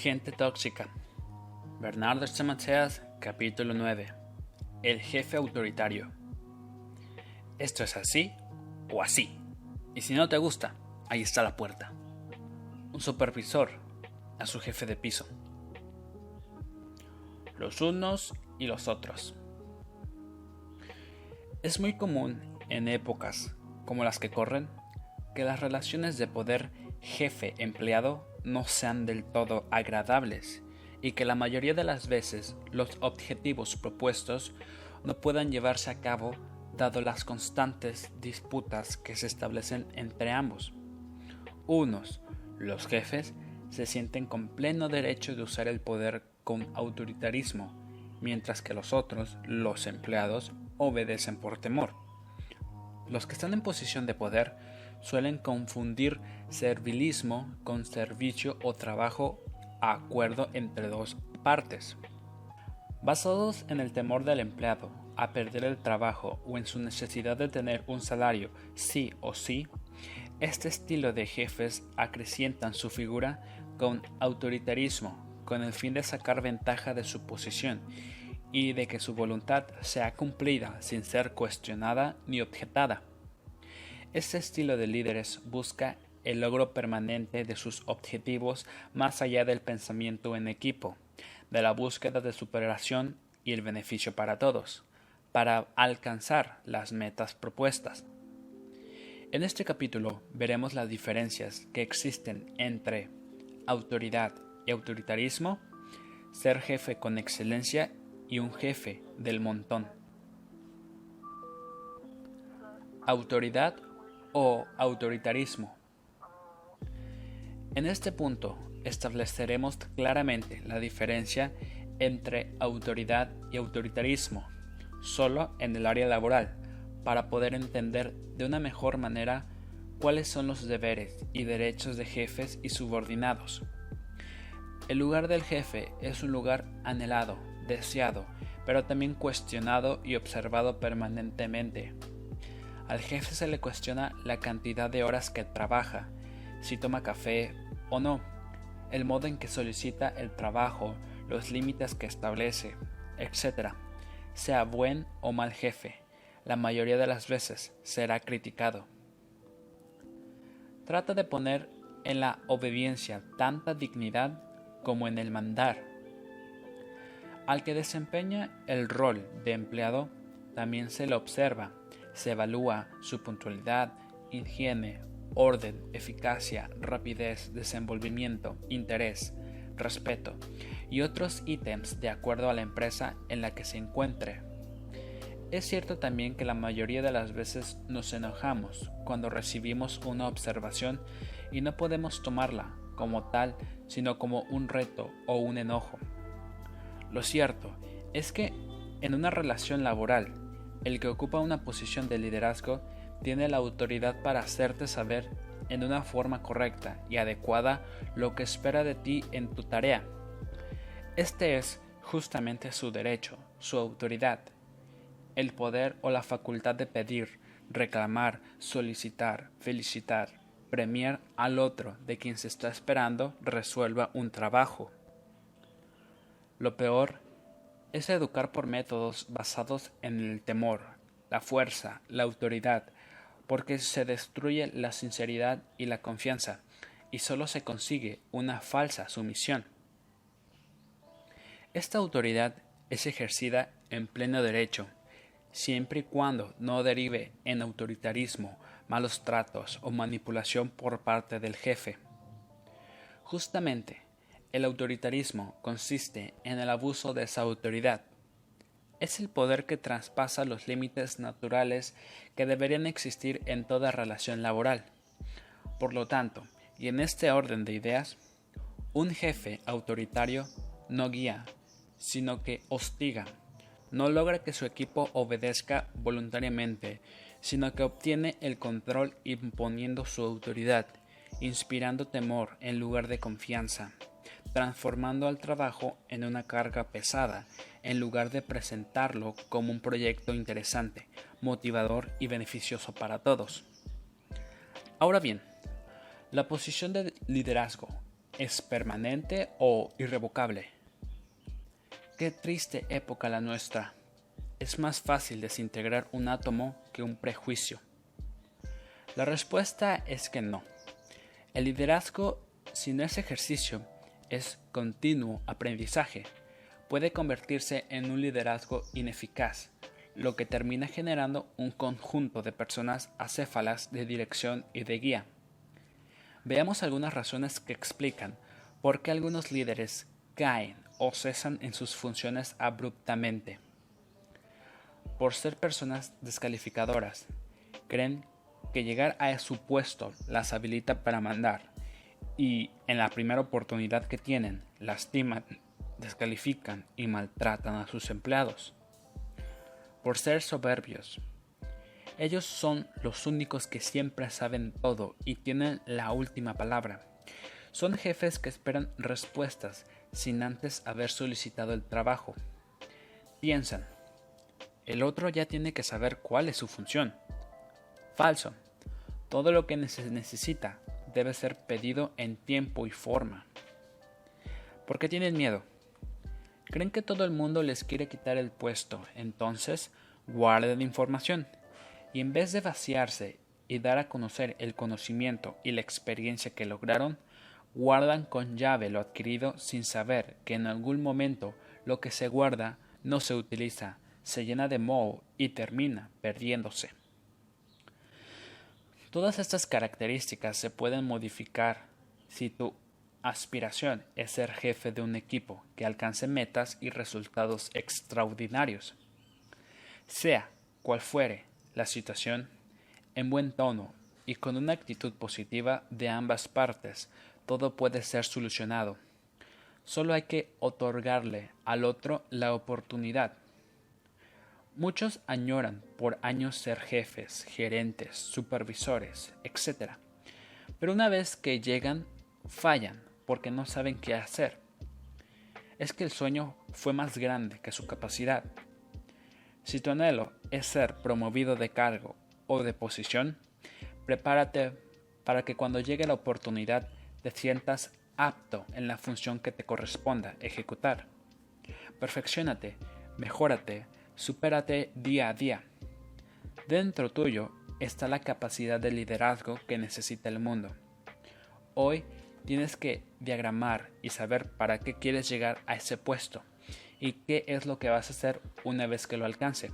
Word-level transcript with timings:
Gente 0.00 0.30
tóxica. 0.30 0.86
Bernardo 1.80 2.24
Chamacheas, 2.24 3.02
capítulo 3.18 3.74
9. 3.74 4.06
El 4.84 5.00
jefe 5.00 5.36
autoritario. 5.36 6.12
Esto 7.58 7.82
es 7.82 7.96
así 7.96 8.32
o 8.92 9.02
así. 9.02 9.40
Y 9.96 10.02
si 10.02 10.14
no 10.14 10.28
te 10.28 10.38
gusta, 10.38 10.76
ahí 11.08 11.22
está 11.22 11.42
la 11.42 11.56
puerta. 11.56 11.92
Un 12.92 13.00
supervisor 13.00 13.70
a 14.38 14.46
su 14.46 14.60
jefe 14.60 14.86
de 14.86 14.94
piso. 14.94 15.26
Los 17.58 17.80
unos 17.80 18.34
y 18.60 18.68
los 18.68 18.86
otros. 18.86 19.34
Es 21.64 21.80
muy 21.80 21.96
común 21.96 22.40
en 22.68 22.86
épocas 22.86 23.52
como 23.84 24.04
las 24.04 24.20
que 24.20 24.30
corren 24.30 24.68
que 25.34 25.42
las 25.42 25.58
relaciones 25.58 26.18
de 26.18 26.28
poder 26.28 26.70
jefe-empleado 27.00 28.27
no 28.52 28.64
sean 28.64 29.06
del 29.06 29.24
todo 29.24 29.66
agradables 29.70 30.62
y 31.00 31.12
que 31.12 31.24
la 31.24 31.34
mayoría 31.34 31.74
de 31.74 31.84
las 31.84 32.08
veces 32.08 32.56
los 32.72 32.98
objetivos 33.00 33.76
propuestos 33.76 34.54
no 35.04 35.20
puedan 35.20 35.52
llevarse 35.52 35.90
a 35.90 36.00
cabo 36.00 36.32
dado 36.76 37.00
las 37.00 37.24
constantes 37.24 38.12
disputas 38.20 38.96
que 38.96 39.16
se 39.16 39.26
establecen 39.26 39.86
entre 39.94 40.30
ambos. 40.30 40.72
Unos, 41.66 42.20
los 42.58 42.86
jefes, 42.86 43.34
se 43.70 43.86
sienten 43.86 44.26
con 44.26 44.48
pleno 44.48 44.88
derecho 44.88 45.36
de 45.36 45.42
usar 45.42 45.68
el 45.68 45.80
poder 45.80 46.24
con 46.44 46.68
autoritarismo, 46.74 47.72
mientras 48.20 48.62
que 48.62 48.74
los 48.74 48.92
otros, 48.92 49.36
los 49.44 49.86
empleados, 49.86 50.52
obedecen 50.78 51.36
por 51.36 51.58
temor. 51.58 51.94
Los 53.08 53.26
que 53.26 53.34
están 53.34 53.52
en 53.52 53.60
posición 53.60 54.06
de 54.06 54.14
poder 54.14 54.56
suelen 55.00 55.38
confundir 55.38 56.20
servilismo 56.48 57.54
con 57.64 57.84
servicio 57.84 58.58
o 58.62 58.74
trabajo 58.74 59.42
a 59.80 59.92
acuerdo 59.92 60.48
entre 60.52 60.88
dos 60.88 61.16
partes. 61.42 61.96
Basados 63.02 63.64
en 63.68 63.80
el 63.80 63.92
temor 63.92 64.24
del 64.24 64.40
empleado 64.40 64.90
a 65.16 65.32
perder 65.32 65.64
el 65.64 65.78
trabajo 65.78 66.40
o 66.46 66.58
en 66.58 66.66
su 66.66 66.78
necesidad 66.78 67.36
de 67.36 67.48
tener 67.48 67.82
un 67.86 68.00
salario 68.00 68.50
sí 68.74 69.12
o 69.20 69.34
sí, 69.34 69.66
este 70.40 70.68
estilo 70.68 71.12
de 71.12 71.26
jefes 71.26 71.82
acrecientan 71.96 72.74
su 72.74 72.90
figura 72.90 73.42
con 73.76 74.02
autoritarismo 74.20 75.28
con 75.48 75.62
el 75.62 75.72
fin 75.72 75.94
de 75.94 76.02
sacar 76.02 76.42
ventaja 76.42 76.92
de 76.92 77.04
su 77.04 77.24
posición 77.24 77.80
y 78.52 78.74
de 78.74 78.86
que 78.86 79.00
su 79.00 79.14
voluntad 79.14 79.64
sea 79.80 80.14
cumplida 80.14 80.76
sin 80.80 81.04
ser 81.04 81.32
cuestionada 81.32 82.16
ni 82.26 82.42
objetada. 82.42 83.02
Este 84.14 84.38
estilo 84.38 84.78
de 84.78 84.86
líderes 84.86 85.42
busca 85.44 85.96
el 86.24 86.40
logro 86.40 86.72
permanente 86.72 87.44
de 87.44 87.56
sus 87.56 87.82
objetivos 87.84 88.66
más 88.94 89.20
allá 89.20 89.44
del 89.44 89.60
pensamiento 89.60 90.34
en 90.34 90.48
equipo, 90.48 90.96
de 91.50 91.60
la 91.60 91.72
búsqueda 91.72 92.22
de 92.22 92.32
superación 92.32 93.16
y 93.44 93.52
el 93.52 93.60
beneficio 93.60 94.14
para 94.14 94.38
todos, 94.38 94.82
para 95.30 95.68
alcanzar 95.76 96.62
las 96.64 96.92
metas 96.92 97.34
propuestas. 97.34 98.06
En 99.30 99.42
este 99.42 99.66
capítulo 99.66 100.22
veremos 100.32 100.72
las 100.72 100.88
diferencias 100.88 101.66
que 101.74 101.82
existen 101.82 102.54
entre 102.56 103.10
autoridad 103.66 104.32
y 104.64 104.70
autoritarismo, 104.70 105.58
ser 106.32 106.62
jefe 106.62 106.96
con 106.96 107.18
excelencia 107.18 107.92
y 108.26 108.38
un 108.38 108.54
jefe 108.54 109.02
del 109.18 109.40
montón. 109.40 109.86
Autoridad 113.06 113.76
o 114.40 114.66
autoritarismo. 114.76 115.74
En 117.74 117.86
este 117.86 118.12
punto 118.12 118.56
estableceremos 118.84 119.78
claramente 119.96 120.62
la 120.64 120.78
diferencia 120.78 121.52
entre 121.98 122.54
autoridad 122.60 123.32
y 123.50 123.56
autoritarismo, 123.56 124.46
solo 125.00 125.56
en 125.58 125.74
el 125.74 125.86
área 125.86 126.06
laboral, 126.06 126.56
para 127.02 127.28
poder 127.28 127.52
entender 127.52 128.14
de 128.36 128.44
una 128.44 128.60
mejor 128.60 128.96
manera 128.96 129.46
cuáles 129.98 130.28
son 130.28 130.46
los 130.46 130.68
deberes 130.68 131.26
y 131.32 131.42
derechos 131.42 131.96
de 131.96 132.04
jefes 132.04 132.60
y 132.62 132.68
subordinados. 132.68 133.64
El 134.86 134.98
lugar 134.98 135.26
del 135.26 135.42
jefe 135.42 135.88
es 136.00 136.22
un 136.22 136.30
lugar 136.30 136.64
anhelado, 136.84 137.40
deseado, 137.66 138.24
pero 138.64 138.84
también 138.84 139.14
cuestionado 139.14 140.00
y 140.04 140.14
observado 140.14 140.78
permanentemente. 140.78 141.92
Al 142.88 143.00
jefe 143.00 143.34
se 143.34 143.46
le 143.46 143.60
cuestiona 143.60 144.12
la 144.24 144.40
cantidad 144.40 144.88
de 144.88 145.04
horas 145.04 145.28
que 145.28 145.44
trabaja, 145.44 146.08
si 146.62 146.78
toma 146.78 147.02
café 147.02 147.54
o 147.90 148.00
no, 148.00 148.22
el 148.90 149.04
modo 149.04 149.26
en 149.26 149.36
que 149.36 149.46
solicita 149.46 150.08
el 150.08 150.34
trabajo, 150.34 150.94
los 151.28 151.50
límites 151.50 151.94
que 151.94 152.06
establece, 152.06 152.76
etc. 153.18 153.74
Sea 154.32 154.64
buen 154.64 155.06
o 155.20 155.32
mal 155.32 155.52
jefe, 155.52 156.02
la 156.46 156.56
mayoría 156.56 156.96
de 156.96 157.06
las 157.06 157.28
veces 157.28 157.74
será 157.82 158.20
criticado. 158.20 158.86
Trata 160.86 161.12
de 161.12 161.24
poner 161.24 161.68
en 162.04 162.20
la 162.20 162.38
obediencia 162.46 163.22
tanta 163.36 163.74
dignidad 163.74 164.42
como 164.82 165.08
en 165.08 165.18
el 165.18 165.30
mandar. 165.30 165.84
Al 167.46 167.64
que 167.64 167.74
desempeña 167.74 168.62
el 168.66 168.88
rol 168.88 169.28
de 169.44 169.52
empleado, 169.52 170.08
también 170.54 170.88
se 170.88 171.06
le 171.06 171.14
observa 171.14 171.72
se 172.18 172.32
evalúa 172.32 172.88
su 173.00 173.22
puntualidad, 173.22 173.92
higiene, 174.32 175.00
orden, 175.34 175.80
eficacia, 175.92 176.68
rapidez, 176.80 177.52
desenvolvimiento, 177.54 178.56
interés, 178.68 179.34
respeto 179.76 180.34
y 180.90 181.02
otros 181.02 181.44
ítems 181.46 182.00
de 182.00 182.08
acuerdo 182.08 182.50
a 182.50 182.54
la 182.54 182.62
empresa 182.62 183.14
en 183.28 183.40
la 183.40 183.54
que 183.54 183.64
se 183.64 183.78
encuentre. 183.78 184.42
Es 185.52 185.64
cierto 185.64 185.98
también 185.98 186.34
que 186.34 186.44
la 186.44 186.54
mayoría 186.54 187.02
de 187.02 187.12
las 187.12 187.32
veces 187.32 187.78
nos 187.88 188.12
enojamos 188.12 188.90
cuando 189.04 189.30
recibimos 189.30 190.00
una 190.04 190.26
observación 190.26 191.00
y 191.52 191.60
no 191.60 191.76
podemos 191.76 192.20
tomarla 192.22 192.74
como 192.96 193.30
tal, 193.30 193.54
sino 193.86 194.18
como 194.18 194.42
un 194.50 194.68
reto 194.68 195.12
o 195.28 195.36
un 195.36 195.56
enojo. 195.56 195.98
Lo 197.12 197.22
cierto 197.22 197.76
es 198.12 198.32
que 198.32 198.52
en 199.02 199.14
una 199.14 199.30
relación 199.30 199.84
laboral 199.84 200.47
el 200.88 201.00
que 201.00 201.08
ocupa 201.08 201.38
una 201.38 201.64
posición 201.64 202.08
de 202.08 202.16
liderazgo 202.16 202.80
tiene 203.22 203.48
la 203.48 203.58
autoridad 203.58 204.22
para 204.22 204.40
hacerte 204.40 204.88
saber 204.88 205.28
en 205.68 205.84
una 205.84 206.02
forma 206.02 206.42
correcta 206.42 206.98
y 207.10 207.18
adecuada 207.18 207.84
lo 208.16 208.34
que 208.34 208.42
espera 208.42 208.84
de 208.84 208.94
ti 208.94 209.22
en 209.32 209.48
tu 209.48 209.64
tarea. 209.64 210.02
Este 211.16 211.58
es 211.58 211.82
justamente 212.02 212.72
su 212.72 212.90
derecho, 212.90 213.36
su 213.58 213.76
autoridad, 213.76 214.40
el 215.36 215.52
poder 215.52 215.96
o 216.00 216.08
la 216.08 216.22
facultad 216.22 216.74
de 216.74 216.86
pedir, 216.86 217.38
reclamar, 217.68 218.40
solicitar, 218.58 219.50
felicitar, 219.60 220.40
premiar 220.70 221.20
al 221.36 221.58
otro 221.58 221.98
de 222.06 222.16
quien 222.16 222.38
se 222.38 222.48
está 222.48 222.68
esperando 222.68 223.34
resuelva 223.42 224.08
un 224.14 224.30
trabajo. 224.30 224.90
Lo 226.58 226.78
peor 226.78 227.20
es 227.92 228.10
educar 228.10 228.52
por 228.52 228.66
métodos 228.66 229.26
basados 229.28 229.92
en 230.02 230.20
el 230.20 230.40
temor, 230.42 230.80
la 231.30 231.40
fuerza, 231.40 232.00
la 232.08 232.22
autoridad, 232.22 232.84
porque 233.46 233.78
se 233.78 234.04
destruye 234.04 234.70
la 234.74 234.92
sinceridad 234.92 235.62
y 235.78 235.86
la 235.86 236.02
confianza, 236.02 236.60
y 237.10 237.20
solo 237.20 237.46
se 237.46 237.62
consigue 237.62 238.20
una 238.30 238.60
falsa 238.60 239.08
sumisión. 239.08 239.64
Esta 241.74 241.98
autoridad 241.98 242.54
es 242.90 243.06
ejercida 243.06 243.70
en 243.90 244.06
pleno 244.06 244.42
derecho, 244.42 244.86
siempre 245.52 246.00
y 246.00 246.02
cuando 246.02 246.54
no 246.58 246.82
derive 246.82 247.32
en 247.44 247.62
autoritarismo, 247.62 248.58
malos 248.88 249.24
tratos 249.24 249.78
o 249.82 249.90
manipulación 249.90 250.70
por 250.70 251.00
parte 251.00 251.40
del 251.40 251.56
jefe. 251.56 251.98
Justamente, 253.22 254.07
el 254.52 254.64
autoritarismo 254.64 255.56
consiste 255.60 256.32
en 256.42 256.58
el 256.58 256.70
abuso 256.70 257.12
de 257.12 257.24
esa 257.24 257.42
autoridad. 257.42 258.02
Es 258.98 259.20
el 259.20 259.28
poder 259.28 259.66
que 259.66 259.76
traspasa 259.76 260.44
los 260.44 260.66
límites 260.66 261.18
naturales 261.18 261.94
que 262.34 262.46
deberían 262.46 262.86
existir 262.86 263.42
en 263.44 263.64
toda 263.64 263.92
relación 263.92 264.42
laboral. 264.42 264.86
Por 265.78 265.92
lo 265.92 266.06
tanto, 266.06 266.44
y 266.78 266.88
en 266.88 266.98
este 267.00 267.30
orden 267.30 267.64
de 267.64 267.74
ideas, 267.74 268.16
un 268.94 269.10
jefe 269.10 269.60
autoritario 269.66 270.46
no 270.88 271.10
guía, 271.10 271.44
sino 271.98 272.42
que 272.42 272.62
hostiga. 272.68 273.26
No 273.90 274.08
logra 274.08 274.42
que 274.42 274.52
su 274.52 274.64
equipo 274.64 275.10
obedezca 275.12 275.88
voluntariamente, 275.94 277.00
sino 277.40 277.72
que 277.74 277.82
obtiene 277.82 278.36
el 278.40 278.58
control 278.58 279.14
imponiendo 279.24 280.04
su 280.04 280.22
autoridad, 280.22 280.86
inspirando 281.40 282.08
temor 282.08 282.56
en 282.60 282.78
lugar 282.78 283.08
de 283.08 283.18
confianza 283.18 283.92
transformando 284.52 285.28
al 285.28 285.38
trabajo 285.38 285.98
en 286.08 286.24
una 286.24 286.44
carga 286.44 286.84
pesada, 286.84 287.46
en 287.82 288.00
lugar 288.00 288.30
de 288.30 288.42
presentarlo 288.42 289.34
como 289.48 289.72
un 289.72 289.80
proyecto 289.80 290.34
interesante, 290.34 291.08
motivador 291.40 292.10
y 292.18 292.26
beneficioso 292.26 292.92
para 292.92 293.20
todos. 293.20 293.64
Ahora 294.98 295.20
bien, 295.20 295.40
la 296.30 296.48
posición 296.48 296.92
de 296.92 297.14
liderazgo 297.26 297.88
es 298.38 298.60
permanente 298.62 299.50
o 299.58 299.94
irrevocable. 299.98 300.68
Qué 302.18 302.30
triste 302.30 302.84
época 302.88 303.28
la 303.28 303.40
nuestra. 303.40 303.94
Es 304.58 304.78
más 304.78 305.00
fácil 305.00 305.40
desintegrar 305.40 306.08
un 306.10 306.28
átomo 306.28 306.74
que 306.92 307.02
un 307.02 307.16
prejuicio. 307.16 307.80
La 309.14 309.24
respuesta 309.24 310.02
es 310.06 310.28
que 310.28 310.42
no. 310.42 310.62
El 311.54 311.64
liderazgo, 311.64 312.40
si 312.72 312.92
no 312.92 313.04
es 313.04 313.18
ejercicio, 313.18 313.82
es 314.30 314.58
continuo 314.72 315.42
aprendizaje. 315.46 316.24
Puede 316.88 317.12
convertirse 317.12 317.84
en 317.90 318.10
un 318.10 318.20
liderazgo 318.20 318.82
ineficaz, 318.94 319.70
lo 320.14 320.36
que 320.36 320.46
termina 320.46 320.86
generando 320.86 321.52
un 321.56 321.70
conjunto 321.70 322.42
de 322.42 322.52
personas 322.52 323.10
acéfalas 323.18 323.92
de 323.92 324.06
dirección 324.06 324.64
y 324.72 324.84
de 324.84 324.98
guía. 324.98 325.24
Veamos 326.44 326.82
algunas 326.82 327.14
razones 327.14 327.60
que 327.60 327.72
explican 327.72 328.36
por 328.80 329.02
qué 329.02 329.10
algunos 329.10 329.52
líderes 329.52 330.06
caen 330.34 330.76
o 330.98 331.12
cesan 331.12 331.58
en 331.62 331.74
sus 331.74 331.94
funciones 331.94 332.56
abruptamente. 332.58 333.60
Por 335.18 335.34
ser 335.34 335.56
personas 335.56 336.12
descalificadoras, 336.20 337.26
creen 337.88 338.24
que 338.72 338.84
llegar 338.84 339.16
a 339.18 339.38
su 339.38 339.56
puesto 339.58 340.12
las 340.26 340.52
habilita 340.52 341.02
para 341.02 341.20
mandar 341.20 341.62
y 342.38 342.70
en 342.86 342.96
la 342.96 343.10
primera 343.10 343.40
oportunidad 343.40 344.06
que 344.06 344.16
tienen 344.16 344.62
lastiman, 344.78 345.44
descalifican 345.98 346.86
y 346.96 347.08
maltratan 347.08 347.74
a 347.74 347.86
sus 347.88 348.08
empleados. 348.10 348.74
Por 350.04 350.16
ser 350.16 350.40
soberbios, 350.40 351.20
ellos 352.16 352.46
son 352.46 352.88
los 353.02 353.26
únicos 353.26 353.66
que 353.66 353.80
siempre 353.80 354.30
saben 354.30 354.72
todo 354.72 355.16
y 355.24 355.34
tienen 355.34 355.82
la 355.84 356.12
última 356.12 356.54
palabra. 356.54 357.00
Son 357.72 357.94
jefes 357.94 358.38
que 358.38 358.48
esperan 358.48 358.90
respuestas 358.98 359.84
sin 360.12 360.42
antes 360.42 360.82
haber 360.86 361.10
solicitado 361.10 361.74
el 361.74 361.82
trabajo. 361.82 362.34
Piensan, 363.40 363.84
el 364.86 365.02
otro 365.02 365.28
ya 365.28 365.46
tiene 365.46 365.72
que 365.72 365.82
saber 365.82 366.18
cuál 366.18 366.48
es 366.48 366.56
su 366.56 366.68
función. 366.68 367.14
Falso. 368.16 368.54
Todo 369.28 369.52
lo 369.52 369.66
que 369.66 369.88
se 369.88 370.10
necesita 370.10 370.78
debe 371.18 371.34
ser 371.34 371.56
pedido 371.56 372.12
en 372.16 372.36
tiempo 372.36 372.86
y 372.86 372.90
forma. 372.90 373.44
¿Por 374.86 375.00
qué 375.00 375.08
tienen 375.08 375.36
miedo? 375.36 375.64
Creen 376.66 376.92
que 376.92 377.02
todo 377.02 377.24
el 377.24 377.32
mundo 377.32 377.64
les 377.64 377.82
quiere 377.82 378.06
quitar 378.06 378.38
el 378.38 378.52
puesto, 378.52 379.02
entonces 379.16 379.90
guarden 380.28 380.80
información 380.80 381.48
y 382.12 382.20
en 382.20 382.32
vez 382.32 382.52
de 382.52 382.60
vaciarse 382.60 383.40
y 383.66 383.80
dar 383.80 383.98
a 383.98 384.08
conocer 384.08 384.54
el 384.60 384.76
conocimiento 384.76 385.58
y 385.64 385.72
la 385.72 385.80
experiencia 385.80 386.54
que 386.54 386.66
lograron, 386.66 387.18
guardan 387.74 388.22
con 388.24 388.56
llave 388.56 388.88
lo 388.88 389.00
adquirido 389.00 389.58
sin 389.58 389.82
saber 389.82 390.36
que 390.44 390.54
en 390.54 390.68
algún 390.68 391.02
momento 391.02 391.52
lo 391.84 391.98
que 391.98 392.12
se 392.12 392.28
guarda 392.28 392.78
no 393.02 393.18
se 393.18 393.34
utiliza, 393.34 393.98
se 394.22 394.44
llena 394.44 394.68
de 394.68 394.78
moho 394.78 395.24
y 395.36 395.48
termina 395.48 396.10
perdiéndose. 396.20 396.97
Todas 399.10 399.38
estas 399.38 399.66
características 399.66 400.58
se 400.58 400.68
pueden 400.68 401.04
modificar 401.06 401.86
si 402.28 402.50
tu 402.50 402.74
aspiración 403.22 404.04
es 404.16 404.32
ser 404.32 404.52
jefe 404.52 404.92
de 404.92 405.00
un 405.00 405.16
equipo 405.16 405.64
que 405.76 405.86
alcance 405.86 406.26
metas 406.26 406.76
y 406.82 406.90
resultados 406.90 407.70
extraordinarios. 407.72 408.94
Sea 410.06 410.50
cual 410.82 411.00
fuere 411.00 411.46
la 411.74 411.86
situación, 411.86 412.50
en 413.14 413.30
buen 413.30 413.52
tono 413.52 413.94
y 414.26 414.34
con 414.34 414.58
una 414.58 414.74
actitud 414.74 415.14
positiva 415.14 415.84
de 415.88 416.10
ambas 416.10 416.46
partes, 416.46 417.08
todo 417.46 417.76
puede 417.76 418.02
ser 418.02 418.26
solucionado. 418.26 418.98
Solo 419.84 420.12
hay 420.12 420.22
que 420.22 420.50
otorgarle 420.60 421.50
al 421.64 421.84
otro 421.84 422.26
la 422.28 422.52
oportunidad. 422.52 423.32
Muchos 424.78 425.18
añoran 425.26 425.82
por 425.96 426.20
años 426.22 426.54
ser 426.54 426.78
jefes, 426.78 427.42
gerentes, 427.48 428.16
supervisores, 428.16 429.34
etc. 429.42 429.94
Pero 430.78 430.92
una 430.92 431.08
vez 431.08 431.34
que 431.34 431.58
llegan, 431.58 432.06
fallan 432.46 433.02
porque 433.26 433.50
no 433.50 433.66
saben 433.66 433.96
qué 433.96 434.14
hacer. 434.14 434.60
Es 435.80 435.92
que 435.92 436.04
el 436.04 436.12
sueño 436.12 436.54
fue 436.70 436.92
más 436.92 437.18
grande 437.18 437.58
que 437.58 437.72
su 437.72 437.88
capacidad. 437.88 438.44
Si 439.64 439.80
tu 439.80 439.90
anhelo 439.90 440.30
es 440.52 440.66
ser 440.66 440.98
promovido 440.98 441.56
de 441.56 441.70
cargo 441.70 442.14
o 442.46 442.62
de 442.62 442.72
posición, 442.72 443.36
prepárate 444.06 444.74
para 445.24 445.42
que 445.44 445.56
cuando 445.56 445.80
llegue 445.80 446.06
la 446.06 446.14
oportunidad 446.14 446.88
te 447.24 447.32
sientas 447.32 447.90
apto 448.16 448.64
en 448.74 448.86
la 448.86 448.96
función 448.96 449.40
que 449.40 449.50
te 449.50 449.64
corresponda 449.64 450.36
ejecutar. 450.38 451.06
Perfeccionate, 451.98 452.76
mejórate, 453.16 453.84
supérate 454.18 454.90
día 454.96 455.28
a 455.28 455.32
día. 455.32 455.62
Dentro 456.66 457.12
tuyo 457.12 457.52
está 457.78 458.08
la 458.08 458.18
capacidad 458.18 458.80
de 458.80 458.90
liderazgo 458.90 459.60
que 459.68 459.78
necesita 459.78 460.28
el 460.28 460.40
mundo. 460.40 460.74
Hoy 461.74 462.02
tienes 462.44 462.76
que 462.76 463.04
diagramar 463.20 463.90
y 464.02 464.10
saber 464.10 464.50
para 464.50 464.80
qué 464.80 464.94
quieres 464.94 465.28
llegar 465.28 465.60
a 465.66 465.76
ese 465.76 465.96
puesto 465.98 466.42
y 466.98 467.12
qué 467.12 467.44
es 467.46 467.64
lo 467.64 467.78
que 467.78 467.90
vas 467.90 468.10
a 468.10 468.12
hacer 468.12 468.40
una 468.64 468.88
vez 468.88 469.06
que 469.06 469.16
lo 469.16 469.24
alcance. 469.24 469.70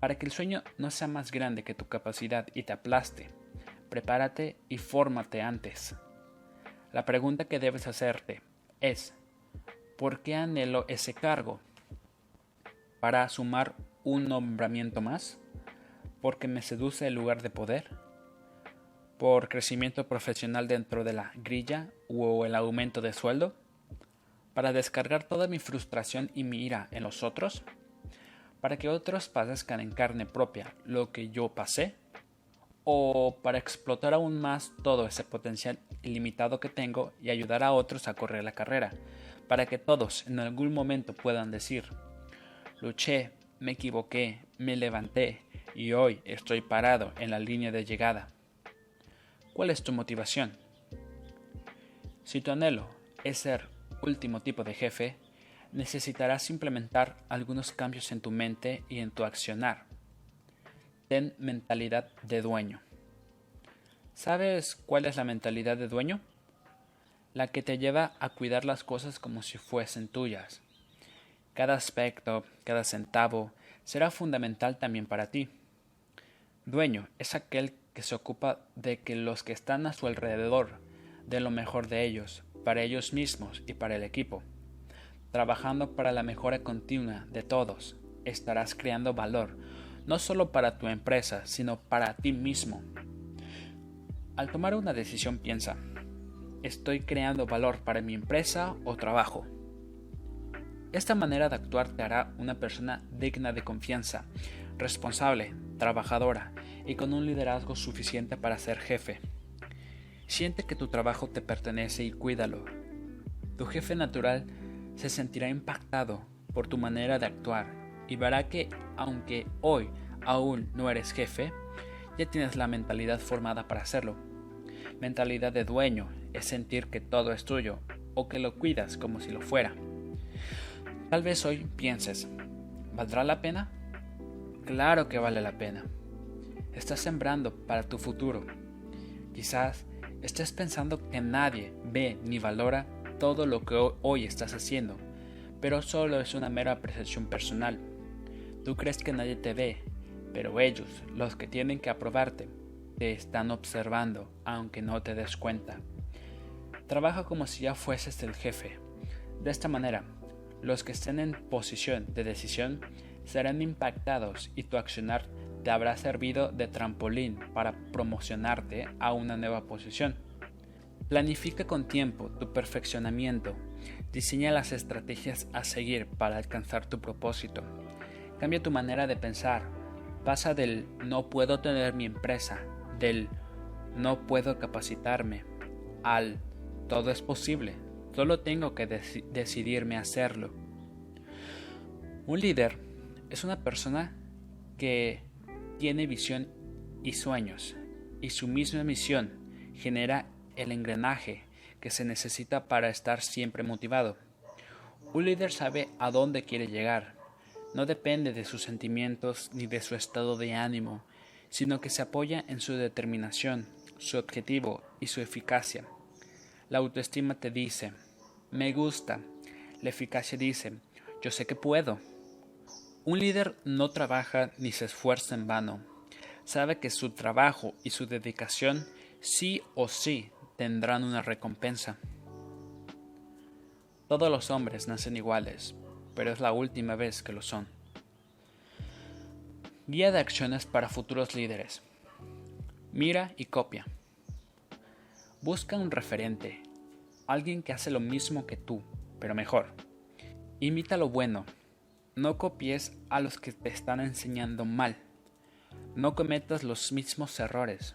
Para 0.00 0.14
que 0.14 0.24
el 0.24 0.32
sueño 0.32 0.62
no 0.78 0.90
sea 0.90 1.06
más 1.06 1.30
grande 1.30 1.64
que 1.64 1.74
tu 1.74 1.86
capacidad 1.86 2.46
y 2.54 2.62
te 2.62 2.72
aplaste, 2.72 3.28
prepárate 3.90 4.56
y 4.70 4.78
fórmate 4.78 5.42
antes. 5.42 5.94
La 6.94 7.04
pregunta 7.04 7.44
que 7.44 7.58
debes 7.58 7.86
hacerte 7.88 8.40
es, 8.80 9.12
¿por 9.98 10.22
qué 10.22 10.34
anhelo 10.34 10.86
ese 10.88 11.12
cargo? 11.12 11.60
¿Para 13.00 13.28
sumar 13.28 13.74
un 14.04 14.28
nombramiento 14.28 15.00
más? 15.00 15.38
¿Porque 16.20 16.48
me 16.48 16.62
seduce 16.62 17.06
el 17.06 17.14
lugar 17.14 17.42
de 17.42 17.50
poder? 17.50 17.90
¿Por 19.18 19.48
crecimiento 19.48 20.06
profesional 20.08 20.68
dentro 20.68 21.04
de 21.04 21.12
la 21.12 21.32
grilla 21.36 21.88
o 22.08 22.44
el 22.44 22.54
aumento 22.54 23.00
de 23.00 23.12
sueldo? 23.12 23.54
para 24.58 24.72
descargar 24.72 25.22
toda 25.22 25.46
mi 25.46 25.60
frustración 25.60 26.32
y 26.34 26.42
mi 26.42 26.66
ira 26.66 26.88
en 26.90 27.04
los 27.04 27.22
otros, 27.22 27.62
para 28.60 28.76
que 28.76 28.88
otros 28.88 29.28
padezcan 29.28 29.78
en 29.78 29.92
carne 29.92 30.26
propia 30.26 30.74
lo 30.84 31.12
que 31.12 31.28
yo 31.28 31.50
pasé, 31.50 31.94
o 32.82 33.38
para 33.40 33.58
explotar 33.58 34.14
aún 34.14 34.40
más 34.40 34.72
todo 34.82 35.06
ese 35.06 35.22
potencial 35.22 35.78
ilimitado 36.02 36.58
que 36.58 36.68
tengo 36.68 37.12
y 37.22 37.30
ayudar 37.30 37.62
a 37.62 37.70
otros 37.70 38.08
a 38.08 38.14
correr 38.14 38.42
la 38.42 38.56
carrera, 38.56 38.94
para 39.46 39.66
que 39.66 39.78
todos 39.78 40.26
en 40.26 40.40
algún 40.40 40.74
momento 40.74 41.12
puedan 41.12 41.52
decir, 41.52 41.84
luché, 42.80 43.30
me 43.60 43.72
equivoqué, 43.72 44.40
me 44.56 44.76
levanté 44.76 45.42
y 45.74 45.92
hoy 45.92 46.20
estoy 46.24 46.60
parado 46.60 47.12
en 47.18 47.30
la 47.30 47.40
línea 47.40 47.72
de 47.72 47.84
llegada. 47.84 48.30
¿Cuál 49.52 49.70
es 49.70 49.82
tu 49.82 49.92
motivación? 49.92 50.56
Si 52.24 52.40
tu 52.40 52.52
anhelo 52.52 52.88
es 53.24 53.38
ser 53.38 53.68
último 54.02 54.42
tipo 54.42 54.62
de 54.62 54.74
jefe, 54.74 55.16
necesitarás 55.72 56.50
implementar 56.50 57.16
algunos 57.28 57.72
cambios 57.72 58.12
en 58.12 58.20
tu 58.20 58.30
mente 58.30 58.84
y 58.88 59.00
en 59.00 59.10
tu 59.10 59.24
accionar. 59.24 59.86
Ten 61.08 61.34
mentalidad 61.38 62.08
de 62.22 62.42
dueño. 62.42 62.80
¿Sabes 64.14 64.76
cuál 64.76 65.04
es 65.04 65.16
la 65.16 65.24
mentalidad 65.24 65.76
de 65.76 65.88
dueño? 65.88 66.20
La 67.34 67.48
que 67.48 67.62
te 67.62 67.78
lleva 67.78 68.12
a 68.20 68.28
cuidar 68.30 68.64
las 68.64 68.84
cosas 68.84 69.18
como 69.18 69.42
si 69.42 69.58
fuesen 69.58 70.08
tuyas. 70.08 70.62
Cada 71.58 71.74
aspecto, 71.74 72.44
cada 72.62 72.84
centavo, 72.84 73.50
será 73.82 74.12
fundamental 74.12 74.78
también 74.78 75.06
para 75.06 75.32
ti. 75.32 75.48
Dueño 76.66 77.08
es 77.18 77.34
aquel 77.34 77.74
que 77.94 78.02
se 78.02 78.14
ocupa 78.14 78.60
de 78.76 79.00
que 79.00 79.16
los 79.16 79.42
que 79.42 79.54
están 79.54 79.84
a 79.88 79.92
su 79.92 80.06
alrededor 80.06 80.78
den 81.26 81.42
lo 81.42 81.50
mejor 81.50 81.88
de 81.88 82.04
ellos, 82.04 82.44
para 82.64 82.82
ellos 82.82 83.12
mismos 83.12 83.64
y 83.66 83.74
para 83.74 83.96
el 83.96 84.04
equipo. 84.04 84.44
Trabajando 85.32 85.96
para 85.96 86.12
la 86.12 86.22
mejora 86.22 86.60
continua 86.60 87.26
de 87.32 87.42
todos, 87.42 87.96
estarás 88.24 88.76
creando 88.76 89.12
valor, 89.12 89.58
no 90.06 90.20
solo 90.20 90.52
para 90.52 90.78
tu 90.78 90.86
empresa, 90.86 91.44
sino 91.44 91.80
para 91.80 92.14
ti 92.14 92.32
mismo. 92.32 92.84
Al 94.36 94.52
tomar 94.52 94.76
una 94.76 94.92
decisión 94.92 95.38
piensa, 95.38 95.76
¿estoy 96.62 97.00
creando 97.00 97.46
valor 97.46 97.80
para 97.80 98.00
mi 98.00 98.14
empresa 98.14 98.76
o 98.84 98.94
trabajo? 98.96 99.44
Esta 100.90 101.14
manera 101.14 101.50
de 101.50 101.56
actuar 101.56 101.90
te 101.90 102.02
hará 102.02 102.32
una 102.38 102.54
persona 102.54 103.02
digna 103.12 103.52
de 103.52 103.62
confianza, 103.62 104.24
responsable, 104.78 105.54
trabajadora 105.78 106.52
y 106.86 106.94
con 106.94 107.12
un 107.12 107.26
liderazgo 107.26 107.76
suficiente 107.76 108.38
para 108.38 108.56
ser 108.56 108.78
jefe. 108.78 109.20
Siente 110.26 110.62
que 110.62 110.76
tu 110.76 110.88
trabajo 110.88 111.28
te 111.28 111.42
pertenece 111.42 112.04
y 112.04 112.12
cuídalo. 112.12 112.64
Tu 113.58 113.66
jefe 113.66 113.96
natural 113.96 114.46
se 114.94 115.10
sentirá 115.10 115.50
impactado 115.50 116.26
por 116.54 116.68
tu 116.68 116.78
manera 116.78 117.18
de 117.18 117.26
actuar 117.26 117.66
y 118.08 118.16
verá 118.16 118.48
que, 118.48 118.70
aunque 118.96 119.46
hoy 119.60 119.90
aún 120.24 120.70
no 120.74 120.90
eres 120.90 121.12
jefe, 121.12 121.52
ya 122.18 122.24
tienes 122.30 122.56
la 122.56 122.66
mentalidad 122.66 123.20
formada 123.20 123.68
para 123.68 123.82
hacerlo. 123.82 124.16
Mentalidad 125.00 125.52
de 125.52 125.64
dueño 125.64 126.08
es 126.32 126.46
sentir 126.46 126.86
que 126.86 127.02
todo 127.02 127.32
es 127.32 127.44
tuyo 127.44 127.80
o 128.14 128.28
que 128.28 128.38
lo 128.38 128.54
cuidas 128.54 128.96
como 128.96 129.20
si 129.20 129.30
lo 129.30 129.42
fuera. 129.42 129.74
Tal 131.10 131.22
vez 131.22 131.46
hoy 131.46 131.66
pienses, 131.76 132.28
¿valdrá 132.94 133.24
la 133.24 133.40
pena? 133.40 133.70
Claro 134.66 135.08
que 135.08 135.18
vale 135.18 135.40
la 135.40 135.56
pena. 135.56 135.86
Estás 136.74 137.00
sembrando 137.00 137.54
para 137.66 137.82
tu 137.82 137.96
futuro. 137.96 138.44
Quizás 139.34 139.86
estés 140.20 140.52
pensando 140.52 141.08
que 141.08 141.22
nadie 141.22 141.72
ve 141.82 142.18
ni 142.24 142.38
valora 142.38 142.84
todo 143.18 143.46
lo 143.46 143.64
que 143.64 143.74
hoy 144.02 144.24
estás 144.24 144.52
haciendo, 144.52 144.98
pero 145.62 145.80
solo 145.80 146.20
es 146.20 146.34
una 146.34 146.50
mera 146.50 146.82
percepción 146.82 147.24
personal. 147.24 147.78
Tú 148.66 148.76
crees 148.76 148.98
que 148.98 149.14
nadie 149.14 149.36
te 149.36 149.54
ve, 149.54 149.78
pero 150.34 150.60
ellos, 150.60 150.88
los 151.16 151.36
que 151.36 151.46
tienen 151.46 151.80
que 151.80 151.88
aprobarte, 151.88 152.50
te 152.98 153.12
están 153.12 153.50
observando 153.50 154.30
aunque 154.44 154.82
no 154.82 155.02
te 155.02 155.14
des 155.14 155.38
cuenta. 155.38 155.80
Trabaja 156.86 157.24
como 157.24 157.46
si 157.46 157.62
ya 157.62 157.74
fueses 157.74 158.22
el 158.22 158.34
jefe. 158.34 158.78
De 159.42 159.50
esta 159.50 159.68
manera, 159.68 160.04
los 160.62 160.84
que 160.84 160.92
estén 160.92 161.20
en 161.20 161.32
posición 161.32 162.06
de 162.14 162.24
decisión 162.24 162.80
serán 163.24 163.62
impactados 163.62 164.50
y 164.54 164.64
tu 164.64 164.76
accionar 164.76 165.26
te 165.62 165.70
habrá 165.70 165.96
servido 165.96 166.50
de 166.50 166.68
trampolín 166.68 167.38
para 167.52 167.72
promocionarte 167.92 168.88
a 168.98 169.12
una 169.12 169.36
nueva 169.36 169.66
posición. 169.66 170.16
Planifica 171.08 171.66
con 171.66 171.88
tiempo 171.88 172.30
tu 172.38 172.52
perfeccionamiento. 172.52 173.54
Diseña 174.12 174.50
las 174.50 174.72
estrategias 174.72 175.48
a 175.52 175.64
seguir 175.64 176.06
para 176.06 176.36
alcanzar 176.36 176.86
tu 176.86 177.00
propósito. 177.00 177.62
Cambia 178.38 178.62
tu 178.62 178.70
manera 178.70 179.06
de 179.06 179.16
pensar. 179.16 179.62
Pasa 180.24 180.54
del 180.54 180.86
no 181.04 181.30
puedo 181.30 181.60
tener 181.60 181.94
mi 181.94 182.04
empresa, 182.04 182.58
del 182.98 183.28
no 183.96 184.26
puedo 184.26 184.58
capacitarme, 184.58 185.44
al 186.02 186.38
todo 186.88 187.10
es 187.10 187.22
posible, 187.22 187.74
solo 188.18 188.40
tengo 188.40 188.74
que 188.74 188.88
decidirme 188.88 189.96
a 189.96 190.00
hacerlo. 190.00 190.52
Un 192.26 192.40
líder 192.40 192.76
es 193.30 193.44
una 193.44 193.62
persona 193.62 194.12
que 194.76 195.22
tiene 195.78 196.08
visión 196.08 196.48
y 197.04 197.12
sueños, 197.12 197.76
y 198.20 198.30
su 198.30 198.48
misma 198.48 198.82
misión 198.82 199.38
genera 199.76 200.26
el 200.56 200.72
engranaje 200.72 201.44
que 201.78 201.90
se 201.90 202.04
necesita 202.04 202.66
para 202.66 202.88
estar 202.88 203.20
siempre 203.20 203.62
motivado. 203.62 204.16
Un 205.14 205.24
líder 205.24 205.52
sabe 205.52 205.88
a 206.00 206.10
dónde 206.10 206.42
quiere 206.42 206.66
llegar, 206.66 207.14
no 207.72 207.86
depende 207.86 208.32
de 208.32 208.44
sus 208.44 208.64
sentimientos 208.64 209.48
ni 209.52 209.68
de 209.68 209.80
su 209.80 209.94
estado 209.94 210.36
de 210.36 210.54
ánimo, 210.54 211.04
sino 211.50 211.80
que 211.80 211.88
se 211.88 212.02
apoya 212.02 212.44
en 212.48 212.58
su 212.58 212.72
determinación, 212.72 213.68
su 213.96 214.18
objetivo 214.18 214.82
y 214.98 215.06
su 215.06 215.20
eficacia. 215.20 215.84
La 216.68 216.78
autoestima 216.78 217.36
te 217.36 217.52
dice, 217.52 217.92
me 218.50 218.72
gusta. 218.72 219.20
La 219.82 219.90
eficacia 219.90 220.38
dice, 220.38 220.78
yo 221.22 221.30
sé 221.30 221.46
que 221.46 221.54
puedo. 221.54 222.00
Un 223.04 223.18
líder 223.18 223.56
no 223.64 223.90
trabaja 223.90 224.52
ni 224.58 224.72
se 224.72 224.86
esfuerza 224.86 225.34
en 225.34 225.46
vano. 225.46 225.80
Sabe 226.44 226.78
que 226.78 226.90
su 226.90 227.10
trabajo 227.10 227.74
y 227.84 227.90
su 227.90 228.06
dedicación 228.06 228.86
sí 229.20 229.62
o 229.74 229.88
sí 229.88 230.30
tendrán 230.56 231.04
una 231.04 231.22
recompensa. 231.22 231.98
Todos 234.08 234.30
los 234.30 234.50
hombres 234.50 234.88
nacen 234.88 235.16
iguales, 235.16 235.74
pero 236.14 236.32
es 236.32 236.40
la 236.40 236.52
última 236.52 236.96
vez 236.96 237.22
que 237.22 237.32
lo 237.32 237.42
son. 237.42 237.68
Guía 239.86 240.10
de 240.10 240.18
acciones 240.18 240.66
para 240.66 240.88
futuros 240.88 241.34
líderes. 241.34 241.82
Mira 242.92 243.32
y 243.36 243.44
copia. 243.46 243.86
Busca 245.42 245.76
un 245.76 245.90
referente, 245.90 246.62
alguien 247.28 247.62
que 247.62 247.74
hace 247.74 247.90
lo 247.90 248.00
mismo 248.00 248.46
que 248.46 248.56
tú, 248.56 248.82
pero 249.20 249.34
mejor. 249.34 249.66
Imita 250.60 250.96
lo 250.96 251.10
bueno. 251.10 251.44
No 252.16 252.38
copies 252.38 252.98
a 253.10 253.20
los 253.20 253.38
que 253.38 253.52
te 253.52 253.68
están 253.68 254.00
enseñando 254.00 254.64
mal. 254.64 254.96
No 255.94 256.14
cometas 256.14 256.64
los 256.64 256.90
mismos 256.90 257.38
errores. 257.38 257.94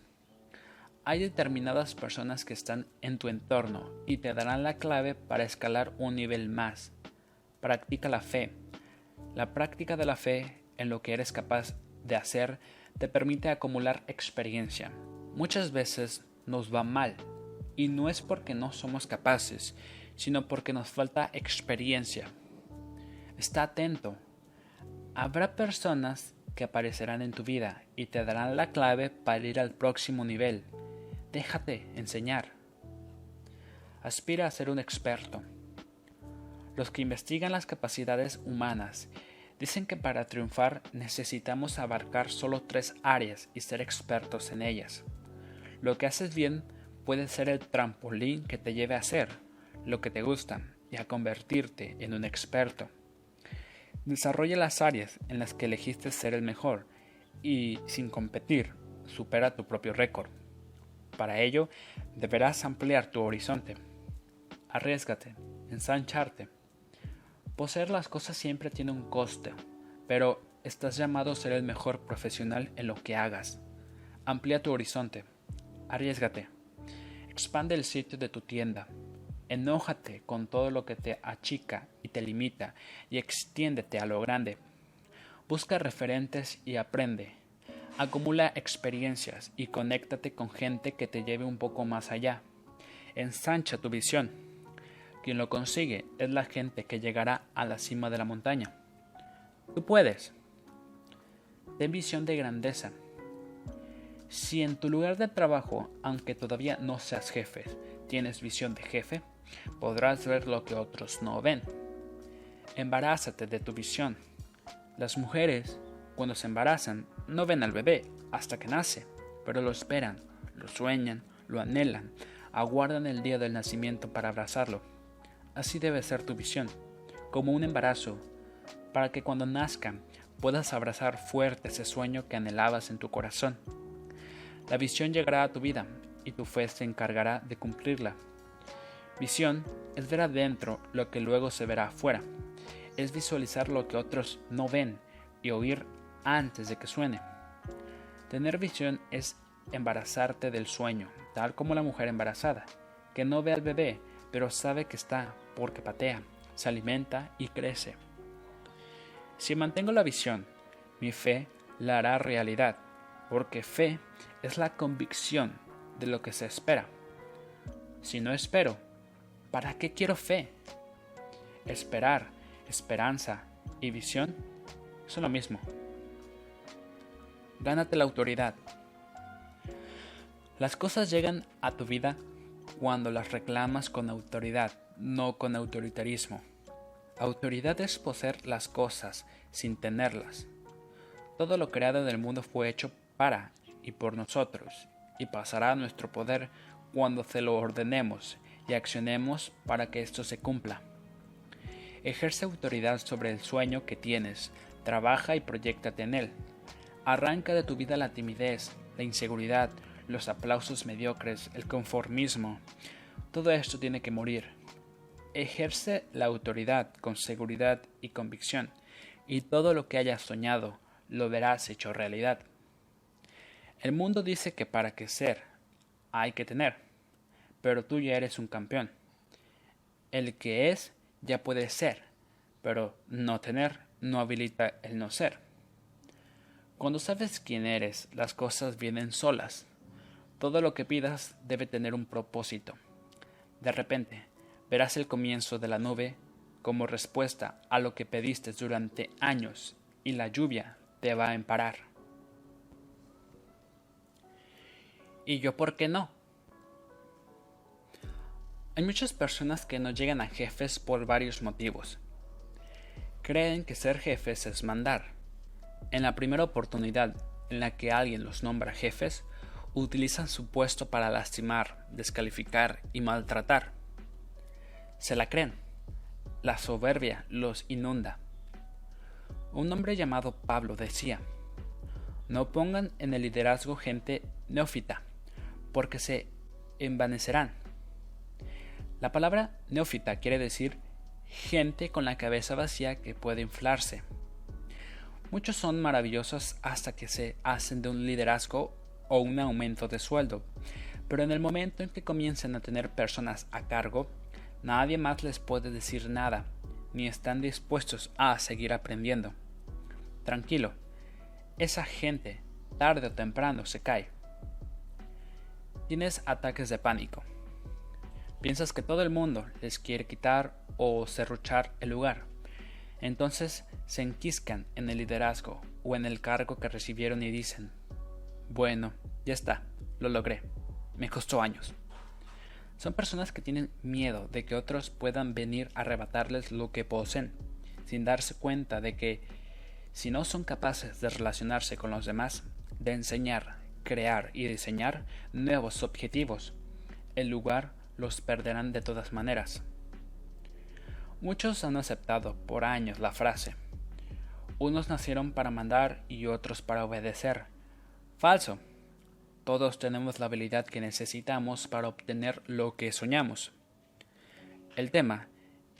Hay 1.04 1.20
determinadas 1.20 1.96
personas 1.96 2.46
que 2.46 2.54
están 2.54 2.86
en 3.02 3.18
tu 3.18 3.28
entorno 3.28 3.90
y 4.06 4.18
te 4.18 4.34
darán 4.36 4.62
la 4.62 4.78
clave 4.78 5.16
para 5.16 5.44
escalar 5.44 5.94
un 5.98 6.16
nivel 6.16 6.48
más. 6.48 6.94
Practica 7.60 8.10
la 8.10 8.22
fe. 8.22 8.54
La 9.34 9.54
práctica 9.56 9.98
de 9.98 10.06
la 10.06 10.16
fe 10.16 10.62
en 10.78 10.90
lo 10.90 11.02
que 11.02 11.13
eres 11.13 11.32
capaz 11.32 11.74
de 12.06 12.16
hacer 12.16 12.60
te 13.00 13.08
permite 13.08 13.50
acumular 13.50 14.04
experiencia. 14.08 14.92
Muchas 15.36 15.72
veces 15.72 16.24
nos 16.46 16.74
va 16.74 16.84
mal 16.84 17.18
y 17.75 17.88
no 17.88 18.10
es 18.10 18.22
porque 18.22 18.53
no 18.53 18.72
somos 18.72 19.08
capaces, 19.08 19.75
sino 20.15 20.48
porque 20.48 20.74
nos 20.74 20.89
falta 20.89 21.30
experiencia. 21.34 22.27
Está 23.38 23.63
atento. 23.63 24.15
Habrá 25.15 25.56
personas 25.56 26.36
que 26.56 26.63
aparecerán 26.63 27.22
en 27.22 27.32
tu 27.32 27.44
vida 27.44 27.84
y 27.96 28.08
te 28.08 28.24
darán 28.24 28.56
la 28.56 28.72
clave 28.72 29.10
para 29.10 29.46
ir 29.46 29.60
al 29.60 29.72
próximo 29.72 30.24
nivel. 30.25 30.63
Déjate 31.32 31.88
enseñar. 31.96 32.51
Aspira 34.01 34.46
a 34.46 34.51
ser 34.51 34.70
un 34.70 34.80
experto. 34.80 35.42
Los 36.75 36.92
que 36.92 37.01
investigan 37.01 37.51
las 37.51 37.65
capacidades 37.65 38.39
humanas 38.46 39.10
Dicen 39.63 39.86
que 39.86 39.96
para 39.96 40.25
triunfar 40.25 40.82
necesitamos 40.92 41.80
abarcar 41.80 42.30
solo 42.30 42.63
tres 42.63 42.96
áreas 43.01 43.48
y 43.53 43.62
ser 43.62 43.80
expertos 43.80 44.51
en 44.51 44.62
ellas. 44.62 45.06
Lo 45.82 45.98
que 45.98 46.06
haces 46.06 46.36
bien 46.36 46.63
puede 47.06 47.28
ser 47.28 47.50
el 47.50 47.60
trampolín 47.60 48.46
que 48.46 48.58
te 48.58 48.74
lleve 48.74 48.96
a 48.96 49.00
hacer 49.00 49.30
lo 49.86 50.02
que 50.02 50.10
te 50.10 50.22
gusta 50.22 50.62
y 50.90 50.98
a 50.98 51.06
convertirte 51.06 51.98
en 52.00 52.14
un 52.14 52.24
experto. 52.24 52.90
Desarrolla 54.06 54.58
las 54.58 54.82
áreas 54.82 55.20
en 55.28 55.40
las 55.40 55.54
que 55.54 55.66
elegiste 55.66 56.12
ser 56.12 56.34
el 56.34 56.42
mejor 56.42 56.88
y, 57.42 57.80
sin 57.88 58.10
competir, 58.10 58.74
supera 59.06 59.56
tu 59.56 59.66
propio 59.66 59.94
récord. 59.94 60.30
Para 61.18 61.42
ello, 61.42 61.70
deberás 62.16 62.66
ampliar 62.66 63.08
tu 63.08 63.22
horizonte. 63.22 63.76
Arriesgate, 64.70 65.36
ensancharte 65.70 66.50
Poseer 67.56 67.92
las 67.92 68.10
cosas 68.10 68.36
siempre 68.36 68.72
tiene 68.72 68.92
un 68.92 69.10
coste, 69.12 69.54
pero 70.08 70.42
estás 70.64 70.98
llamado 70.98 71.32
a 71.32 71.36
ser 71.36 71.52
el 71.52 71.62
mejor 71.62 72.00
profesional 72.00 72.72
en 72.76 72.88
lo 72.88 72.96
que 72.96 73.16
hagas. 73.16 73.60
Amplía 74.26 74.64
tu 74.64 74.72
horizonte. 74.72 75.24
Arriesgate. 75.88 76.48
Expande 77.34 77.75
el 77.75 77.84
sitio 77.84 78.18
de 78.18 78.30
tu 78.30 78.40
tienda. 78.42 78.88
Enójate 79.50 80.22
con 80.25 80.48
todo 80.48 80.72
lo 80.72 80.86
que 80.86 80.96
te 80.96 81.20
achica 81.22 81.88
y 82.02 82.08
te 82.08 82.22
limita 82.22 82.74
y 83.10 83.18
extiéndete 83.18 84.00
a 84.00 84.06
lo 84.06 84.22
grande. 84.22 84.58
Busca 85.50 85.78
referentes 85.78 86.62
y 86.63 86.78
aprende. 86.78 87.34
Acumula 87.98 88.54
experiencias 88.56 89.52
y 89.58 89.68
conéctate 89.68 90.34
con 90.34 90.50
gente 90.50 90.94
que 90.94 91.08
te 91.08 91.24
lleve 91.24 91.44
un 91.44 91.58
poco 91.58 91.84
más 91.84 92.12
allá. 92.12 92.42
Ensancha 93.16 93.78
tu 93.78 93.90
visión 93.90 94.54
quien 95.24 95.38
lo 95.38 95.50
consigue 95.50 96.06
es 96.20 96.30
la 96.30 96.44
gente 96.44 96.84
que 96.84 97.00
llegará 97.00 97.44
a 97.56 97.66
la 97.66 97.80
cima 97.80 98.10
de 98.10 98.18
la 98.18 98.25
montaña. 98.25 98.75
Tú 99.74 99.86
puedes. 99.86 100.34
Ten 101.80 101.92
visión 101.92 102.25
de 102.25 102.36
grandeza. 102.36 102.92
Si 104.34 104.63
en 104.63 104.78
tu 104.78 104.90
lugar 104.90 105.16
de 105.18 105.28
trabajo, 105.28 105.92
aunque 106.02 106.34
todavía 106.34 106.80
no 106.82 106.98
seas 106.98 107.30
jefe, 107.30 107.66
tienes 108.08 108.42
visión 108.42 108.74
de 108.74 108.82
jefe, 108.82 109.22
podrás 109.80 110.25
ver 110.25 110.48
lo 110.48 110.66
que 110.66 110.74
otros 110.74 111.22
no 111.22 111.40
ven. 111.40 111.62
Embarázate 112.75 113.46
de 113.46 113.60
tu 113.60 113.74
visión. 113.74 114.18
Las 114.98 115.20
mujeres, 115.20 115.78
cuando 116.16 116.34
se 116.34 116.48
embarazan, 116.48 117.06
no 117.28 117.46
ven 117.46 117.62
al 117.62 117.74
bebé 117.74 118.06
hasta 118.32 118.58
que 118.58 118.68
nace, 118.68 119.06
pero 119.46 119.62
lo 119.62 119.70
esperan, 119.70 120.18
lo 120.56 120.68
sueñan, 120.68 121.22
lo 121.48 121.62
anhelan, 121.62 122.12
aguardan 122.54 123.06
el 123.06 123.22
día 123.22 123.38
del 123.38 123.54
nacimiento 123.54 124.13
para 124.13 124.30
abrazarlo 124.30 124.82
Así 125.54 125.78
debe 125.78 126.02
ser 126.02 126.24
tu 126.24 126.34
visión, 126.34 126.70
como 127.30 127.52
un 127.52 127.63
embarazo, 127.63 128.18
para 128.94 129.12
que 129.12 129.22
cuando 129.22 129.46
nazca 129.46 129.94
puedas 130.42 130.74
abrazar 130.74 131.20
fuerte 131.20 131.68
ese 131.68 131.86
sueño 131.86 132.28
que 132.28 132.36
anhelabas 132.36 132.90
en 132.90 132.98
tu 132.98 133.12
corazón. 133.12 133.60
La 134.70 134.77
visión 134.77 135.13
llegará 135.13 135.43
a 135.43 135.51
tu 135.51 135.60
vida 135.60 135.86
y 136.24 136.32
tu 136.32 136.46
fe 136.46 136.67
se 136.67 136.84
encargará 136.84 137.39
de 137.39 137.58
cumplirla. 137.58 138.15
Visión 139.20 139.63
es 139.96 140.10
ver 140.10 140.22
adentro 140.22 140.79
lo 140.93 141.12
que 141.12 141.20
luego 141.20 141.51
se 141.51 141.65
verá 141.65 141.88
afuera. 141.88 142.22
Es 142.98 143.12
visualizar 143.12 143.70
lo 143.70 143.88
que 143.88 143.98
otros 143.98 144.39
no 144.50 144.67
ven 144.67 144.98
y 145.41 145.51
oír 145.51 145.86
antes 146.24 146.70
de 146.70 146.77
que 146.77 146.88
suene. 146.88 147.22
Tener 148.29 148.58
visión 148.58 149.00
es 149.12 149.36
embarazarte 149.72 150.50
del 150.50 150.67
sueño, 150.67 151.10
tal 151.36 151.53
como 151.55 151.75
la 151.75 151.84
mujer 151.84 152.08
embarazada, 152.08 152.65
que 153.13 153.25
no 153.25 153.43
ve 153.43 153.53
al 153.53 153.62
bebé, 153.62 154.00
pero 154.32 154.50
sabe 154.50 154.86
que 154.86 154.96
está 154.96 155.34
porque 155.55 155.82
patea, 155.82 156.24
se 156.55 156.70
alimenta 156.70 157.32
y 157.38 157.50
crece. 157.50 157.96
Si 159.38 159.55
mantengo 159.55 159.91
la 159.91 160.03
visión, 160.03 160.46
mi 161.00 161.12
fe 161.12 161.48
la 161.79 162.00
hará 162.00 162.17
realidad, 162.17 162.77
porque 163.30 163.63
fe 163.63 164.00
es 164.42 164.58
la 164.58 164.75
convicción 164.75 165.53
de 166.00 166.08
lo 166.08 166.22
que 166.22 166.34
se 166.34 166.46
espera. 166.46 166.86
Si 168.01 168.20
no 168.20 168.34
espero, 168.34 168.77
¿para 169.51 169.77
qué 169.77 169.94
quiero 169.94 170.15
fe? 170.15 170.51
Esperar, 171.65 172.27
esperanza 172.68 173.44
y 173.80 173.92
visión 173.92 174.36
son 175.08 175.24
lo 175.24 175.30
mismo. 175.30 175.60
Gánate 177.60 177.96
la 177.96 178.03
autoridad. 178.03 178.56
Las 180.60 180.75
cosas 180.75 181.10
llegan 181.10 181.46
a 181.62 181.72
tu 181.72 181.86
vida 181.86 182.18
cuando 182.80 183.12
las 183.12 183.32
reclamas 183.32 183.89
con 183.89 184.10
autoridad, 184.10 184.72
no 184.98 185.38
con 185.38 185.56
autoritarismo. 185.56 186.42
Autoridad 187.18 187.80
es 187.80 188.00
poseer 188.00 188.46
las 188.46 188.68
cosas 188.68 189.25
sin 189.51 189.77
tenerlas. 189.77 190.48
Todo 191.38 191.58
lo 191.58 191.72
creado 191.72 192.01
en 192.01 192.10
el 192.10 192.18
mundo 192.18 192.44
fue 192.44 192.70
hecho 192.70 192.92
para 193.17 193.51
y 193.82 193.91
por 193.91 194.15
nosotros, 194.15 194.88
y 195.20 195.25
pasará 195.25 195.72
a 195.72 195.75
nuestro 195.75 196.12
poder 196.12 196.50
cuando 196.93 197.24
se 197.24 197.41
lo 197.41 197.55
ordenemos 197.55 198.38
y 198.67 198.74
accionemos 198.74 199.51
para 199.65 199.89
que 199.89 200.01
esto 200.01 200.24
se 200.24 200.38
cumpla. 200.38 200.82
Ejerce 202.03 202.46
autoridad 202.46 203.00
sobre 203.00 203.32
el 203.32 203.39
sueño 203.39 203.86
que 203.86 203.96
tienes, 203.96 204.51
trabaja 204.84 205.36
y 205.36 205.39
proyectate 205.39 206.03
en 206.03 206.13
él. 206.13 206.32
Arranca 207.05 207.53
de 207.53 207.63
tu 207.63 207.75
vida 207.75 207.98
la 207.98 208.13
timidez, 208.13 208.72
la 208.98 209.03
inseguridad, 209.03 209.70
los 210.08 210.27
aplausos 210.27 210.86
mediocres, 210.86 211.50
el 211.53 211.65
conformismo. 211.65 212.60
Todo 213.32 213.51
esto 213.51 213.79
tiene 213.79 214.01
que 214.01 214.12
morir. 214.12 214.50
Ejerce 215.34 216.05
la 216.13 216.25
autoridad 216.25 216.93
con 217.01 217.15
seguridad 217.15 217.82
y 218.01 218.10
convicción, 218.10 218.70
y 219.27 219.41
todo 219.41 219.74
lo 219.74 219.88
que 219.88 219.98
hayas 219.98 220.22
soñado 220.22 220.77
lo 221.10 221.29
verás 221.29 221.70
hecho 221.70 221.93
realidad. 221.93 222.39
El 223.84 223.92
mundo 223.92 224.24
dice 224.24 224.54
que 224.54 224.66
para 224.66 224.96
que 224.96 225.10
ser 225.10 225.44
hay 226.13 226.32
que 226.32 226.46
tener, 226.46 226.78
pero 227.62 227.84
tú 227.84 228.00
ya 228.00 228.16
eres 228.16 228.40
un 228.40 228.48
campeón. 228.48 228.90
El 230.10 230.36
que 230.36 230.70
es 230.70 230.94
ya 231.22 231.44
puede 231.44 231.68
ser, 231.68 232.02
pero 232.62 232.96
no 233.10 233.42
tener 233.42 233.80
no 234.00 234.22
habilita 234.22 234.75
el 234.84 234.98
no 234.98 235.10
ser. 235.10 235.40
Cuando 236.78 236.98
sabes 236.98 237.42
quién 237.42 237.66
eres, 237.66 238.08
las 238.13 238.34
cosas 238.34 238.78
vienen 238.78 239.12
solas. 239.12 239.66
Todo 240.40 240.62
lo 240.62 240.74
que 240.74 240.86
pidas 240.86 241.36
debe 241.46 241.66
tener 241.66 241.94
un 241.94 242.06
propósito. 242.06 242.75
De 243.60 243.74
repente, 243.74 244.24
verás 244.70 244.96
el 244.96 245.08
comienzo 245.08 245.60
de 245.60 245.68
la 245.68 245.78
nube 245.78 246.16
como 246.62 246.88
respuesta 246.88 247.62
a 247.70 247.80
lo 247.80 247.96
que 247.96 248.06
pediste 248.06 248.54
durante 248.54 249.10
años 249.20 249.75
y 250.06 250.13
la 250.13 250.30
lluvia 250.30 250.78
te 251.02 251.16
va 251.16 251.32
a 251.32 251.34
emparar. 251.34 251.93
¿Y 255.25 255.39
yo 255.39 255.56
por 255.56 255.77
qué 255.77 255.88
no? 255.88 256.10
Hay 258.75 258.84
muchas 258.84 259.13
personas 259.13 259.65
que 259.65 259.80
no 259.80 259.92
llegan 259.92 260.20
a 260.20 260.27
jefes 260.27 260.80
por 260.80 261.06
varios 261.06 261.42
motivos. 261.42 261.98
Creen 263.22 263.63
que 263.63 263.75
ser 263.75 264.00
jefes 264.00 264.46
es 264.48 264.63
mandar. 264.63 265.13
En 265.92 266.01
la 266.01 266.15
primera 266.15 266.44
oportunidad 266.44 267.15
en 267.50 267.62
la 267.62 267.77
que 267.77 267.92
alguien 267.94 268.25
los 268.25 268.44
nombra 268.44 268.74
jefes, 268.74 269.24
utilizan 269.74 270.27
su 270.27 270.48
puesto 270.48 270.89
para 270.89 271.10
lastimar, 271.10 271.88
descalificar 271.92 272.82
y 272.92 273.00
maltratar. 273.00 273.72
Se 274.98 275.15
la 275.15 275.30
creen. 275.30 275.53
La 276.42 276.58
soberbia 276.58 277.24
los 277.30 277.63
inunda. 277.70 278.18
Un 279.53 279.72
hombre 279.72 279.96
llamado 279.96 280.34
Pablo 280.34 280.75
decía, 280.75 281.22
no 282.27 282.51
pongan 282.51 282.92
en 283.00 283.13
el 283.13 283.22
liderazgo 283.22 283.77
gente 283.77 284.22
neófita 284.50 285.03
porque 285.74 286.00
se 286.00 286.27
envanecerán. 286.80 287.51
La 289.02 289.12
palabra 289.12 289.60
neófita 289.69 290.21
quiere 290.21 290.39
decir 290.39 290.78
gente 291.26 291.89
con 291.89 292.06
la 292.06 292.17
cabeza 292.17 292.56
vacía 292.56 293.02
que 293.02 293.15
puede 293.15 293.41
inflarse. 293.41 294.04
Muchos 295.32 295.56
son 295.56 295.82
maravillosos 295.82 296.56
hasta 296.62 296.95
que 296.95 297.08
se 297.08 297.36
hacen 297.43 297.82
de 297.82 297.89
un 297.89 298.06
liderazgo 298.06 298.78
o 299.10 299.19
un 299.19 299.39
aumento 299.39 299.88
de 299.88 300.00
sueldo, 300.00 300.43
pero 301.08 301.24
en 301.24 301.32
el 301.32 301.39
momento 301.39 301.84
en 301.84 301.89
que 301.89 302.04
comiencen 302.04 302.56
a 302.56 302.60
tener 302.60 302.91
personas 302.91 303.48
a 303.52 303.67
cargo, 303.67 304.10
nadie 304.62 304.98
más 304.98 305.24
les 305.24 305.39
puede 305.39 305.71
decir 305.71 306.10
nada, 306.10 306.45
ni 306.93 307.08
están 307.08 307.41
dispuestos 307.41 308.12
a 308.17 308.38
seguir 308.39 308.74
aprendiendo. 308.74 309.34
Tranquilo, 310.24 310.74
esa 311.58 311.84
gente 311.84 312.41
tarde 312.78 313.08
o 313.08 313.12
temprano 313.12 313.65
se 313.65 313.82
cae. 313.82 314.10
Tienes 315.93 316.23
ataques 316.25 316.69
de 316.69 316.79
pánico. 316.79 317.21
Piensas 318.41 318.73
que 318.73 318.82
todo 318.82 319.03
el 319.03 319.12
mundo 319.12 319.45
les 319.62 319.77
quiere 319.77 320.08
quitar 320.08 320.58
o 320.75 321.06
serruchar 321.06 321.75
el 321.82 321.89
lugar. 321.89 322.23
Entonces 322.99 323.63
se 323.86 324.01
enquiscan 324.01 324.65
en 324.73 324.89
el 324.89 324.97
liderazgo 324.97 325.62
o 325.84 325.95
en 325.95 326.08
el 326.08 326.19
cargo 326.19 326.58
que 326.58 326.67
recibieron 326.67 327.21
y 327.21 327.29
dicen, 327.29 327.69
bueno, 328.49 328.91
ya 329.23 329.36
está, 329.36 329.67
lo 329.99 330.10
logré. 330.10 330.41
Me 330.97 331.10
costó 331.10 331.43
años. 331.43 331.75
Son 332.77 332.93
personas 332.93 333.32
que 333.32 333.43
tienen 333.43 333.69
miedo 333.84 334.27
de 334.32 334.45
que 334.45 334.56
otros 334.56 334.89
puedan 334.89 335.36
venir 335.36 335.69
a 335.75 335.82
arrebatarles 335.82 336.51
lo 336.51 336.71
que 336.71 336.86
poseen, 336.86 337.34
sin 337.86 338.03
darse 338.03 338.34
cuenta 338.34 338.82
de 338.82 338.97
que 338.97 339.21
si 339.91 340.10
no 340.10 340.25
son 340.25 340.43
capaces 340.43 341.01
de 341.01 341.10
relacionarse 341.10 341.77
con 341.77 341.91
los 341.91 342.08
demás, 342.08 342.41
de 342.79 342.93
enseñar, 342.93 343.62
crear 343.84 344.30
y 344.34 344.48
diseñar 344.48 345.06
nuevos 345.32 345.84
objetivos. 345.84 346.54
El 347.15 347.30
lugar 347.30 347.74
los 347.98 348.22
perderán 348.22 348.72
de 348.72 348.82
todas 348.82 349.13
maneras. 349.13 349.63
Muchos 351.22 351.63
han 351.63 351.78
aceptado 351.78 352.36
por 352.48 352.65
años 352.65 353.00
la 353.00 353.12
frase. 353.12 353.56
Unos 354.60 354.89
nacieron 354.89 355.32
para 355.32 355.52
mandar 355.52 356.04
y 356.08 356.26
otros 356.26 356.62
para 356.62 356.86
obedecer. 356.86 357.46
Falso. 358.17 358.60
Todos 359.43 359.78
tenemos 359.78 360.19
la 360.19 360.28
habilidad 360.28 360.65
que 360.65 360.80
necesitamos 360.80 361.67
para 361.67 361.89
obtener 361.89 362.41
lo 362.48 362.76
que 362.76 362.91
soñamos. 362.91 363.52
El 364.76 364.89
tema 364.89 365.28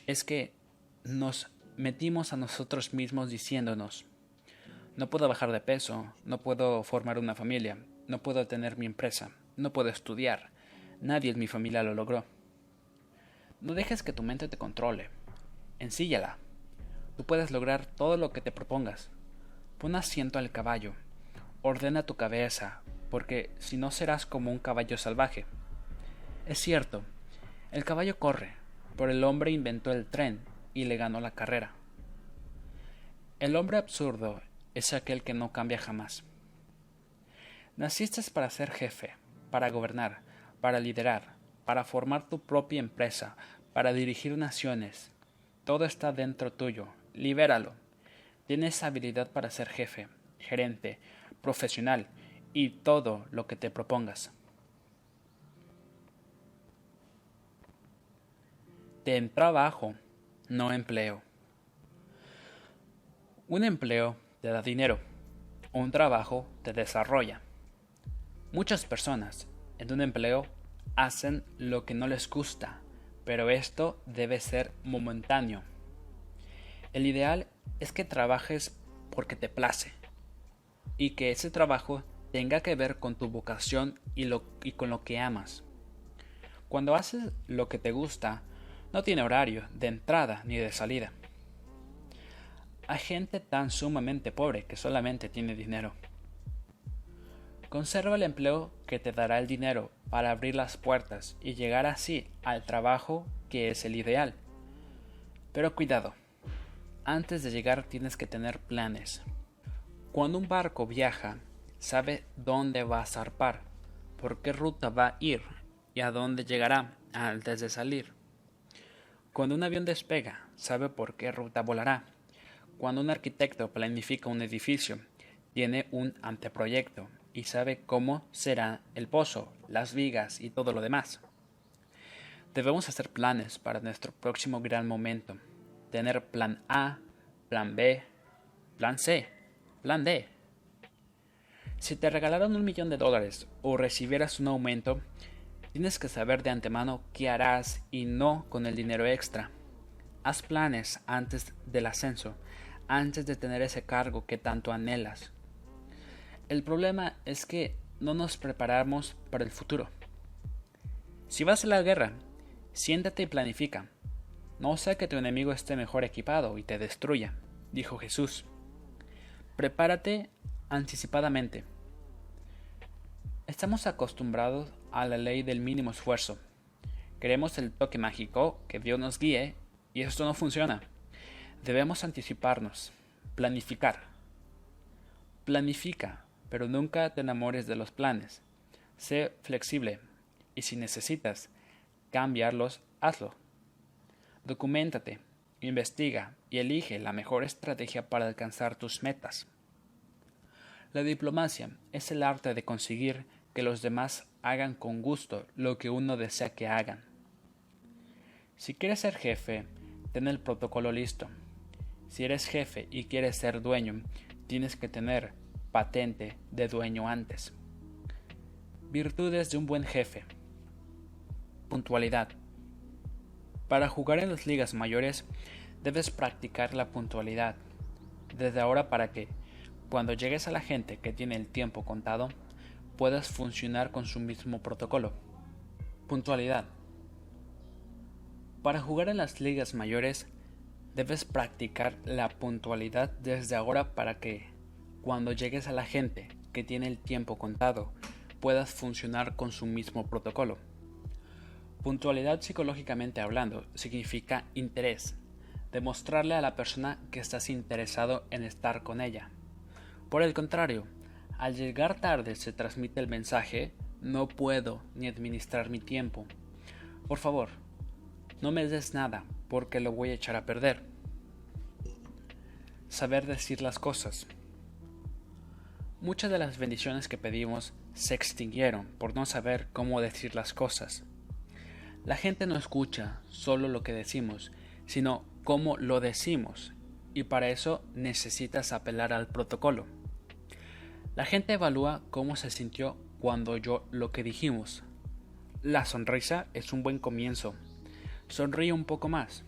es 0.06 0.24
que 0.24 0.54
nos 1.04 1.50
metimos 1.78 2.34
a 2.34 2.38
nosotros 2.38 2.94
mismos 2.94 3.30
diciéndonos, 3.30 4.06
no 4.96 5.10
puedo 5.10 5.28
bajar 5.28 5.52
de 5.52 5.60
peso, 5.60 6.14
no 6.26 6.42
puedo 6.42 6.84
formar 6.84 7.18
una 7.18 7.36
familia, 7.36 7.78
no 8.08 8.22
puedo 8.22 8.48
tener 8.48 8.78
mi 8.78 8.86
empresa, 8.86 9.32
no 9.56 9.72
puedo 9.74 9.90
estudiar, 9.90 10.50
nadie 11.02 11.32
en 11.32 11.40
mi 11.40 11.48
familia 11.48 11.84
lo 11.84 11.94
logró. 11.94 12.26
No 13.62 13.74
dejes 13.74 14.04
que 14.04 14.14
tu 14.14 14.24
mente 14.24 14.48
te 14.48 14.58
controle, 14.58 15.10
ensíllala. 15.80 16.38
Tú 17.16 17.24
puedes 17.24 17.52
lograr 17.52 17.86
todo 17.86 18.18
lo 18.18 18.34
que 18.34 18.42
te 18.42 18.52
propongas. 18.52 19.10
Pon 19.78 19.96
asiento 19.96 20.40
al 20.40 20.52
caballo, 20.52 20.94
ordena 21.62 22.06
tu 22.06 22.16
cabeza, 22.16 22.82
porque 23.10 23.52
si 23.60 23.78
no 23.78 23.92
serás 23.92 24.26
como 24.26 24.52
un 24.52 24.60
caballo 24.60 24.98
salvaje. 24.98 25.46
Es 26.46 26.60
cierto, 26.60 27.04
el 27.72 27.86
caballo 27.86 28.20
corre, 28.20 28.54
pero 28.98 29.12
el 29.12 29.24
hombre 29.24 29.52
inventó 29.52 29.92
el 29.92 30.06
tren 30.06 30.42
y 30.74 30.86
le 30.86 30.98
ganó 30.98 31.22
la 31.22 31.32
carrera. 31.32 31.72
El 33.40 33.56
hombre 33.56 33.78
absurdo 33.78 34.42
es 34.74 34.94
aquel 34.94 35.24
que 35.24 35.34
no 35.34 35.52
cambia 35.52 35.78
jamás. 35.78 36.24
Naciste 37.76 38.22
para 38.32 38.52
ser 38.52 38.70
jefe, 38.70 39.16
para 39.50 39.72
gobernar, 39.72 40.22
para 40.62 40.80
liderar, 40.80 41.36
para 41.66 41.84
formar 41.84 42.30
tu 42.30 42.40
propia 42.40 42.80
empresa, 42.80 43.36
para 43.74 43.94
dirigir 43.94 44.38
naciones. 44.38 45.12
Todo 45.64 45.86
está 45.86 46.12
dentro 46.12 46.54
tuyo. 46.54 46.88
Libéralo. 47.14 47.74
Tienes 48.46 48.84
habilidad 48.84 49.32
para 49.32 49.50
ser 49.50 49.70
jefe, 49.70 50.08
gerente, 50.38 51.00
profesional 51.42 52.08
y 52.54 52.70
todo 52.70 53.26
lo 53.32 53.48
que 53.48 53.56
te 53.56 53.72
propongas. 53.72 54.32
Ten 59.04 59.30
trabajo, 59.30 59.96
no 60.48 60.72
empleo. 60.72 61.22
Un 63.48 63.64
empleo 63.64 64.16
te 64.42 64.50
da 64.50 64.62
dinero, 64.62 65.00
un 65.72 65.92
trabajo 65.92 66.48
te 66.62 66.72
desarrolla. 66.72 67.42
Muchas 68.54 68.86
personas 68.86 69.48
en 69.80 69.92
un 69.92 70.00
empleo 70.00 70.46
hacen 70.96 71.44
lo 71.58 71.86
que 71.86 71.96
no 71.96 72.06
les 72.06 72.30
gusta, 72.30 72.82
pero 73.26 73.50
esto 73.50 74.00
debe 74.06 74.40
ser 74.40 74.72
momentáneo. 74.84 75.64
El 76.94 77.08
ideal 77.08 77.48
es 77.80 77.92
que 77.92 78.06
trabajes 78.06 78.78
porque 79.10 79.36
te 79.36 79.50
place 79.50 79.92
y 80.98 81.16
que 81.16 81.32
ese 81.32 81.50
trabajo 81.50 82.04
tenga 82.32 82.62
que 82.62 82.76
ver 82.76 83.00
con 83.00 83.16
tu 83.16 83.28
vocación 83.28 84.00
y, 84.14 84.30
y 84.64 84.74
con 84.74 84.92
lo 84.92 85.04
que 85.04 85.18
amas. 85.18 85.64
Cuando 86.70 86.94
haces 86.94 87.32
lo 87.48 87.68
que 87.68 87.80
te 87.80 87.92
gusta, 87.92 88.44
no 88.94 89.02
tiene 89.02 89.24
horario 89.24 89.68
de 89.74 89.88
entrada 89.88 90.44
ni 90.46 90.58
de 90.58 90.72
salida. 90.72 91.12
Hay 92.88 93.00
gente 93.00 93.40
tan 93.40 93.72
sumamente 93.72 94.32
pobre 94.32 94.66
que 94.66 94.76
solamente 94.76 95.28
tiene 95.28 95.56
dinero. 95.56 95.96
Conserva 97.74 98.18
el 98.18 98.22
empleo 98.22 98.70
que 98.86 99.00
te 99.00 99.12
dará 99.12 99.40
el 99.40 99.48
dinero 99.48 99.90
para 100.12 100.30
abrir 100.30 100.54
las 100.54 100.78
puertas 100.78 101.36
y 101.42 101.56
llegar 101.56 101.88
así 101.88 102.28
al 102.44 102.68
trabajo 102.68 103.26
que 103.50 103.72
es 103.72 103.84
el 103.84 103.96
ideal. 103.96 104.36
Pero 105.54 105.74
cuidado, 105.74 106.14
antes 107.04 107.42
de 107.42 107.50
llegar 107.50 107.82
tienes 107.82 108.16
que 108.16 108.28
tener 108.28 108.60
planes. 108.60 109.24
Cuando 110.12 110.38
un 110.38 110.48
barco 110.48 110.86
viaja, 110.86 111.40
sabe 111.80 112.26
dónde 112.36 112.84
va 112.84 113.02
a 113.02 113.08
zarpar, 113.08 113.62
por 114.22 114.44
qué 114.44 114.54
ruta 114.54 114.92
va 114.92 115.08
a 115.08 115.18
ir 115.20 115.42
y 115.96 116.02
a 116.02 116.12
dónde 116.12 116.46
llegará 116.46 116.96
antes 117.12 117.60
de 117.60 117.70
salir. 117.70 118.14
Cuando 119.34 119.56
un 119.56 119.64
avión 119.64 119.84
despega, 119.84 120.48
sabe 120.58 120.90
por 120.90 121.16
qué 121.16 121.32
ruta 121.32 121.64
volará. 121.64 122.04
Cuando 122.78 123.02
un 123.02 123.10
arquitecto 123.10 123.72
planifica 123.72 124.30
un 124.30 124.44
edificio, 124.44 125.00
tiene 125.54 125.88
un 125.90 126.14
anteproyecto 126.22 127.10
y 127.34 127.46
sabe 127.46 127.82
cómo 127.86 128.28
será 128.32 128.82
el 128.96 129.08
pozo, 129.08 129.52
las 129.68 129.94
vigas 129.94 130.40
y 130.40 130.50
todo 130.50 130.72
lo 130.72 130.82
demás. 130.82 131.20
Debemos 132.54 132.88
hacer 132.88 133.10
planes 133.10 133.58
para 133.58 133.80
nuestro 133.80 134.12
próximo 134.12 134.62
gran 134.62 134.88
momento. 134.88 135.38
Tener 135.92 136.26
plan 136.28 136.64
A, 136.70 137.00
plan 137.50 137.76
B, 137.76 138.04
plan 138.78 139.00
C, 139.00 139.28
plan 139.82 140.04
D. 140.04 140.28
Si 141.80 141.96
te 141.96 142.10
regalaron 142.10 142.56
un 142.56 142.64
millón 142.64 142.90
de 142.90 142.98
dólares 142.98 143.48
o 143.64 143.76
recibieras 143.76 144.40
un 144.40 144.48
aumento, 144.48 145.02
tienes 145.72 145.98
que 145.98 146.08
saber 146.08 146.44
de 146.44 146.52
antemano 146.52 147.02
qué 147.12 147.30
harás 147.30 147.84
y 147.90 148.06
no 148.06 148.46
con 148.50 148.68
el 148.68 148.76
dinero 148.76 149.06
extra. 149.08 149.50
Haz 150.24 150.44
planes 150.44 151.02
antes 151.08 151.54
del 151.66 151.88
ascenso, 151.88 152.36
antes 152.88 153.26
de 153.26 153.36
tener 153.36 153.64
ese 153.64 153.84
cargo 153.84 154.26
que 154.26 154.38
tanto 154.38 154.72
anhelas. 154.72 155.34
El 156.54 156.62
problema 156.62 157.16
es 157.26 157.48
que 157.48 157.76
no 158.00 158.14
nos 158.14 158.38
preparamos 158.38 159.16
para 159.32 159.44
el 159.44 159.50
futuro. 159.50 159.90
Si 161.28 161.44
vas 161.44 161.64
a 161.64 161.68
la 161.68 161.82
guerra, 161.82 162.14
siéntate 162.74 163.24
y 163.24 163.26
planifica. 163.26 163.90
No 164.60 164.78
sea 164.78 164.94
que 164.94 165.08
tu 165.08 165.16
enemigo 165.16 165.52
esté 165.52 165.76
mejor 165.76 166.04
equipado 166.04 166.60
y 166.60 166.62
te 166.62 166.78
destruya, 166.78 167.34
dijo 167.72 167.98
Jesús. 167.98 168.46
Prepárate 169.56 170.30
anticipadamente. 170.70 171.64
Estamos 173.48 173.88
acostumbrados 173.88 174.70
a 174.92 175.08
la 175.08 175.18
ley 175.18 175.42
del 175.42 175.60
mínimo 175.60 175.90
esfuerzo. 175.90 176.38
Queremos 177.20 177.58
el 177.58 177.72
toque 177.72 177.98
mágico, 177.98 178.62
que 178.68 178.78
Dios 178.78 179.00
nos 179.00 179.18
guíe, 179.18 179.56
y 179.96 180.04
esto 180.04 180.24
no 180.24 180.36
funciona. 180.36 180.84
Debemos 181.64 182.04
anticiparnos, 182.04 182.92
planificar. 183.34 184.04
Planifica, 185.46 186.23
pero 186.54 186.68
nunca 186.68 187.10
te 187.10 187.22
enamores 187.22 187.66
de 187.66 187.76
los 187.76 187.90
planes. 187.90 188.44
Sé 188.96 189.34
flexible 189.42 190.00
y 190.54 190.62
si 190.62 190.76
necesitas 190.76 191.50
cambiarlos, 192.12 192.80
hazlo. 193.02 193.34
Documentate, 194.44 195.18
investiga 195.62 196.36
y 196.52 196.60
elige 196.60 197.00
la 197.00 197.12
mejor 197.12 197.44
estrategia 197.44 198.08
para 198.08 198.28
alcanzar 198.28 198.76
tus 198.76 199.02
metas. 199.02 199.48
La 200.92 201.02
diplomacia 201.02 201.72
es 201.92 202.12
el 202.12 202.22
arte 202.22 202.54
de 202.54 202.64
conseguir 202.64 203.26
que 203.56 203.64
los 203.64 203.82
demás 203.82 204.28
hagan 204.44 204.76
con 204.76 205.02
gusto 205.02 205.48
lo 205.56 205.80
que 205.80 205.90
uno 205.90 206.18
desea 206.18 206.52
que 206.52 206.68
hagan. 206.68 207.04
Si 208.58 208.76
quieres 208.76 209.00
ser 209.00 209.16
jefe, 209.16 209.66
ten 210.12 210.28
el 210.28 210.40
protocolo 210.40 210.92
listo. 210.92 211.32
Si 212.10 212.24
eres 212.24 212.46
jefe 212.46 212.88
y 212.92 213.06
quieres 213.06 213.38
ser 213.38 213.64
dueño, 213.64 214.04
tienes 214.46 214.76
que 214.76 214.88
tener 214.88 215.34
patente 215.74 216.38
de 216.52 216.68
dueño 216.68 217.10
antes. 217.10 217.52
Virtudes 218.92 219.50
de 219.50 219.58
un 219.58 219.66
buen 219.66 219.84
jefe. 219.84 220.24
Puntualidad. 221.68 222.28
Para 223.68 223.90
jugar 223.90 224.20
en 224.20 224.30
las 224.30 224.46
ligas 224.46 224.76
mayores 224.76 225.26
debes 225.82 226.12
practicar 226.12 226.76
la 226.76 226.90
puntualidad 226.90 227.56
desde 228.38 228.62
ahora 228.62 228.92
para 228.92 229.12
que, 229.12 229.28
cuando 229.90 230.14
llegues 230.14 230.48
a 230.48 230.52
la 230.52 230.60
gente 230.60 230.98
que 230.98 231.12
tiene 231.12 231.36
el 231.38 231.48
tiempo 231.48 231.84
contado, 231.84 232.30
puedas 232.96 233.30
funcionar 233.30 233.90
con 233.90 234.06
su 234.06 234.20
mismo 234.20 234.62
protocolo. 234.62 235.12
Puntualidad. 236.08 236.66
Para 238.62 238.80
jugar 238.80 239.10
en 239.10 239.18
las 239.18 239.42
ligas 239.42 239.74
mayores 239.74 240.28
debes 240.94 241.26
practicar 241.26 241.98
la 242.06 242.30
puntualidad 242.30 243.10
desde 243.22 243.56
ahora 243.56 243.96
para 243.96 244.20
que, 244.20 244.53
cuando 245.04 245.34
llegues 245.34 245.68
a 245.68 245.74
la 245.74 245.84
gente 245.84 246.30
que 246.54 246.64
tiene 246.64 246.88
el 246.88 246.98
tiempo 246.98 247.38
contado, 247.38 247.92
puedas 248.40 248.74
funcionar 248.74 249.36
con 249.36 249.52
su 249.52 249.66
mismo 249.66 250.08
protocolo. 250.08 250.58
Puntualidad 251.84 252.40
psicológicamente 252.40 253.20
hablando 253.20 253.66
significa 253.76 254.46
interés, 254.54 255.18
demostrarle 255.74 256.36
a 256.36 256.42
la 256.42 256.56
persona 256.56 257.00
que 257.12 257.20
estás 257.20 257.50
interesado 257.50 258.24
en 258.32 258.44
estar 258.44 258.84
con 258.84 259.02
ella. 259.02 259.30
Por 260.10 260.24
el 260.24 260.34
contrario, 260.34 260.88
al 261.38 261.56
llegar 261.58 262.00
tarde 262.00 262.36
se 262.36 262.54
transmite 262.54 263.02
el 263.02 263.08
mensaje 263.08 263.74
no 264.00 264.30
puedo 264.30 264.82
ni 264.96 265.08
administrar 265.08 265.70
mi 265.70 265.80
tiempo. 265.80 266.26
Por 267.10 267.18
favor, 267.18 267.50
no 268.42 268.54
me 268.54 268.66
des 268.68 268.94
nada 268.94 269.26
porque 269.50 269.82
lo 269.82 269.92
voy 269.92 270.12
a 270.12 270.14
echar 270.14 270.38
a 270.38 270.46
perder. 270.46 270.82
Saber 272.88 273.26
decir 273.26 273.62
las 273.62 273.80
cosas. 273.80 274.28
Muchas 276.04 276.30
de 276.30 276.38
las 276.38 276.58
bendiciones 276.58 277.08
que 277.08 277.18
pedimos 277.18 277.72
se 277.94 278.14
extinguieron 278.14 278.88
por 278.98 279.16
no 279.16 279.26
saber 279.26 279.70
cómo 279.72 280.02
decir 280.02 280.36
las 280.36 280.54
cosas. 280.54 281.06
La 282.04 282.18
gente 282.18 282.46
no 282.46 282.58
escucha 282.58 283.22
solo 283.30 283.70
lo 283.70 283.84
que 283.84 283.94
decimos, 283.94 284.52
sino 284.86 285.24
cómo 285.46 285.78
lo 285.78 286.02
decimos, 286.02 286.74
y 287.14 287.24
para 287.24 287.48
eso 287.48 287.86
necesitas 287.96 288.74
apelar 288.74 289.14
al 289.14 289.28
protocolo. 289.28 289.86
La 291.16 291.24
gente 291.24 291.54
evalúa 291.54 292.02
cómo 292.10 292.36
se 292.36 292.50
sintió 292.50 292.98
cuando 293.22 293.54
oyó 293.54 293.86
lo 293.90 294.12
que 294.12 294.24
dijimos. 294.24 294.84
La 295.62 295.86
sonrisa 295.86 296.48
es 296.54 296.74
un 296.74 296.84
buen 296.84 297.00
comienzo. 297.00 297.56
Sonríe 298.28 298.74
un 298.74 298.84
poco 298.84 299.08
más. 299.08 299.46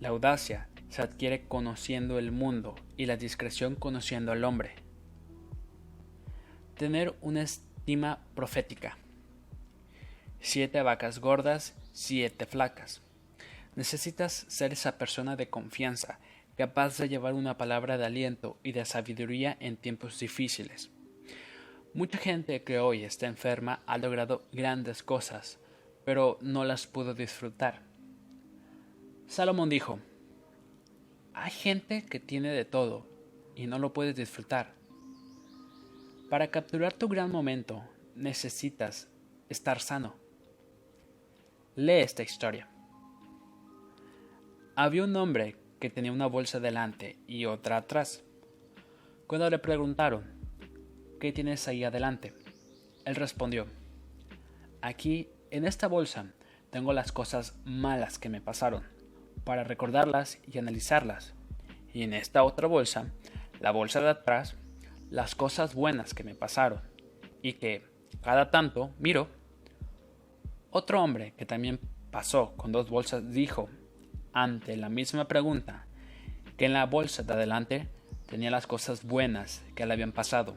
La 0.00 0.08
audacia 0.08 0.66
se 0.90 1.02
adquiere 1.02 1.46
conociendo 1.46 2.18
el 2.18 2.32
mundo 2.32 2.74
y 2.96 3.06
la 3.06 3.16
discreción 3.16 3.76
conociendo 3.76 4.32
al 4.32 4.44
hombre. 4.44 4.74
Tener 6.76 7.14
una 7.20 7.42
estima 7.42 8.18
profética. 8.34 8.98
Siete 10.40 10.82
vacas 10.82 11.20
gordas, 11.20 11.76
siete 11.92 12.44
flacas. 12.44 13.02
Necesitas 13.76 14.46
ser 14.48 14.72
esa 14.72 14.98
persona 14.98 15.36
de 15.36 15.48
confianza, 15.48 16.18
capaz 16.56 16.98
de 16.98 17.08
llevar 17.08 17.34
una 17.34 17.56
palabra 17.56 17.96
de 17.96 18.06
aliento 18.06 18.58
y 18.64 18.72
de 18.72 18.84
sabiduría 18.84 19.56
en 19.60 19.76
tiempos 19.76 20.18
difíciles. 20.18 20.90
Mucha 21.94 22.18
gente 22.18 22.64
que 22.64 22.78
hoy 22.78 23.04
está 23.04 23.26
enferma 23.26 23.82
ha 23.86 23.96
logrado 23.98 24.44
grandes 24.52 25.02
cosas, 25.02 25.60
pero 26.04 26.38
no 26.40 26.64
las 26.64 26.86
pudo 26.86 27.14
disfrutar. 27.14 27.82
Salomón 29.26 29.68
dijo, 29.68 30.00
hay 31.34 31.50
gente 31.50 32.04
que 32.06 32.20
tiene 32.20 32.50
de 32.50 32.64
todo 32.64 33.06
y 33.54 33.66
no 33.66 33.78
lo 33.78 33.92
puedes 33.92 34.16
disfrutar. 34.16 34.74
Para 36.28 36.50
capturar 36.50 36.92
tu 36.92 37.08
gran 37.08 37.30
momento 37.30 37.82
necesitas 38.14 39.08
estar 39.48 39.80
sano. 39.80 40.14
Lee 41.76 42.00
esta 42.00 42.22
historia. 42.22 42.68
Había 44.76 45.04
un 45.04 45.16
hombre 45.16 45.56
que 45.78 45.90
tenía 45.90 46.12
una 46.12 46.26
bolsa 46.26 46.60
delante 46.60 47.18
y 47.26 47.46
otra 47.46 47.78
atrás. 47.78 48.22
Cuando 49.26 49.48
le 49.50 49.58
preguntaron, 49.58 50.24
¿qué 51.20 51.32
tienes 51.32 51.66
ahí 51.68 51.84
adelante? 51.84 52.34
Él 53.04 53.16
respondió, 53.16 53.66
aquí 54.82 55.28
en 55.50 55.64
esta 55.64 55.88
bolsa 55.88 56.32
tengo 56.70 56.92
las 56.92 57.12
cosas 57.12 57.56
malas 57.64 58.18
que 58.18 58.28
me 58.28 58.40
pasaron 58.40 58.99
para 59.44 59.64
recordarlas 59.64 60.38
y 60.46 60.58
analizarlas. 60.58 61.34
Y 61.92 62.02
en 62.02 62.14
esta 62.14 62.44
otra 62.44 62.66
bolsa, 62.66 63.12
la 63.60 63.70
bolsa 63.70 64.00
de 64.00 64.10
atrás, 64.10 64.56
las 65.10 65.34
cosas 65.34 65.74
buenas 65.74 66.14
que 66.14 66.24
me 66.24 66.34
pasaron 66.34 66.80
y 67.42 67.54
que 67.54 67.84
cada 68.22 68.50
tanto 68.50 68.94
miro. 68.98 69.28
Otro 70.70 71.02
hombre 71.02 71.34
que 71.36 71.46
también 71.46 71.80
pasó 72.10 72.54
con 72.56 72.72
dos 72.72 72.90
bolsas 72.90 73.32
dijo, 73.32 73.68
ante 74.32 74.76
la 74.76 74.88
misma 74.88 75.26
pregunta, 75.26 75.86
que 76.56 76.66
en 76.66 76.72
la 76.72 76.86
bolsa 76.86 77.22
de 77.22 77.32
adelante 77.32 77.88
tenía 78.28 78.50
las 78.50 78.66
cosas 78.66 79.04
buenas 79.04 79.64
que 79.74 79.86
le 79.86 79.92
habían 79.94 80.12
pasado, 80.12 80.56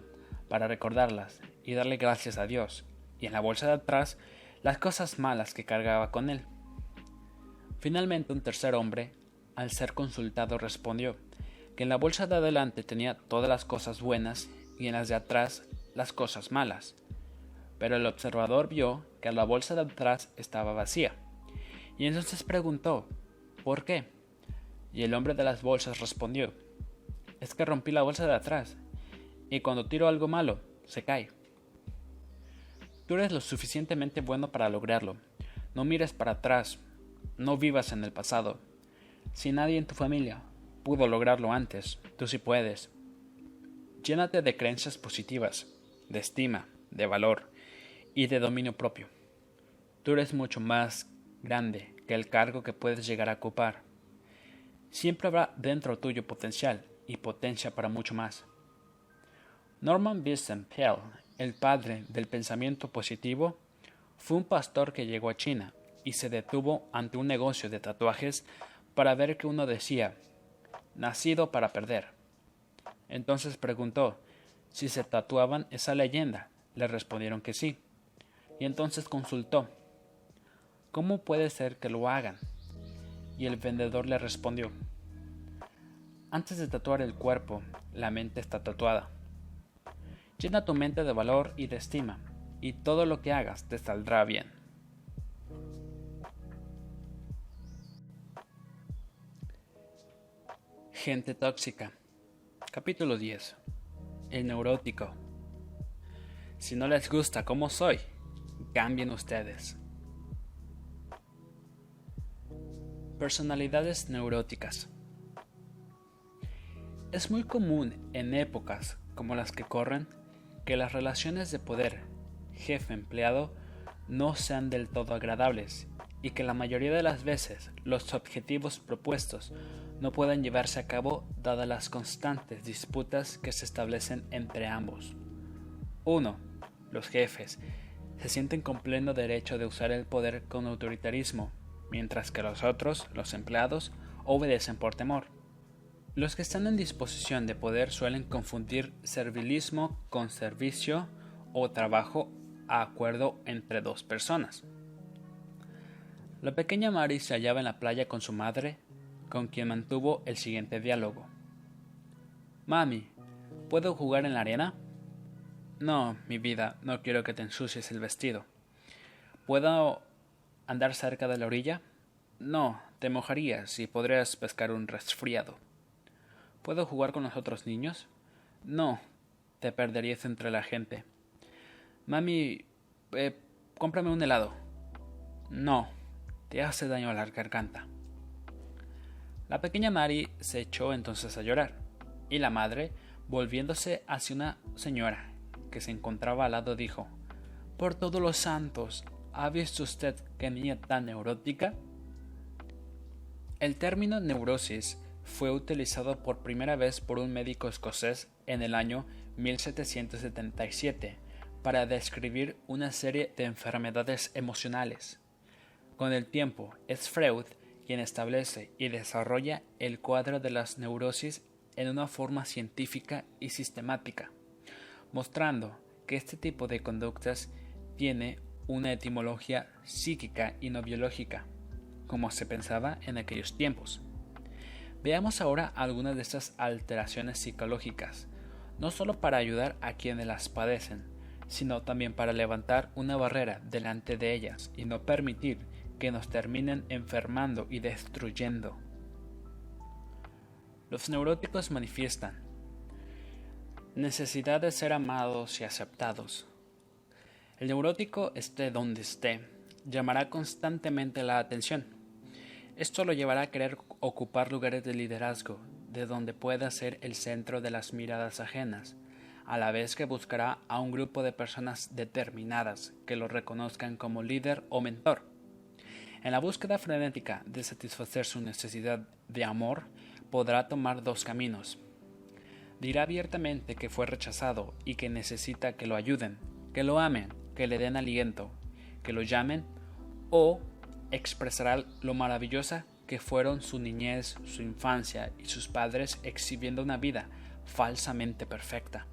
para 0.50 0.68
recordarlas 0.68 1.42
y 1.64 1.74
darle 1.74 1.98
gracias 1.98 2.38
a 2.38 2.46
Dios, 2.46 2.86
y 3.20 3.26
en 3.26 3.34
la 3.34 3.40
bolsa 3.40 3.68
de 3.68 3.74
atrás 3.74 4.18
las 4.62 4.78
cosas 4.78 5.18
malas 5.18 5.54
que 5.54 5.66
cargaba 5.66 6.12
con 6.12 6.30
él. 6.30 6.46
Finalmente 7.84 8.32
un 8.32 8.40
tercer 8.40 8.76
hombre, 8.76 9.12
al 9.58 9.70
ser 9.70 9.94
consultado, 9.94 10.58
respondió 10.58 11.18
que 11.76 11.84
en 11.84 11.90
la 11.90 11.98
bolsa 11.98 12.28
de 12.28 12.36
adelante 12.36 12.82
tenía 12.82 13.18
todas 13.18 13.50
las 13.50 13.66
cosas 13.66 14.00
buenas 14.00 14.50
y 14.80 14.88
en 14.88 14.94
las 14.94 15.10
de 15.10 15.16
atrás 15.16 15.64
las 15.94 16.14
cosas 16.14 16.50
malas. 16.50 16.96
pero 17.80 17.98
el 17.98 18.06
observador 18.06 18.70
vio 18.70 19.06
que 19.22 19.34
la 19.34 19.44
bolsa 19.44 19.76
de 19.76 19.82
atrás 19.82 20.32
estaba 20.38 20.72
vacía. 20.72 21.14
Y 21.98 22.06
entonces 22.06 22.42
preguntó, 22.42 23.06
¿por 23.66 23.84
qué? 23.84 24.06
Y 24.94 25.04
el 25.04 25.14
hombre 25.14 25.34
de 25.34 25.44
las 25.44 25.62
bolsas 25.62 26.00
respondió, 26.00 26.54
es 27.42 27.54
que 27.54 27.66
rompí 27.66 27.92
la 27.92 28.04
bolsa 28.04 28.26
de 28.26 28.36
atrás, 28.36 28.78
y 29.50 29.60
cuando 29.60 29.88
tiro 29.88 30.08
algo 30.08 30.30
malo, 30.30 30.62
se 30.86 31.04
cae. 31.04 31.32
Tú 33.08 33.16
eres 33.16 33.34
lo 33.34 33.42
suficientemente 33.42 34.22
bueno 34.22 34.54
para 34.54 34.70
lograrlo. 34.70 35.18
No 35.76 35.84
mires 35.84 36.14
para 36.14 36.32
atrás, 36.32 36.80
no 37.38 37.58
vivas 37.58 37.92
en 37.92 38.04
el 38.04 38.12
pasado. 38.12 38.60
Si 39.34 39.52
nadie 39.52 39.78
en 39.78 39.88
tu 39.88 39.96
familia 39.96 40.42
pudo 40.84 41.08
lograrlo 41.08 41.52
antes, 41.52 42.00
tú 42.18 42.28
sí 42.28 42.38
puedes. 42.38 42.90
Llénate 44.04 44.42
de 44.42 44.58
creencias 44.58 44.98
positivas, 44.98 45.68
de 46.10 46.20
estima, 46.20 46.68
de 46.92 47.06
valor 47.06 47.50
y 48.14 48.28
de 48.28 48.40
dominio 48.40 48.74
propio. 48.74 49.08
Tú 50.04 50.12
eres 50.12 50.34
mucho 50.34 50.60
más 50.60 51.10
grande 51.42 51.96
que 52.08 52.14
el 52.14 52.30
cargo 52.30 52.64
que 52.64 52.74
puedes 52.74 53.08
llegar 53.08 53.30
a 53.30 53.34
ocupar. 53.34 53.82
Siempre 54.92 55.28
habrá 55.28 55.54
dentro 55.58 55.98
tuyo 55.98 56.28
potencial 56.28 56.86
y 57.08 57.18
potencia 57.18 57.72
para 57.72 57.90
mucho 57.90 58.14
más. 58.14 58.46
Norman 59.82 60.24
Vincent 60.24 60.68
Peale, 60.74 61.02
el 61.38 61.54
padre 61.54 62.06
del 62.10 62.28
pensamiento 62.28 62.90
positivo, 62.90 63.58
fue 64.18 64.38
un 64.38 64.44
pastor 64.44 64.94
que 64.94 65.06
llegó 65.06 65.30
a 65.30 65.36
China 65.36 65.74
y 66.04 66.14
se 66.14 66.30
detuvo 66.30 66.88
ante 66.92 67.18
un 67.18 67.28
negocio 67.28 67.70
de 67.70 67.80
tatuajes 67.80 68.46
para 68.96 69.16
ver 69.16 69.38
que 69.38 69.48
uno 69.48 69.66
decía 69.66 70.16
nacido 70.96 71.52
para 71.52 71.74
perder. 71.74 72.08
Entonces 73.10 73.58
preguntó 73.58 74.20
si 74.70 74.90
se 74.90 75.04
tatuaban 75.04 75.68
esa 75.72 75.96
leyenda. 75.96 76.50
Le 76.76 76.88
respondieron 76.88 77.42
que 77.42 77.54
sí. 77.54 77.78
Y 78.60 78.66
entonces 78.66 79.08
consultó 79.08 79.68
¿Cómo 80.92 81.20
puede 81.20 81.50
ser 81.50 81.78
que 81.78 81.90
lo 81.90 82.08
hagan? 82.08 82.38
Y 83.38 83.48
el 83.48 83.56
vendedor 83.56 84.08
le 84.08 84.20
respondió 84.20 84.72
antes 86.34 86.58
de 86.58 86.68
tatuar 86.68 87.04
el 87.04 87.14
cuerpo, 87.14 87.62
la 87.94 88.10
mente 88.10 88.40
está 88.40 88.64
tatuada. 88.64 89.12
Llena 90.40 90.66
tu 90.66 90.74
mente 90.74 91.04
de 91.04 91.14
valor 91.14 91.54
y 91.58 91.68
de 91.68 91.76
estima, 91.76 92.18
y 92.60 92.74
todo 92.74 93.06
lo 93.06 93.22
que 93.22 93.32
hagas 93.32 93.66
te 93.66 93.78
saldrá 93.78 94.26
bien. 94.26 94.52
Gente 101.04 101.36
tóxica. 101.36 101.92
Capítulo 102.72 103.18
10. 103.18 103.58
El 104.30 104.48
neurótico. 104.48 105.14
Si 106.60 106.78
no 106.78 106.88
les 106.88 107.10
gusta 107.10 107.44
cómo 107.44 107.70
soy, 107.70 108.00
cambien 108.74 109.10
ustedes. 109.10 109.76
Personalidades 113.20 114.10
neuróticas. 114.10 114.88
Es 117.12 117.30
muy 117.30 117.44
común 117.44 118.10
en 118.14 118.34
épocas 118.34 118.98
como 119.14 119.36
las 119.36 119.52
que 119.52 119.66
corren 119.66 120.08
que 120.64 120.78
las 120.78 120.94
relaciones 120.94 121.52
de 121.52 121.60
poder 121.60 122.00
jefe-empleado 122.54 123.54
no 124.08 124.36
sean 124.36 124.70
del 124.70 124.88
todo 124.88 125.16
agradables 125.16 125.90
y 126.22 126.32
que 126.32 126.44
la 126.44 126.54
mayoría 126.54 126.94
de 126.94 127.04
las 127.04 127.26
veces 127.26 127.72
los 127.84 128.14
objetivos 128.14 128.80
propuestos 128.80 129.52
no 130.04 130.12
puedan 130.12 130.44
llevarse 130.44 130.82
a 130.82 130.86
cabo 130.86 131.24
dadas 131.42 131.66
las 131.66 131.90
constantes 131.90 132.66
disputas 132.66 133.38
que 133.38 133.54
se 133.54 133.64
establecen 133.64 134.26
entre 134.32 134.68
ambos. 134.68 135.16
1. 136.04 136.36
Los 136.92 137.08
jefes 137.08 137.58
se 138.18 138.28
sienten 138.28 138.60
con 138.60 138.82
pleno 138.82 139.14
derecho 139.14 139.58
de 139.58 139.66
usar 139.66 139.94
el 139.94 140.06
poder 140.06 140.44
con 140.50 140.68
autoritarismo, 140.68 141.54
mientras 141.90 142.32
que 142.32 142.44
los 142.44 142.66
otros, 142.66 143.08
los 143.14 143.34
empleados, 143.34 143.94
obedecen 144.26 144.76
por 144.76 144.94
temor. 144.94 145.28
Los 146.16 146.36
que 146.36 146.42
están 146.42 146.68
en 146.68 146.76
disposición 146.76 147.48
de 147.48 147.56
poder 147.56 147.90
suelen 147.90 148.26
confundir 148.26 148.94
servilismo 149.04 150.06
con 150.10 150.30
servicio 150.30 151.08
o 151.54 151.72
trabajo 151.72 152.30
a 152.68 152.82
acuerdo 152.82 153.40
entre 153.46 153.80
dos 153.80 154.04
personas. 154.04 154.66
La 156.42 156.56
pequeña 156.56 156.92
Mary 156.92 157.22
se 157.22 157.36
hallaba 157.36 157.62
en 157.62 157.66
la 157.66 157.80
playa 157.80 158.10
con 158.10 158.20
su 158.20 158.34
madre, 158.34 158.80
con 159.34 159.48
quien 159.48 159.70
mantuvo 159.70 160.22
el 160.28 160.38
siguiente 160.38 160.80
diálogo. 160.80 161.26
Mami, 162.68 163.10
¿puedo 163.68 163.96
jugar 163.96 164.28
en 164.28 164.36
la 164.36 164.42
arena? 164.42 164.76
No, 165.80 166.16
mi 166.28 166.38
vida, 166.38 166.76
no 166.84 167.02
quiero 167.02 167.24
que 167.24 167.34
te 167.34 167.42
ensucies 167.42 167.90
el 167.90 168.00
vestido. 168.00 168.46
¿Puedo 169.48 170.04
andar 170.68 170.94
cerca 170.94 171.28
de 171.28 171.40
la 171.40 171.48
orilla? 171.48 171.82
No, 172.38 172.80
te 173.00 173.10
mojarías 173.10 173.80
y 173.80 173.88
podrías 173.88 174.36
pescar 174.36 174.72
un 174.72 174.88
resfriado. 174.88 175.58
¿Puedo 176.62 176.86
jugar 176.86 177.12
con 177.12 177.24
los 177.24 177.36
otros 177.36 177.66
niños? 177.66 178.06
No, 178.64 179.00
te 179.62 179.72
perderías 179.72 180.26
entre 180.26 180.52
la 180.52 180.62
gente. 180.62 181.06
Mami, 182.06 182.66
eh, 183.14 183.36
cómprame 183.80 184.12
un 184.12 184.22
helado. 184.22 184.54
No, 185.50 185.90
te 186.50 186.62
hace 186.62 186.88
daño 186.88 187.10
a 187.10 187.16
la 187.16 187.26
garganta. 187.26 187.88
La 189.54 189.62
pequeña 189.62 189.92
Mary 189.92 190.30
se 190.40 190.62
echó 190.62 190.94
entonces 190.94 191.38
a 191.38 191.44
llorar, 191.44 191.76
y 192.28 192.40
la 192.40 192.50
madre, 192.50 192.92
volviéndose 193.28 194.04
hacia 194.08 194.36
una 194.36 194.58
señora 194.74 195.32
que 195.70 195.80
se 195.80 195.92
encontraba 195.92 196.46
al 196.46 196.54
lado, 196.54 196.76
dijo 196.76 197.08
Por 197.78 197.94
todos 197.94 198.20
los 198.20 198.36
santos, 198.36 199.06
¿ha 199.32 199.52
visto 199.52 199.84
usted 199.84 200.16
qué 200.40 200.50
niña 200.50 200.82
tan 200.82 201.06
neurótica? 201.06 201.76
El 203.60 203.78
término 203.78 204.20
neurosis 204.20 204.98
fue 205.24 205.52
utilizado 205.52 206.18
por 206.18 206.40
primera 206.40 206.76
vez 206.76 207.00
por 207.00 207.20
un 207.20 207.32
médico 207.32 207.68
escocés 207.68 208.32
en 208.48 208.64
el 208.64 208.74
año 208.74 209.06
1777 209.38 211.20
para 211.62 211.86
describir 211.86 212.58
una 212.66 212.92
serie 212.92 213.32
de 213.38 213.44
enfermedades 213.44 214.32
emocionales. 214.34 215.20
Con 215.96 216.12
el 216.12 216.26
tiempo, 216.26 216.74
es 216.88 217.08
Freud 217.08 217.46
quien 217.86 218.00
establece 218.00 218.72
y 218.78 218.90
desarrolla 218.90 219.64
el 219.80 220.00
cuadro 220.00 220.40
de 220.40 220.50
las 220.50 220.78
neurosis 220.78 221.44
en 221.76 221.90
una 221.90 222.08
forma 222.08 222.46
científica 222.46 223.26
y 223.40 223.50
sistemática, 223.50 224.32
mostrando 225.12 225.78
que 226.08 226.16
este 226.16 226.38
tipo 226.38 226.68
de 226.68 226.82
conductas 226.82 227.52
tiene 227.98 228.40
una 228.68 228.92
etimología 228.92 229.70
psíquica 229.84 230.56
y 230.62 230.70
no 230.70 230.82
biológica, 230.82 231.46
como 232.08 232.32
se 232.32 232.46
pensaba 232.46 233.00
en 233.02 233.18
aquellos 233.18 233.58
tiempos. 233.58 234.02
Veamos 235.04 235.42
ahora 235.42 235.74
algunas 235.76 236.16
de 236.16 236.22
estas 236.22 236.54
alteraciones 236.58 237.38
psicológicas, 237.38 238.28
no 238.80 238.90
solo 238.92 239.20
para 239.20 239.38
ayudar 239.38 239.76
a 239.82 239.94
quienes 239.94 240.26
las 240.26 240.48
padecen, 240.48 241.04
sino 241.48 241.82
también 241.82 242.14
para 242.14 242.34
levantar 242.34 242.90
una 242.96 243.18
barrera 243.18 243.60
delante 243.70 244.18
de 244.18 244.34
ellas 244.34 244.72
y 244.76 244.86
no 244.86 245.02
permitir 245.02 245.60
que 246.00 246.12
nos 246.12 246.30
terminen 246.30 246.86
enfermando 246.90 247.68
y 247.70 247.80
destruyendo. 247.80 248.78
Los 250.90 251.10
neuróticos 251.10 251.72
manifiestan 251.72 252.42
necesidad 253.96 254.62
de 254.62 254.72
ser 254.72 254.92
amados 254.92 255.62
y 255.62 255.64
aceptados. 255.64 256.48
El 257.60 257.68
neurótico 257.68 258.32
esté 258.36 258.72
donde 258.72 259.02
esté, 259.02 259.42
llamará 259.86 260.30
constantemente 260.30 261.24
la 261.24 261.40
atención 261.40 262.04
esto 262.76 263.06
lo 263.06 263.14
llevará 263.14 263.42
a 263.42 263.52
querer 263.52 263.78
ocupar 264.00 264.52
lugares 264.52 264.84
de 264.84 264.96
liderazgo, 264.96 265.60
de 265.90 266.08
donde 266.08 266.34
pueda 266.34 266.72
ser 266.72 266.98
el 267.02 267.14
centro 267.14 267.62
de 267.62 267.70
las 267.70 267.94
miradas 267.94 268.40
ajenas, 268.40 268.96
a 269.46 269.60
la 269.60 269.72
vez 269.72 269.96
que 269.96 270.06
buscará 270.06 270.58
a 270.68 270.80
un 270.80 270.92
grupo 270.92 271.22
de 271.22 271.34
personas 271.34 271.96
determinadas 271.96 272.94
que 273.06 273.16
lo 273.16 273.28
reconozcan 273.28 273.96
como 273.96 274.24
líder 274.24 274.64
o 274.70 274.82
mentor. 274.82 275.22
En 276.24 276.32
la 276.32 276.40
búsqueda 276.40 276.78
frenética 276.78 277.44
de 277.46 277.64
satisfacer 277.64 278.26
su 278.26 278.40
necesidad 278.40 279.00
de 279.28 279.44
amor, 279.44 279.84
podrá 280.32 280.70
tomar 280.70 281.04
dos 281.04 281.26
caminos. 281.26 281.78
Dirá 282.80 283.04
abiertamente 283.04 283.76
que 283.76 283.90
fue 283.90 284.06
rechazado 284.06 284.74
y 284.86 284.96
que 284.96 285.10
necesita 285.10 285.74
que 285.74 285.86
lo 285.86 285.98
ayuden, 285.98 286.38
que 286.74 286.84
lo 286.84 287.00
amen, 287.00 287.28
que 287.56 287.68
le 287.68 287.78
den 287.78 287.98
aliento, 287.98 288.52
que 289.04 289.12
lo 289.12 289.22
llamen 289.22 289.66
o 290.30 290.62
expresará 291.12 291.84
lo 292.02 292.14
maravillosa 292.14 292.86
que 293.06 293.20
fueron 293.20 293.62
su 293.62 293.80
niñez, 293.80 294.38
su 294.46 294.62
infancia 294.62 295.34
y 295.38 295.46
sus 295.48 295.68
padres 295.68 296.20
exhibiendo 296.24 296.82
una 296.82 296.96
vida 296.96 297.28
falsamente 297.66 298.46
perfecta. 298.46 299.08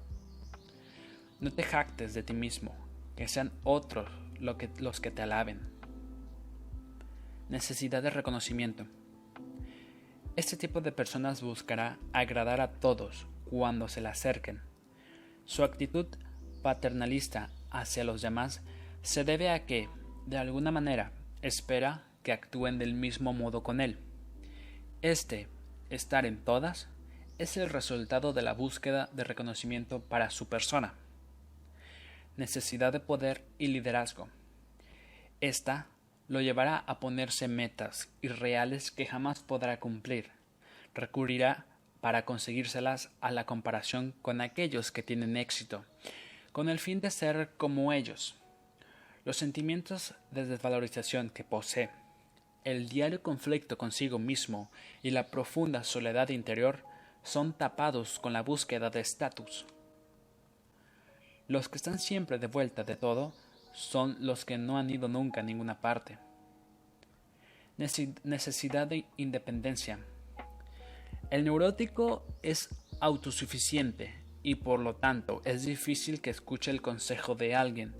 No 1.41 1.51
te 1.51 1.63
jactes 1.63 2.13
de 2.13 2.23
ti 2.23 2.31
mismo, 2.31 2.73
que 3.17 3.27
sean 3.27 3.51
otros 3.65 4.09
los 4.39 5.01
que 5.01 5.11
te 5.11 5.21
alaben. 5.21 5.70
Necesidad 7.51 8.01
de 8.01 8.09
reconocimiento. 8.09 8.87
Este 10.37 10.55
tipo 10.55 10.79
de 10.79 10.93
personas 10.93 11.41
buscará 11.41 11.99
agradar 12.13 12.61
a 12.61 12.71
todos 12.71 13.27
cuando 13.43 13.89
se 13.89 13.99
le 13.99 14.07
acerquen. 14.07 14.61
Su 15.43 15.65
actitud 15.65 16.05
paternalista 16.61 17.49
hacia 17.69 18.05
los 18.05 18.21
demás 18.21 18.61
se 19.01 19.25
debe 19.25 19.49
a 19.49 19.65
que, 19.65 19.89
de 20.27 20.37
alguna 20.37 20.71
manera, 20.71 21.11
espera 21.41 22.05
que 22.23 22.31
actúen 22.31 22.79
del 22.79 22.93
mismo 22.93 23.33
modo 23.33 23.63
con 23.63 23.81
él. 23.81 23.99
Este, 25.01 25.49
estar 25.89 26.25
en 26.25 26.45
todas, 26.45 26.87
es 27.37 27.57
el 27.57 27.69
resultado 27.69 28.31
de 28.31 28.43
la 28.43 28.53
búsqueda 28.53 29.09
de 29.11 29.25
reconocimiento 29.25 29.99
para 29.99 30.29
su 30.29 30.47
persona. 30.47 30.93
Necesidad 32.37 32.93
de 32.93 33.01
poder 33.01 33.43
y 33.57 33.67
liderazgo. 33.67 34.29
Esta 35.41 35.87
lo 36.31 36.39
llevará 36.39 36.85
a 36.87 37.01
ponerse 37.01 37.49
metas 37.49 38.07
irreales 38.21 38.89
que 38.89 39.05
jamás 39.05 39.41
podrá 39.41 39.81
cumplir. 39.81 40.31
Recurrirá 40.95 41.65
para 41.99 42.23
conseguírselas 42.23 43.09
a 43.19 43.31
la 43.31 43.45
comparación 43.45 44.13
con 44.21 44.39
aquellos 44.39 44.93
que 44.93 45.03
tienen 45.03 45.35
éxito, 45.35 45.83
con 46.53 46.69
el 46.69 46.79
fin 46.79 47.01
de 47.01 47.11
ser 47.11 47.49
como 47.57 47.91
ellos. 47.91 48.37
Los 49.25 49.35
sentimientos 49.35 50.13
de 50.31 50.45
desvalorización 50.45 51.31
que 51.31 51.43
posee, 51.43 51.89
el 52.63 52.87
diario 52.87 53.21
conflicto 53.21 53.77
consigo 53.77 54.17
mismo 54.17 54.71
y 55.03 55.11
la 55.11 55.27
profunda 55.27 55.83
soledad 55.83 56.29
interior 56.29 56.79
son 57.23 57.51
tapados 57.51 58.19
con 58.19 58.31
la 58.31 58.41
búsqueda 58.41 58.89
de 58.89 59.01
estatus. 59.01 59.65
Los 61.49 61.67
que 61.67 61.75
están 61.75 61.99
siempre 61.99 62.39
de 62.39 62.47
vuelta 62.47 62.85
de 62.85 62.95
todo 62.95 63.33
son 63.73 64.17
los 64.19 64.45
que 64.45 64.57
no 64.57 64.77
han 64.77 64.89
ido 64.89 65.07
nunca 65.07 65.41
a 65.41 65.43
ninguna 65.43 65.81
parte. 65.81 66.17
Necesidad 67.77 68.87
de 68.87 69.05
independencia. 69.17 69.99
El 71.29 71.45
neurótico 71.45 72.25
es 72.43 72.69
autosuficiente 72.99 74.13
y 74.43 74.55
por 74.55 74.79
lo 74.79 74.95
tanto 74.95 75.41
es 75.45 75.65
difícil 75.65 76.21
que 76.21 76.29
escuche 76.29 76.71
el 76.71 76.81
consejo 76.81 77.35
de 77.35 77.55
alguien, 77.55 77.95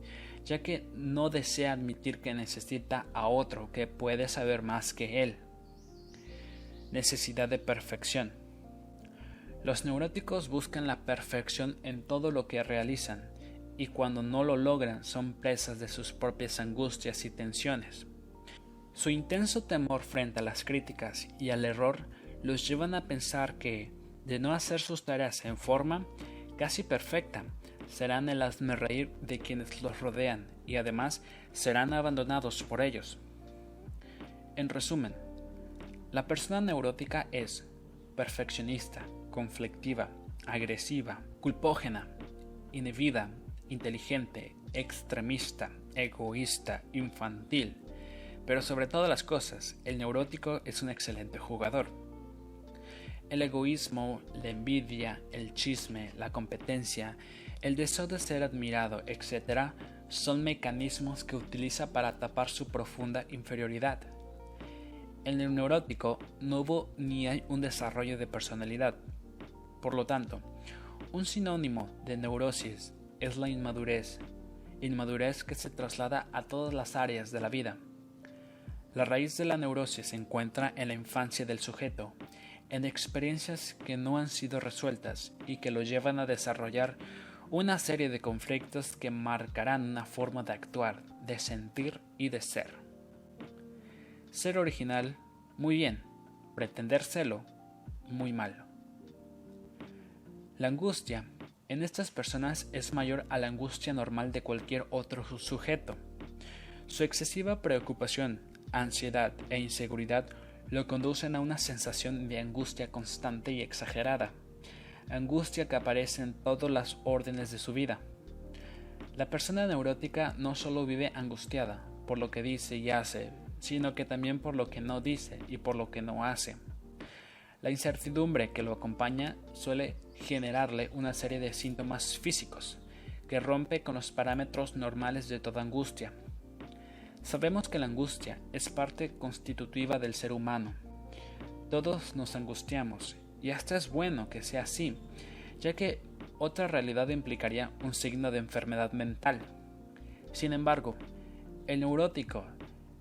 ya 0.46 0.62
que 0.62 0.88
no 0.94 1.30
desea 1.30 1.74
admitir 1.74 2.20
que 2.20 2.34
necesita 2.34 3.06
a 3.14 3.28
otro 3.28 3.72
que 3.72 3.88
puede 3.88 4.28
saber 4.28 4.62
más 4.62 4.94
que 4.94 5.24
él. 5.24 5.38
Necesidad 6.92 7.48
de 7.48 7.58
perfección. 7.58 8.34
Los 9.64 9.86
neuróticos 9.86 10.50
buscan 10.50 10.86
la 10.86 11.06
perfección 11.06 11.78
en 11.84 12.04
todo 12.04 12.32
lo 12.32 12.48
que 12.48 12.64
realizan 12.64 13.31
y 13.82 13.88
cuando 13.88 14.22
no 14.22 14.44
lo 14.44 14.58
logran 14.58 15.04
son 15.04 15.34
presas 15.34 15.80
de 15.80 15.88
sus 15.88 16.13
propias 16.13 16.60
angustias 16.60 17.26
y 17.26 17.32
tensiones. 17.32 18.06
Su 18.94 19.10
intenso 19.10 19.63
temor 19.63 20.04
frente 20.04 20.39
a 20.39 20.44
las 20.44 20.63
críticas 20.63 21.28
y 21.39 21.50
al 21.50 21.65
error 21.65 22.06
los 22.44 22.67
llevan 22.67 22.94
a 22.94 23.08
pensar 23.08 23.56
que, 23.56 23.91
de 24.24 24.38
no 24.38 24.54
hacer 24.54 24.82
sus 24.82 25.04
tareas 25.04 25.46
en 25.46 25.58
forma 25.58 26.06
casi 26.60 26.84
perfecta, 26.84 27.44
serán 27.88 28.30
el 28.30 28.44
reír 28.78 29.10
de 29.20 29.39
quienes 29.39 29.82
los 29.82 30.00
rodean 30.00 30.46
y 30.67 30.76
además 30.76 31.24
serán 31.52 31.91
abandonados 31.91 32.62
por 32.62 32.82
ellos. 32.82 33.17
En 34.58 34.70
resumen, 34.70 35.15
la 36.12 36.28
persona 36.28 36.62
neurótica 36.62 37.26
es 37.32 37.65
perfeccionista, 38.15 39.08
conflictiva, 39.32 40.12
agresiva, 40.46 41.24
culpógena, 41.39 42.08
inhibida, 42.72 43.32
inteligente, 43.72 44.56
extremista, 44.74 45.72
egoísta, 45.96 46.84
infantil. 46.94 47.76
Pero 48.46 48.62
sobre 48.62 48.88
todas 48.88 49.10
las 49.10 49.24
cosas, 49.24 49.78
el 49.86 49.98
neurótico 49.98 50.62
es 50.66 50.82
un 50.82 50.90
excelente 50.90 51.40
jugador. 51.40 51.88
El 53.30 53.42
egoísmo, 53.42 54.22
la 54.44 54.50
envidia, 54.50 55.22
el 55.32 55.54
chisme, 55.54 56.12
la 56.18 56.32
competencia, 56.32 57.18
el 57.62 57.76
deseo 57.76 58.08
de 58.08 58.20
ser 58.20 58.44
admirado, 58.44 59.04
etc., 59.06 59.72
son 60.10 60.44
mecanismos 60.44 61.24
que 61.24 61.38
utiliza 61.38 61.94
para 61.94 62.20
tapar 62.20 62.50
su 62.50 62.68
profunda 62.68 63.26
inferioridad. 63.30 64.02
El 65.24 65.38
neurótico 65.56 66.20
no 66.42 66.62
hubo 66.62 66.90
ni 66.98 67.28
hay 67.28 67.46
un 67.48 67.62
desarrollo 67.62 68.18
de 68.18 68.28
personalidad, 68.28 68.96
por 69.82 69.94
lo 69.94 70.06
tanto, 70.06 70.42
un 71.14 71.26
sinónimo 71.26 71.90
de 72.04 72.18
neurosis 72.18 72.94
es 73.22 73.38
la 73.38 73.48
inmadurez, 73.48 74.20
inmadurez 74.82 75.44
que 75.44 75.56
se 75.56 75.70
traslada 75.70 76.28
a 76.34 76.42
todas 76.42 76.74
las 76.74 76.96
áreas 76.96 77.32
de 77.32 77.40
la 77.40 77.50
vida. 77.50 77.78
La 78.96 79.06
raíz 79.06 79.38
de 79.38 79.46
la 79.46 79.58
neurosis 79.58 80.08
se 80.08 80.16
encuentra 80.16 80.74
en 80.76 80.88
la 80.88 80.96
infancia 80.96 81.46
del 81.46 81.60
sujeto, 81.60 82.14
en 82.70 82.84
experiencias 82.84 83.76
que 83.86 83.96
no 83.96 84.18
han 84.18 84.28
sido 84.28 84.60
resueltas 84.60 85.34
y 85.46 85.58
que 85.58 85.72
lo 85.72 85.84
llevan 85.84 86.20
a 86.20 86.26
desarrollar 86.26 86.98
una 87.52 87.78
serie 87.78 88.10
de 88.10 88.22
conflictos 88.22 88.96
que 88.98 89.12
marcarán 89.12 89.84
una 89.84 90.06
forma 90.06 90.42
de 90.42 90.54
actuar, 90.54 91.04
de 91.26 91.38
sentir 91.38 92.02
y 92.18 92.30
de 92.30 92.42
ser. 92.42 92.74
Ser 94.32 94.58
original, 94.58 95.16
muy 95.58 95.76
bien. 95.76 96.02
Pretender 96.56 97.04
serlo, 97.04 97.46
muy 98.10 98.34
malo. 98.34 98.66
La 100.58 100.68
angustia 100.68 101.26
en 101.72 101.84
estas 101.84 102.12
personas 102.12 102.68
es 102.74 102.94
mayor 102.94 103.26
a 103.30 103.38
la 103.38 103.48
angustia 103.48 103.94
normal 103.94 104.34
de 104.34 104.44
cualquier 104.44 104.88
otro 104.90 105.24
sujeto. 105.40 105.96
Su 106.88 107.06
excesiva 107.06 107.62
preocupación, 107.62 108.42
ansiedad 108.74 109.32
e 109.50 109.58
inseguridad 109.58 110.26
lo 110.70 110.86
conducen 110.86 111.34
a 111.34 111.40
una 111.40 111.58
sensación 111.58 112.28
de 112.28 112.40
angustia 112.40 112.92
constante 112.92 113.54
y 113.54 113.62
exagerada, 113.62 114.34
angustia 115.10 115.70
que 115.70 115.78
aparece 115.78 116.24
en 116.24 116.34
todas 116.34 116.70
las 116.70 116.98
órdenes 117.06 117.52
de 117.52 117.58
su 117.58 117.72
vida. 117.72 118.02
La 119.16 119.30
persona 119.30 119.66
neurótica 119.66 120.36
no 120.38 120.56
solo 120.56 120.86
vive 120.86 121.14
angustiada 121.16 121.86
por 122.06 122.18
lo 122.18 122.32
que 122.32 122.44
dice 122.44 122.76
y 122.76 122.90
hace, 122.90 123.30
sino 123.60 123.96
que 123.96 124.04
también 124.04 124.40
por 124.40 124.58
lo 124.58 124.70
que 124.70 124.82
no 124.82 125.00
dice 125.00 125.40
y 125.48 125.56
por 125.56 125.78
lo 125.78 125.90
que 125.90 126.02
no 126.02 126.26
hace. 126.26 126.58
La 127.62 127.69
incertidumbre 127.69 128.52
que 128.52 128.63
lo 128.63 128.71
acompaña 128.74 129.38
suele 129.54 129.95
generarle 130.15 130.89
una 130.93 131.13
serie 131.13 131.39
de 131.39 131.54
síntomas 131.54 132.17
físicos 132.17 132.80
que 133.28 133.39
rompe 133.39 133.84
con 133.84 133.93
los 133.93 134.12
parámetros 134.12 134.76
normales 134.76 135.30
de 135.30 135.39
toda 135.39 135.62
angustia. 135.62 136.12
Sabemos 137.21 137.69
que 137.69 137.78
la 137.78 137.86
angustia 137.86 138.39
es 138.52 138.69
parte 138.69 139.12
constitutiva 139.17 140.00
del 140.00 140.15
ser 140.15 140.32
humano. 140.32 140.74
Todos 141.69 142.15
nos 142.15 142.36
angustiamos 142.36 143.15
y 143.43 143.52
hasta 143.52 143.78
es 143.78 143.89
bueno 143.89 144.28
que 144.28 144.41
sea 144.41 144.63
así, 144.63 144.97
ya 145.60 145.74
que 145.74 146.02
otra 146.39 146.67
realidad 146.67 147.10
implicaría 147.10 147.69
un 147.84 147.93
signo 147.93 148.32
de 148.32 148.39
enfermedad 148.39 148.91
mental. 148.91 149.39
Sin 150.32 150.52
embargo, 150.52 150.95
el 151.67 151.82
neurótico 151.82 152.43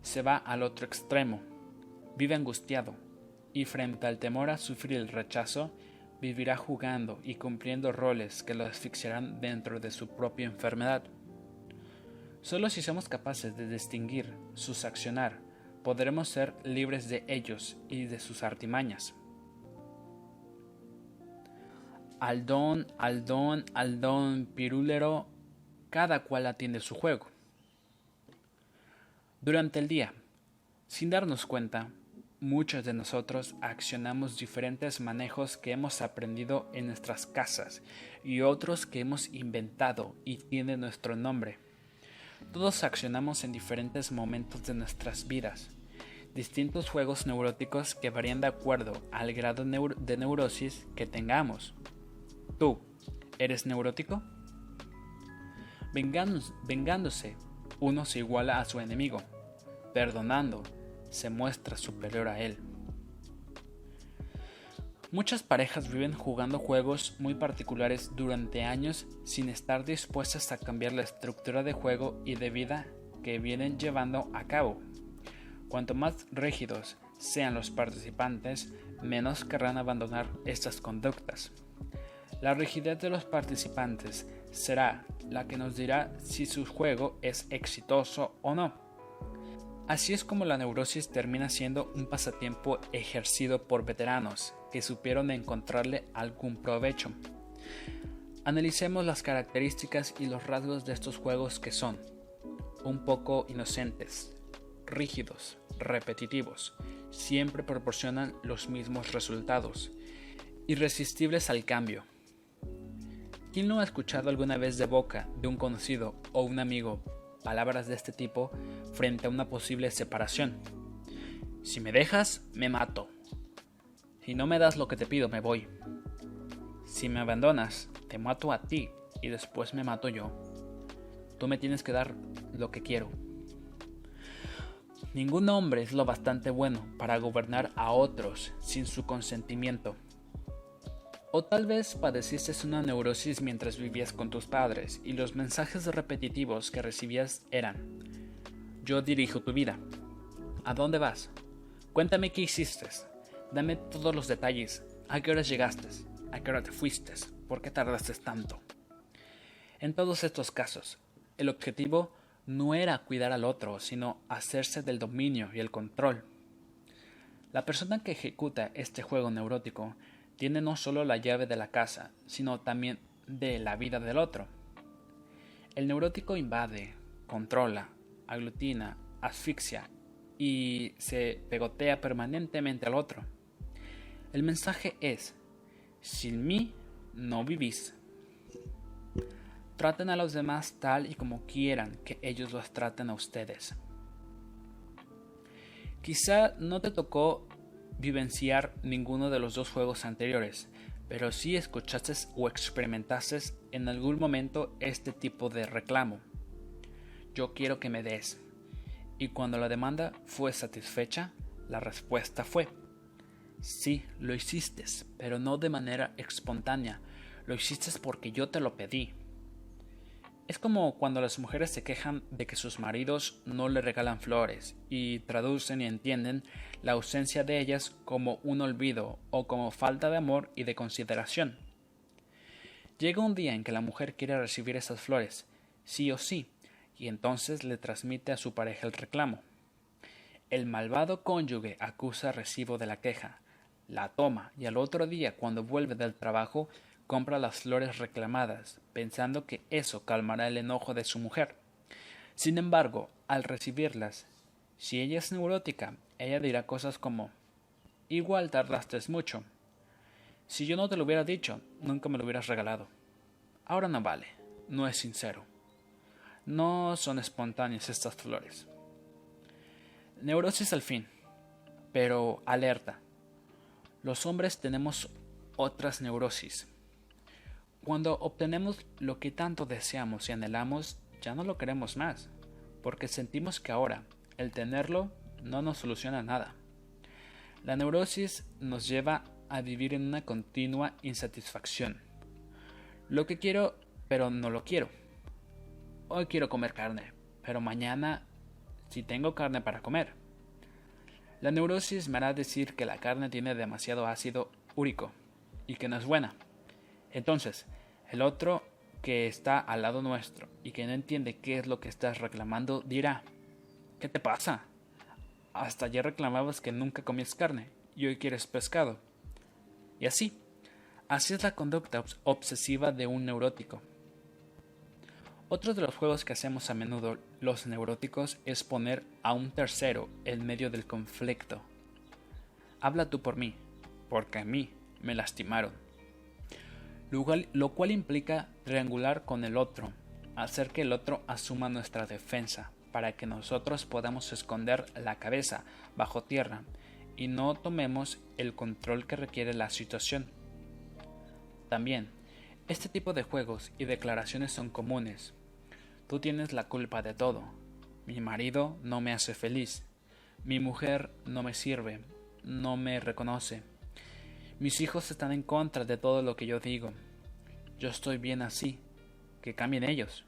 se 0.02 0.20
va 0.20 0.36
al 0.36 0.62
otro 0.62 0.86
extremo, 0.86 1.40
vive 2.18 2.34
angustiado, 2.34 2.94
y 3.52 3.64
frente 3.64 4.06
al 4.06 4.18
temor 4.18 4.50
a 4.50 4.58
sufrir 4.58 4.98
el 4.98 5.08
rechazo, 5.08 5.70
vivirá 6.20 6.56
jugando 6.56 7.20
y 7.22 7.36
cumpliendo 7.36 7.92
roles 7.92 8.42
que 8.42 8.54
lo 8.54 8.64
asfixiarán 8.64 9.40
dentro 9.40 9.80
de 9.80 9.90
su 9.90 10.08
propia 10.08 10.46
enfermedad. 10.46 11.02
Solo 12.42 12.70
si 12.70 12.82
somos 12.82 13.08
capaces 13.08 13.56
de 13.56 13.68
distinguir 13.68 14.32
sus 14.54 14.84
accionar, 14.84 15.40
podremos 15.82 16.28
ser 16.28 16.54
libres 16.64 17.08
de 17.08 17.24
ellos 17.26 17.76
y 17.88 18.04
de 18.04 18.20
sus 18.20 18.42
artimañas. 18.42 19.14
Aldón, 22.18 22.86
aldón, 22.98 23.64
aldón, 23.74 24.46
pirulero, 24.54 25.26
cada 25.88 26.22
cual 26.24 26.46
atiende 26.46 26.80
su 26.80 26.94
juego. 26.94 27.26
Durante 29.40 29.78
el 29.78 29.88
día, 29.88 30.12
sin 30.86 31.08
darnos 31.08 31.46
cuenta, 31.46 31.90
Muchos 32.42 32.86
de 32.86 32.94
nosotros 32.94 33.54
accionamos 33.60 34.38
diferentes 34.38 34.98
manejos 34.98 35.58
que 35.58 35.72
hemos 35.72 36.00
aprendido 36.00 36.70
en 36.72 36.86
nuestras 36.86 37.26
casas 37.26 37.82
y 38.24 38.40
otros 38.40 38.86
que 38.86 39.00
hemos 39.00 39.28
inventado 39.28 40.16
y 40.24 40.38
tienen 40.38 40.80
nuestro 40.80 41.16
nombre. 41.16 41.58
Todos 42.50 42.82
accionamos 42.82 43.44
en 43.44 43.52
diferentes 43.52 44.10
momentos 44.10 44.64
de 44.64 44.72
nuestras 44.72 45.28
vidas. 45.28 45.68
Distintos 46.34 46.88
juegos 46.88 47.26
neuróticos 47.26 47.94
que 47.94 48.08
varían 48.08 48.40
de 48.40 48.46
acuerdo 48.46 48.94
al 49.12 49.34
grado 49.34 49.66
de 49.66 50.16
neurosis 50.16 50.86
que 50.96 51.04
tengamos. 51.04 51.74
¿Tú 52.58 52.80
eres 53.38 53.66
neurótico? 53.66 54.22
vengándose, 55.92 57.36
uno 57.80 58.06
se 58.06 58.20
iguala 58.20 58.60
a 58.60 58.64
su 58.64 58.80
enemigo, 58.80 59.18
perdonando, 59.92 60.62
se 61.10 61.30
muestra 61.30 61.76
superior 61.76 62.28
a 62.28 62.40
él. 62.40 62.58
Muchas 65.12 65.42
parejas 65.42 65.90
viven 65.90 66.12
jugando 66.12 66.60
juegos 66.60 67.16
muy 67.18 67.34
particulares 67.34 68.12
durante 68.14 68.62
años 68.62 69.06
sin 69.24 69.48
estar 69.48 69.84
dispuestas 69.84 70.52
a 70.52 70.58
cambiar 70.58 70.92
la 70.92 71.02
estructura 71.02 71.64
de 71.64 71.72
juego 71.72 72.20
y 72.24 72.36
de 72.36 72.50
vida 72.50 72.86
que 73.24 73.40
vienen 73.40 73.76
llevando 73.76 74.30
a 74.32 74.44
cabo. 74.44 74.80
Cuanto 75.68 75.94
más 75.94 76.26
rígidos 76.30 76.96
sean 77.18 77.54
los 77.54 77.70
participantes, 77.70 78.72
menos 79.02 79.44
querrán 79.44 79.78
abandonar 79.78 80.26
estas 80.44 80.80
conductas. 80.80 81.50
La 82.40 82.54
rigidez 82.54 83.00
de 83.00 83.10
los 83.10 83.24
participantes 83.24 84.26
será 84.52 85.04
la 85.28 85.46
que 85.46 85.56
nos 85.56 85.76
dirá 85.76 86.12
si 86.22 86.46
su 86.46 86.64
juego 86.64 87.18
es 87.20 87.46
exitoso 87.50 88.36
o 88.42 88.54
no. 88.54 88.89
Así 89.90 90.12
es 90.12 90.22
como 90.22 90.44
la 90.44 90.56
neurosis 90.56 91.08
termina 91.08 91.48
siendo 91.48 91.90
un 91.96 92.06
pasatiempo 92.06 92.78
ejercido 92.92 93.66
por 93.66 93.84
veteranos 93.84 94.54
que 94.70 94.82
supieron 94.82 95.32
encontrarle 95.32 96.04
algún 96.14 96.62
provecho. 96.62 97.10
Analicemos 98.44 99.04
las 99.04 99.24
características 99.24 100.14
y 100.20 100.26
los 100.26 100.46
rasgos 100.46 100.84
de 100.84 100.92
estos 100.92 101.16
juegos 101.16 101.58
que 101.58 101.72
son 101.72 101.98
un 102.84 103.04
poco 103.04 103.46
inocentes, 103.48 104.36
rígidos, 104.86 105.58
repetitivos, 105.76 106.72
siempre 107.10 107.64
proporcionan 107.64 108.36
los 108.44 108.68
mismos 108.68 109.10
resultados, 109.10 109.90
irresistibles 110.68 111.50
al 111.50 111.64
cambio. 111.64 112.04
¿Quién 113.52 113.66
no 113.66 113.80
ha 113.80 113.82
escuchado 113.82 114.30
alguna 114.30 114.56
vez 114.56 114.78
de 114.78 114.86
boca 114.86 115.28
de 115.40 115.48
un 115.48 115.56
conocido 115.56 116.14
o 116.30 116.42
un 116.42 116.60
amigo 116.60 117.02
palabras 117.42 117.86
de 117.86 117.94
este 117.94 118.12
tipo 118.12 118.50
frente 118.92 119.26
a 119.26 119.30
una 119.30 119.48
posible 119.48 119.90
separación? 119.90 120.58
Si 121.62 121.80
me 121.80 121.92
dejas, 121.92 122.42
me 122.54 122.68
mato. 122.68 123.08
Si 124.20 124.34
no 124.34 124.46
me 124.46 124.58
das 124.58 124.76
lo 124.76 124.88
que 124.88 124.96
te 124.96 125.06
pido, 125.06 125.28
me 125.28 125.40
voy. 125.40 125.68
Si 126.86 127.08
me 127.08 127.20
abandonas, 127.20 127.88
te 128.08 128.18
mato 128.18 128.52
a 128.52 128.62
ti 128.62 128.90
y 129.22 129.28
después 129.28 129.74
me 129.74 129.84
mato 129.84 130.08
yo. 130.08 130.30
Tú 131.38 131.48
me 131.48 131.58
tienes 131.58 131.82
que 131.82 131.92
dar 131.92 132.14
lo 132.52 132.70
que 132.70 132.82
quiero. 132.82 133.10
Ningún 135.12 135.48
hombre 135.48 135.82
es 135.82 135.92
lo 135.92 136.04
bastante 136.04 136.50
bueno 136.50 136.86
para 136.96 137.18
gobernar 137.18 137.72
a 137.74 137.90
otros 137.90 138.52
sin 138.60 138.86
su 138.86 139.04
consentimiento. 139.04 139.96
O 141.32 141.44
tal 141.44 141.66
vez 141.66 141.94
padeciste 141.94 142.52
una 142.66 142.82
neurosis 142.82 143.40
mientras 143.40 143.78
vivías 143.78 144.12
con 144.12 144.30
tus 144.30 144.46
padres 144.46 145.00
y 145.04 145.12
los 145.12 145.36
mensajes 145.36 145.86
repetitivos 145.86 146.72
que 146.72 146.82
recibías 146.82 147.46
eran, 147.52 147.76
yo 148.82 149.00
dirijo 149.00 149.40
tu 149.40 149.52
vida. 149.52 149.78
¿A 150.64 150.74
dónde 150.74 150.98
vas? 150.98 151.30
Cuéntame 151.92 152.32
qué 152.32 152.40
hiciste. 152.40 152.88
Dame 153.52 153.76
todos 153.76 154.12
los 154.12 154.26
detalles. 154.26 154.82
¿A 155.08 155.20
qué 155.20 155.30
horas 155.30 155.48
llegaste? 155.48 155.86
¿A 156.32 156.40
qué 156.40 156.50
hora 156.50 156.64
te 156.64 156.72
fuiste? 156.72 157.12
¿Por 157.46 157.62
qué 157.62 157.70
tardaste 157.70 158.12
tanto? 158.14 158.58
En 159.78 159.94
todos 159.94 160.24
estos 160.24 160.50
casos, 160.50 160.98
el 161.38 161.48
objetivo 161.48 162.10
no 162.46 162.74
era 162.74 162.98
cuidar 162.98 163.30
al 163.30 163.44
otro, 163.44 163.78
sino 163.78 164.20
hacerse 164.28 164.82
del 164.82 164.98
dominio 164.98 165.50
y 165.54 165.60
el 165.60 165.70
control. 165.70 166.24
La 167.52 167.64
persona 167.64 168.02
que 168.02 168.12
ejecuta 168.12 168.72
este 168.74 169.02
juego 169.02 169.30
neurótico 169.30 169.94
tiene 170.40 170.62
no 170.62 170.74
solo 170.74 171.04
la 171.04 171.18
llave 171.18 171.46
de 171.46 171.54
la 171.54 171.70
casa, 171.70 172.12
sino 172.24 172.60
también 172.60 172.98
de 173.26 173.58
la 173.58 173.76
vida 173.76 174.00
del 174.00 174.16
otro. 174.16 174.46
El 175.74 175.86
neurótico 175.86 176.34
invade, 176.34 176.94
controla, 177.26 177.90
aglutina, 178.26 178.96
asfixia 179.20 179.90
y 180.38 180.94
se 180.96 181.42
pegotea 181.50 182.00
permanentemente 182.00 182.86
al 182.86 182.94
otro. 182.94 183.22
El 184.32 184.42
mensaje 184.42 184.96
es, 185.02 185.34
sin 186.00 186.46
mí 186.46 186.72
no 187.12 187.44
vivís. 187.44 187.94
Traten 189.76 190.08
a 190.08 190.16
los 190.16 190.32
demás 190.32 190.72
tal 190.80 191.04
y 191.06 191.16
como 191.16 191.44
quieran 191.44 191.98
que 192.02 192.18
ellos 192.22 192.50
los 192.54 192.72
traten 192.72 193.10
a 193.10 193.14
ustedes. 193.14 193.76
Quizá 196.00 196.54
no 196.58 196.80
te 196.80 196.90
tocó 196.90 197.46
vivenciar 198.00 198.72
ninguno 198.82 199.28
de 199.30 199.38
los 199.38 199.54
dos 199.54 199.70
juegos 199.70 200.04
anteriores, 200.04 200.68
pero 201.08 201.32
sí 201.32 201.56
escuchaste 201.56 202.14
o 202.34 202.48
experimentaste 202.48 203.38
en 203.72 203.88
algún 203.88 204.18
momento 204.18 204.74
este 204.80 205.12
tipo 205.12 205.50
de 205.50 205.66
reclamo. 205.66 206.20
Yo 207.34 207.52
quiero 207.52 207.78
que 207.78 207.90
me 207.90 208.02
des. 208.02 208.40
Y 209.18 209.28
cuando 209.28 209.58
la 209.58 209.68
demanda 209.68 210.12
fue 210.24 210.52
satisfecha, 210.52 211.32
la 211.68 211.78
respuesta 211.78 212.42
fue, 212.42 212.68
sí, 213.60 214.04
lo 214.18 214.34
hiciste, 214.34 214.84
pero 215.18 215.38
no 215.38 215.58
de 215.58 215.68
manera 215.68 216.14
espontánea, 216.16 217.00
lo 217.44 217.54
hiciste 217.54 217.90
porque 218.00 218.32
yo 218.32 218.48
te 218.48 218.60
lo 218.60 218.76
pedí. 218.76 219.12
Es 220.50 220.58
como 220.58 220.96
cuando 220.98 221.20
las 221.20 221.38
mujeres 221.38 221.70
se 221.70 221.84
quejan 221.84 222.24
de 222.32 222.44
que 222.44 222.56
sus 222.56 222.80
maridos 222.80 223.40
no 223.46 223.68
le 223.68 223.80
regalan 223.80 224.18
flores 224.18 224.74
y 224.88 225.20
traducen 225.20 225.80
y 225.80 225.86
entienden 225.86 226.42
la 226.82 226.90
ausencia 226.90 227.44
de 227.44 227.60
ellas 227.60 227.94
como 228.04 228.40
un 228.42 228.60
olvido 228.60 229.20
o 229.30 229.46
como 229.46 229.70
falta 229.70 230.10
de 230.10 230.16
amor 230.16 230.50
y 230.56 230.64
de 230.64 230.74
consideración. 230.74 231.56
Llega 232.98 233.24
un 233.24 233.36
día 233.36 233.54
en 233.54 233.62
que 233.62 233.70
la 233.70 233.80
mujer 233.80 234.16
quiere 234.16 234.40
recibir 234.40 234.74
esas 234.74 235.00
flores, 235.00 235.46
sí 235.84 236.10
o 236.10 236.18
sí, 236.18 236.50
y 236.96 237.06
entonces 237.06 237.62
le 237.62 237.78
transmite 237.78 238.32
a 238.32 238.36
su 238.36 238.52
pareja 238.52 238.88
el 238.88 238.92
reclamo. 238.92 239.44
El 240.50 240.66
malvado 240.66 241.22
cónyuge 241.22 241.76
acusa 241.78 242.32
recibo 242.32 242.76
de 242.76 242.86
la 242.86 243.00
queja, 243.00 243.40
la 243.86 244.08
toma 244.08 244.50
y 244.58 244.66
al 244.66 244.78
otro 244.78 245.06
día 245.06 245.36
cuando 245.36 245.62
vuelve 245.62 245.94
del 245.94 246.14
trabajo 246.14 246.68
compra 247.10 247.40
las 247.40 247.62
flores 247.62 247.98
reclamadas, 247.98 248.80
pensando 248.92 249.44
que 249.44 249.64
eso 249.68 250.04
calmará 250.04 250.46
el 250.46 250.56
enojo 250.56 250.94
de 250.94 251.02
su 251.02 251.18
mujer. 251.18 251.56
Sin 252.36 252.56
embargo, 252.56 253.10
al 253.26 253.42
recibirlas, 253.42 254.28
si 254.78 255.00
ella 255.00 255.18
es 255.18 255.32
neurótica, 255.32 255.96
ella 256.20 256.38
dirá 256.38 256.68
cosas 256.68 257.00
como 257.00 257.32
Igual 258.08 258.52
tardaste 258.52 259.00
mucho. 259.08 259.42
Si 260.46 260.66
yo 260.66 260.76
no 260.76 260.88
te 260.88 260.96
lo 260.96 261.02
hubiera 261.02 261.24
dicho, 261.24 261.60
nunca 261.80 262.08
me 262.08 262.16
lo 262.16 262.22
hubieras 262.22 262.46
regalado. 262.46 262.86
Ahora 263.64 263.88
no 263.88 264.00
vale, 264.00 264.28
no 264.68 264.86
es 264.86 264.96
sincero. 264.96 265.44
No 266.46 266.96
son 266.96 267.18
espontáneas 267.18 267.88
estas 267.88 268.14
flores. 268.14 268.68
Neurosis 270.22 270.72
al 270.72 270.82
fin, 270.82 271.08
pero 271.92 272.40
alerta. 272.46 273.00
Los 274.04 274.26
hombres 274.26 274.60
tenemos 274.60 275.10
otras 275.56 276.00
neurosis, 276.00 276.68
cuando 277.84 278.18
obtenemos 278.18 278.84
lo 278.98 279.18
que 279.18 279.30
tanto 279.30 279.66
deseamos 279.66 280.28
y 280.28 280.32
anhelamos, 280.32 280.98
ya 281.22 281.34
no 281.34 281.44
lo 281.44 281.56
queremos 281.56 281.96
más, 281.96 282.30
porque 282.82 283.08
sentimos 283.08 283.60
que 283.60 283.72
ahora 283.72 284.04
el 284.36 284.52
tenerlo 284.52 285.10
no 285.42 285.62
nos 285.62 285.78
soluciona 285.78 286.22
nada. 286.22 286.54
La 287.64 287.76
neurosis 287.76 288.46
nos 288.60 288.88
lleva 288.88 289.24
a 289.48 289.60
vivir 289.62 289.94
en 289.94 290.02
una 290.02 290.22
continua 290.22 290.94
insatisfacción. 291.02 292.00
Lo 293.08 293.26
que 293.26 293.38
quiero, 293.38 293.74
pero 294.08 294.30
no 294.30 294.50
lo 294.50 294.64
quiero. 294.64 294.88
Hoy 296.08 296.26
quiero 296.26 296.48
comer 296.48 296.72
carne, 296.72 297.12
pero 297.42 297.60
mañana 297.60 298.26
si 298.88 299.02
tengo 299.02 299.34
carne 299.34 299.60
para 299.60 299.80
comer. 299.80 300.14
La 301.40 301.50
neurosis 301.50 302.08
me 302.08 302.18
hará 302.18 302.34
decir 302.34 302.76
que 302.76 302.86
la 302.86 302.98
carne 302.98 303.30
tiene 303.30 303.54
demasiado 303.54 304.06
ácido 304.06 304.50
úrico 304.76 305.12
y 305.66 305.76
que 305.76 305.88
no 305.88 305.96
es 305.96 306.04
buena. 306.04 306.34
Entonces, 307.12 307.66
el 308.10 308.22
otro 308.22 308.62
que 309.02 309.26
está 309.26 309.58
al 309.58 309.82
lado 309.82 310.02
nuestro 310.02 310.48
y 310.62 310.72
que 310.72 310.86
no 310.86 310.92
entiende 310.92 311.38
qué 311.38 311.58
es 311.58 311.66
lo 311.66 311.80
que 311.80 311.88
estás 311.88 312.18
reclamando 312.18 312.82
dirá, 312.82 313.22
¿qué 313.98 314.08
te 314.08 314.20
pasa? 314.20 314.64
Hasta 315.52 315.86
ayer 315.86 316.04
reclamabas 316.04 316.60
que 316.60 316.72
nunca 316.72 317.02
comías 317.02 317.34
carne 317.34 317.70
y 317.96 318.06
hoy 318.06 318.16
quieres 318.16 318.46
pescado. 318.46 318.98
Y 319.98 320.06
así, 320.06 320.38
así 321.08 321.34
es 321.34 321.42
la 321.42 321.54
conducta 321.54 322.04
obsesiva 322.24 322.92
de 322.92 323.06
un 323.06 323.24
neurótico. 323.24 323.82
Otro 325.48 325.74
de 325.74 325.82
los 325.82 325.96
juegos 325.96 326.24
que 326.24 326.32
hacemos 326.32 326.70
a 326.70 326.74
menudo 326.74 327.18
los 327.40 327.66
neuróticos 327.66 328.38
es 328.44 328.62
poner 328.62 329.02
a 329.24 329.32
un 329.32 329.50
tercero 329.50 330.08
en 330.24 330.46
medio 330.46 330.70
del 330.70 330.86
conflicto. 330.86 331.60
Habla 332.80 333.10
tú 333.10 333.20
por 333.20 333.36
mí, 333.36 333.56
porque 334.08 334.38
a 334.38 334.44
mí 334.44 334.70
me 335.02 335.16
lastimaron 335.16 335.89
lo 337.10 337.68
cual, 337.74 337.90
implica 337.90 338.48
triangular 338.64 339.24
con 339.24 339.44
el 339.44 339.56
otro, 339.56 339.92
hacer 340.36 340.70
que 340.70 340.82
el 340.82 340.92
otro 340.92 341.22
asuma 341.26 341.68
nuestra 341.68 342.06
defensa, 342.06 342.70
para 342.92 343.12
que 343.12 343.26
nosotros 343.26 343.84
podamos 343.84 344.32
esconder 344.32 344.86
la 344.96 345.16
cabeza 345.16 345.64
bajo 345.96 346.22
tierra 346.22 346.62
y 347.16 347.28
no 347.28 347.54
tomemos 347.54 348.18
el 348.38 348.54
control 348.54 349.06
que 349.06 349.16
requiere 349.16 349.54
la 349.54 349.70
situación. 349.70 350.30
También, 351.68 352.10
este 352.68 352.88
tipo 352.88 353.12
de 353.12 353.22
juegos 353.22 353.72
y 353.78 353.84
declaraciones 353.84 354.52
son 354.52 354.70
comunes. 354.70 355.34
Tú 356.06 356.20
tienes 356.20 356.52
la 356.52 356.68
culpa 356.68 357.02
de 357.02 357.14
todo. 357.14 357.42
Mi 358.06 358.20
marido 358.20 358.76
no 358.82 359.00
me 359.00 359.12
hace 359.12 359.34
feliz. 359.34 359.84
Mi 360.44 360.60
mujer 360.60 361.10
no 361.24 361.42
me 361.42 361.54
sirve, 361.54 362.00
no 362.42 362.76
me 362.76 362.98
reconoce. 363.00 363.62
Mis 364.60 364.82
hijos 364.82 365.10
están 365.10 365.32
en 365.32 365.42
contra 365.42 365.86
de 365.86 365.96
todo 365.96 366.20
lo 366.20 366.36
que 366.36 366.44
yo 366.44 366.60
digo. 366.60 366.92
Yo 367.78 367.88
estoy 367.88 368.18
bien 368.18 368.42
así. 368.42 368.78
Que 369.40 369.54
cambien 369.54 369.84
ellos. 369.84 370.26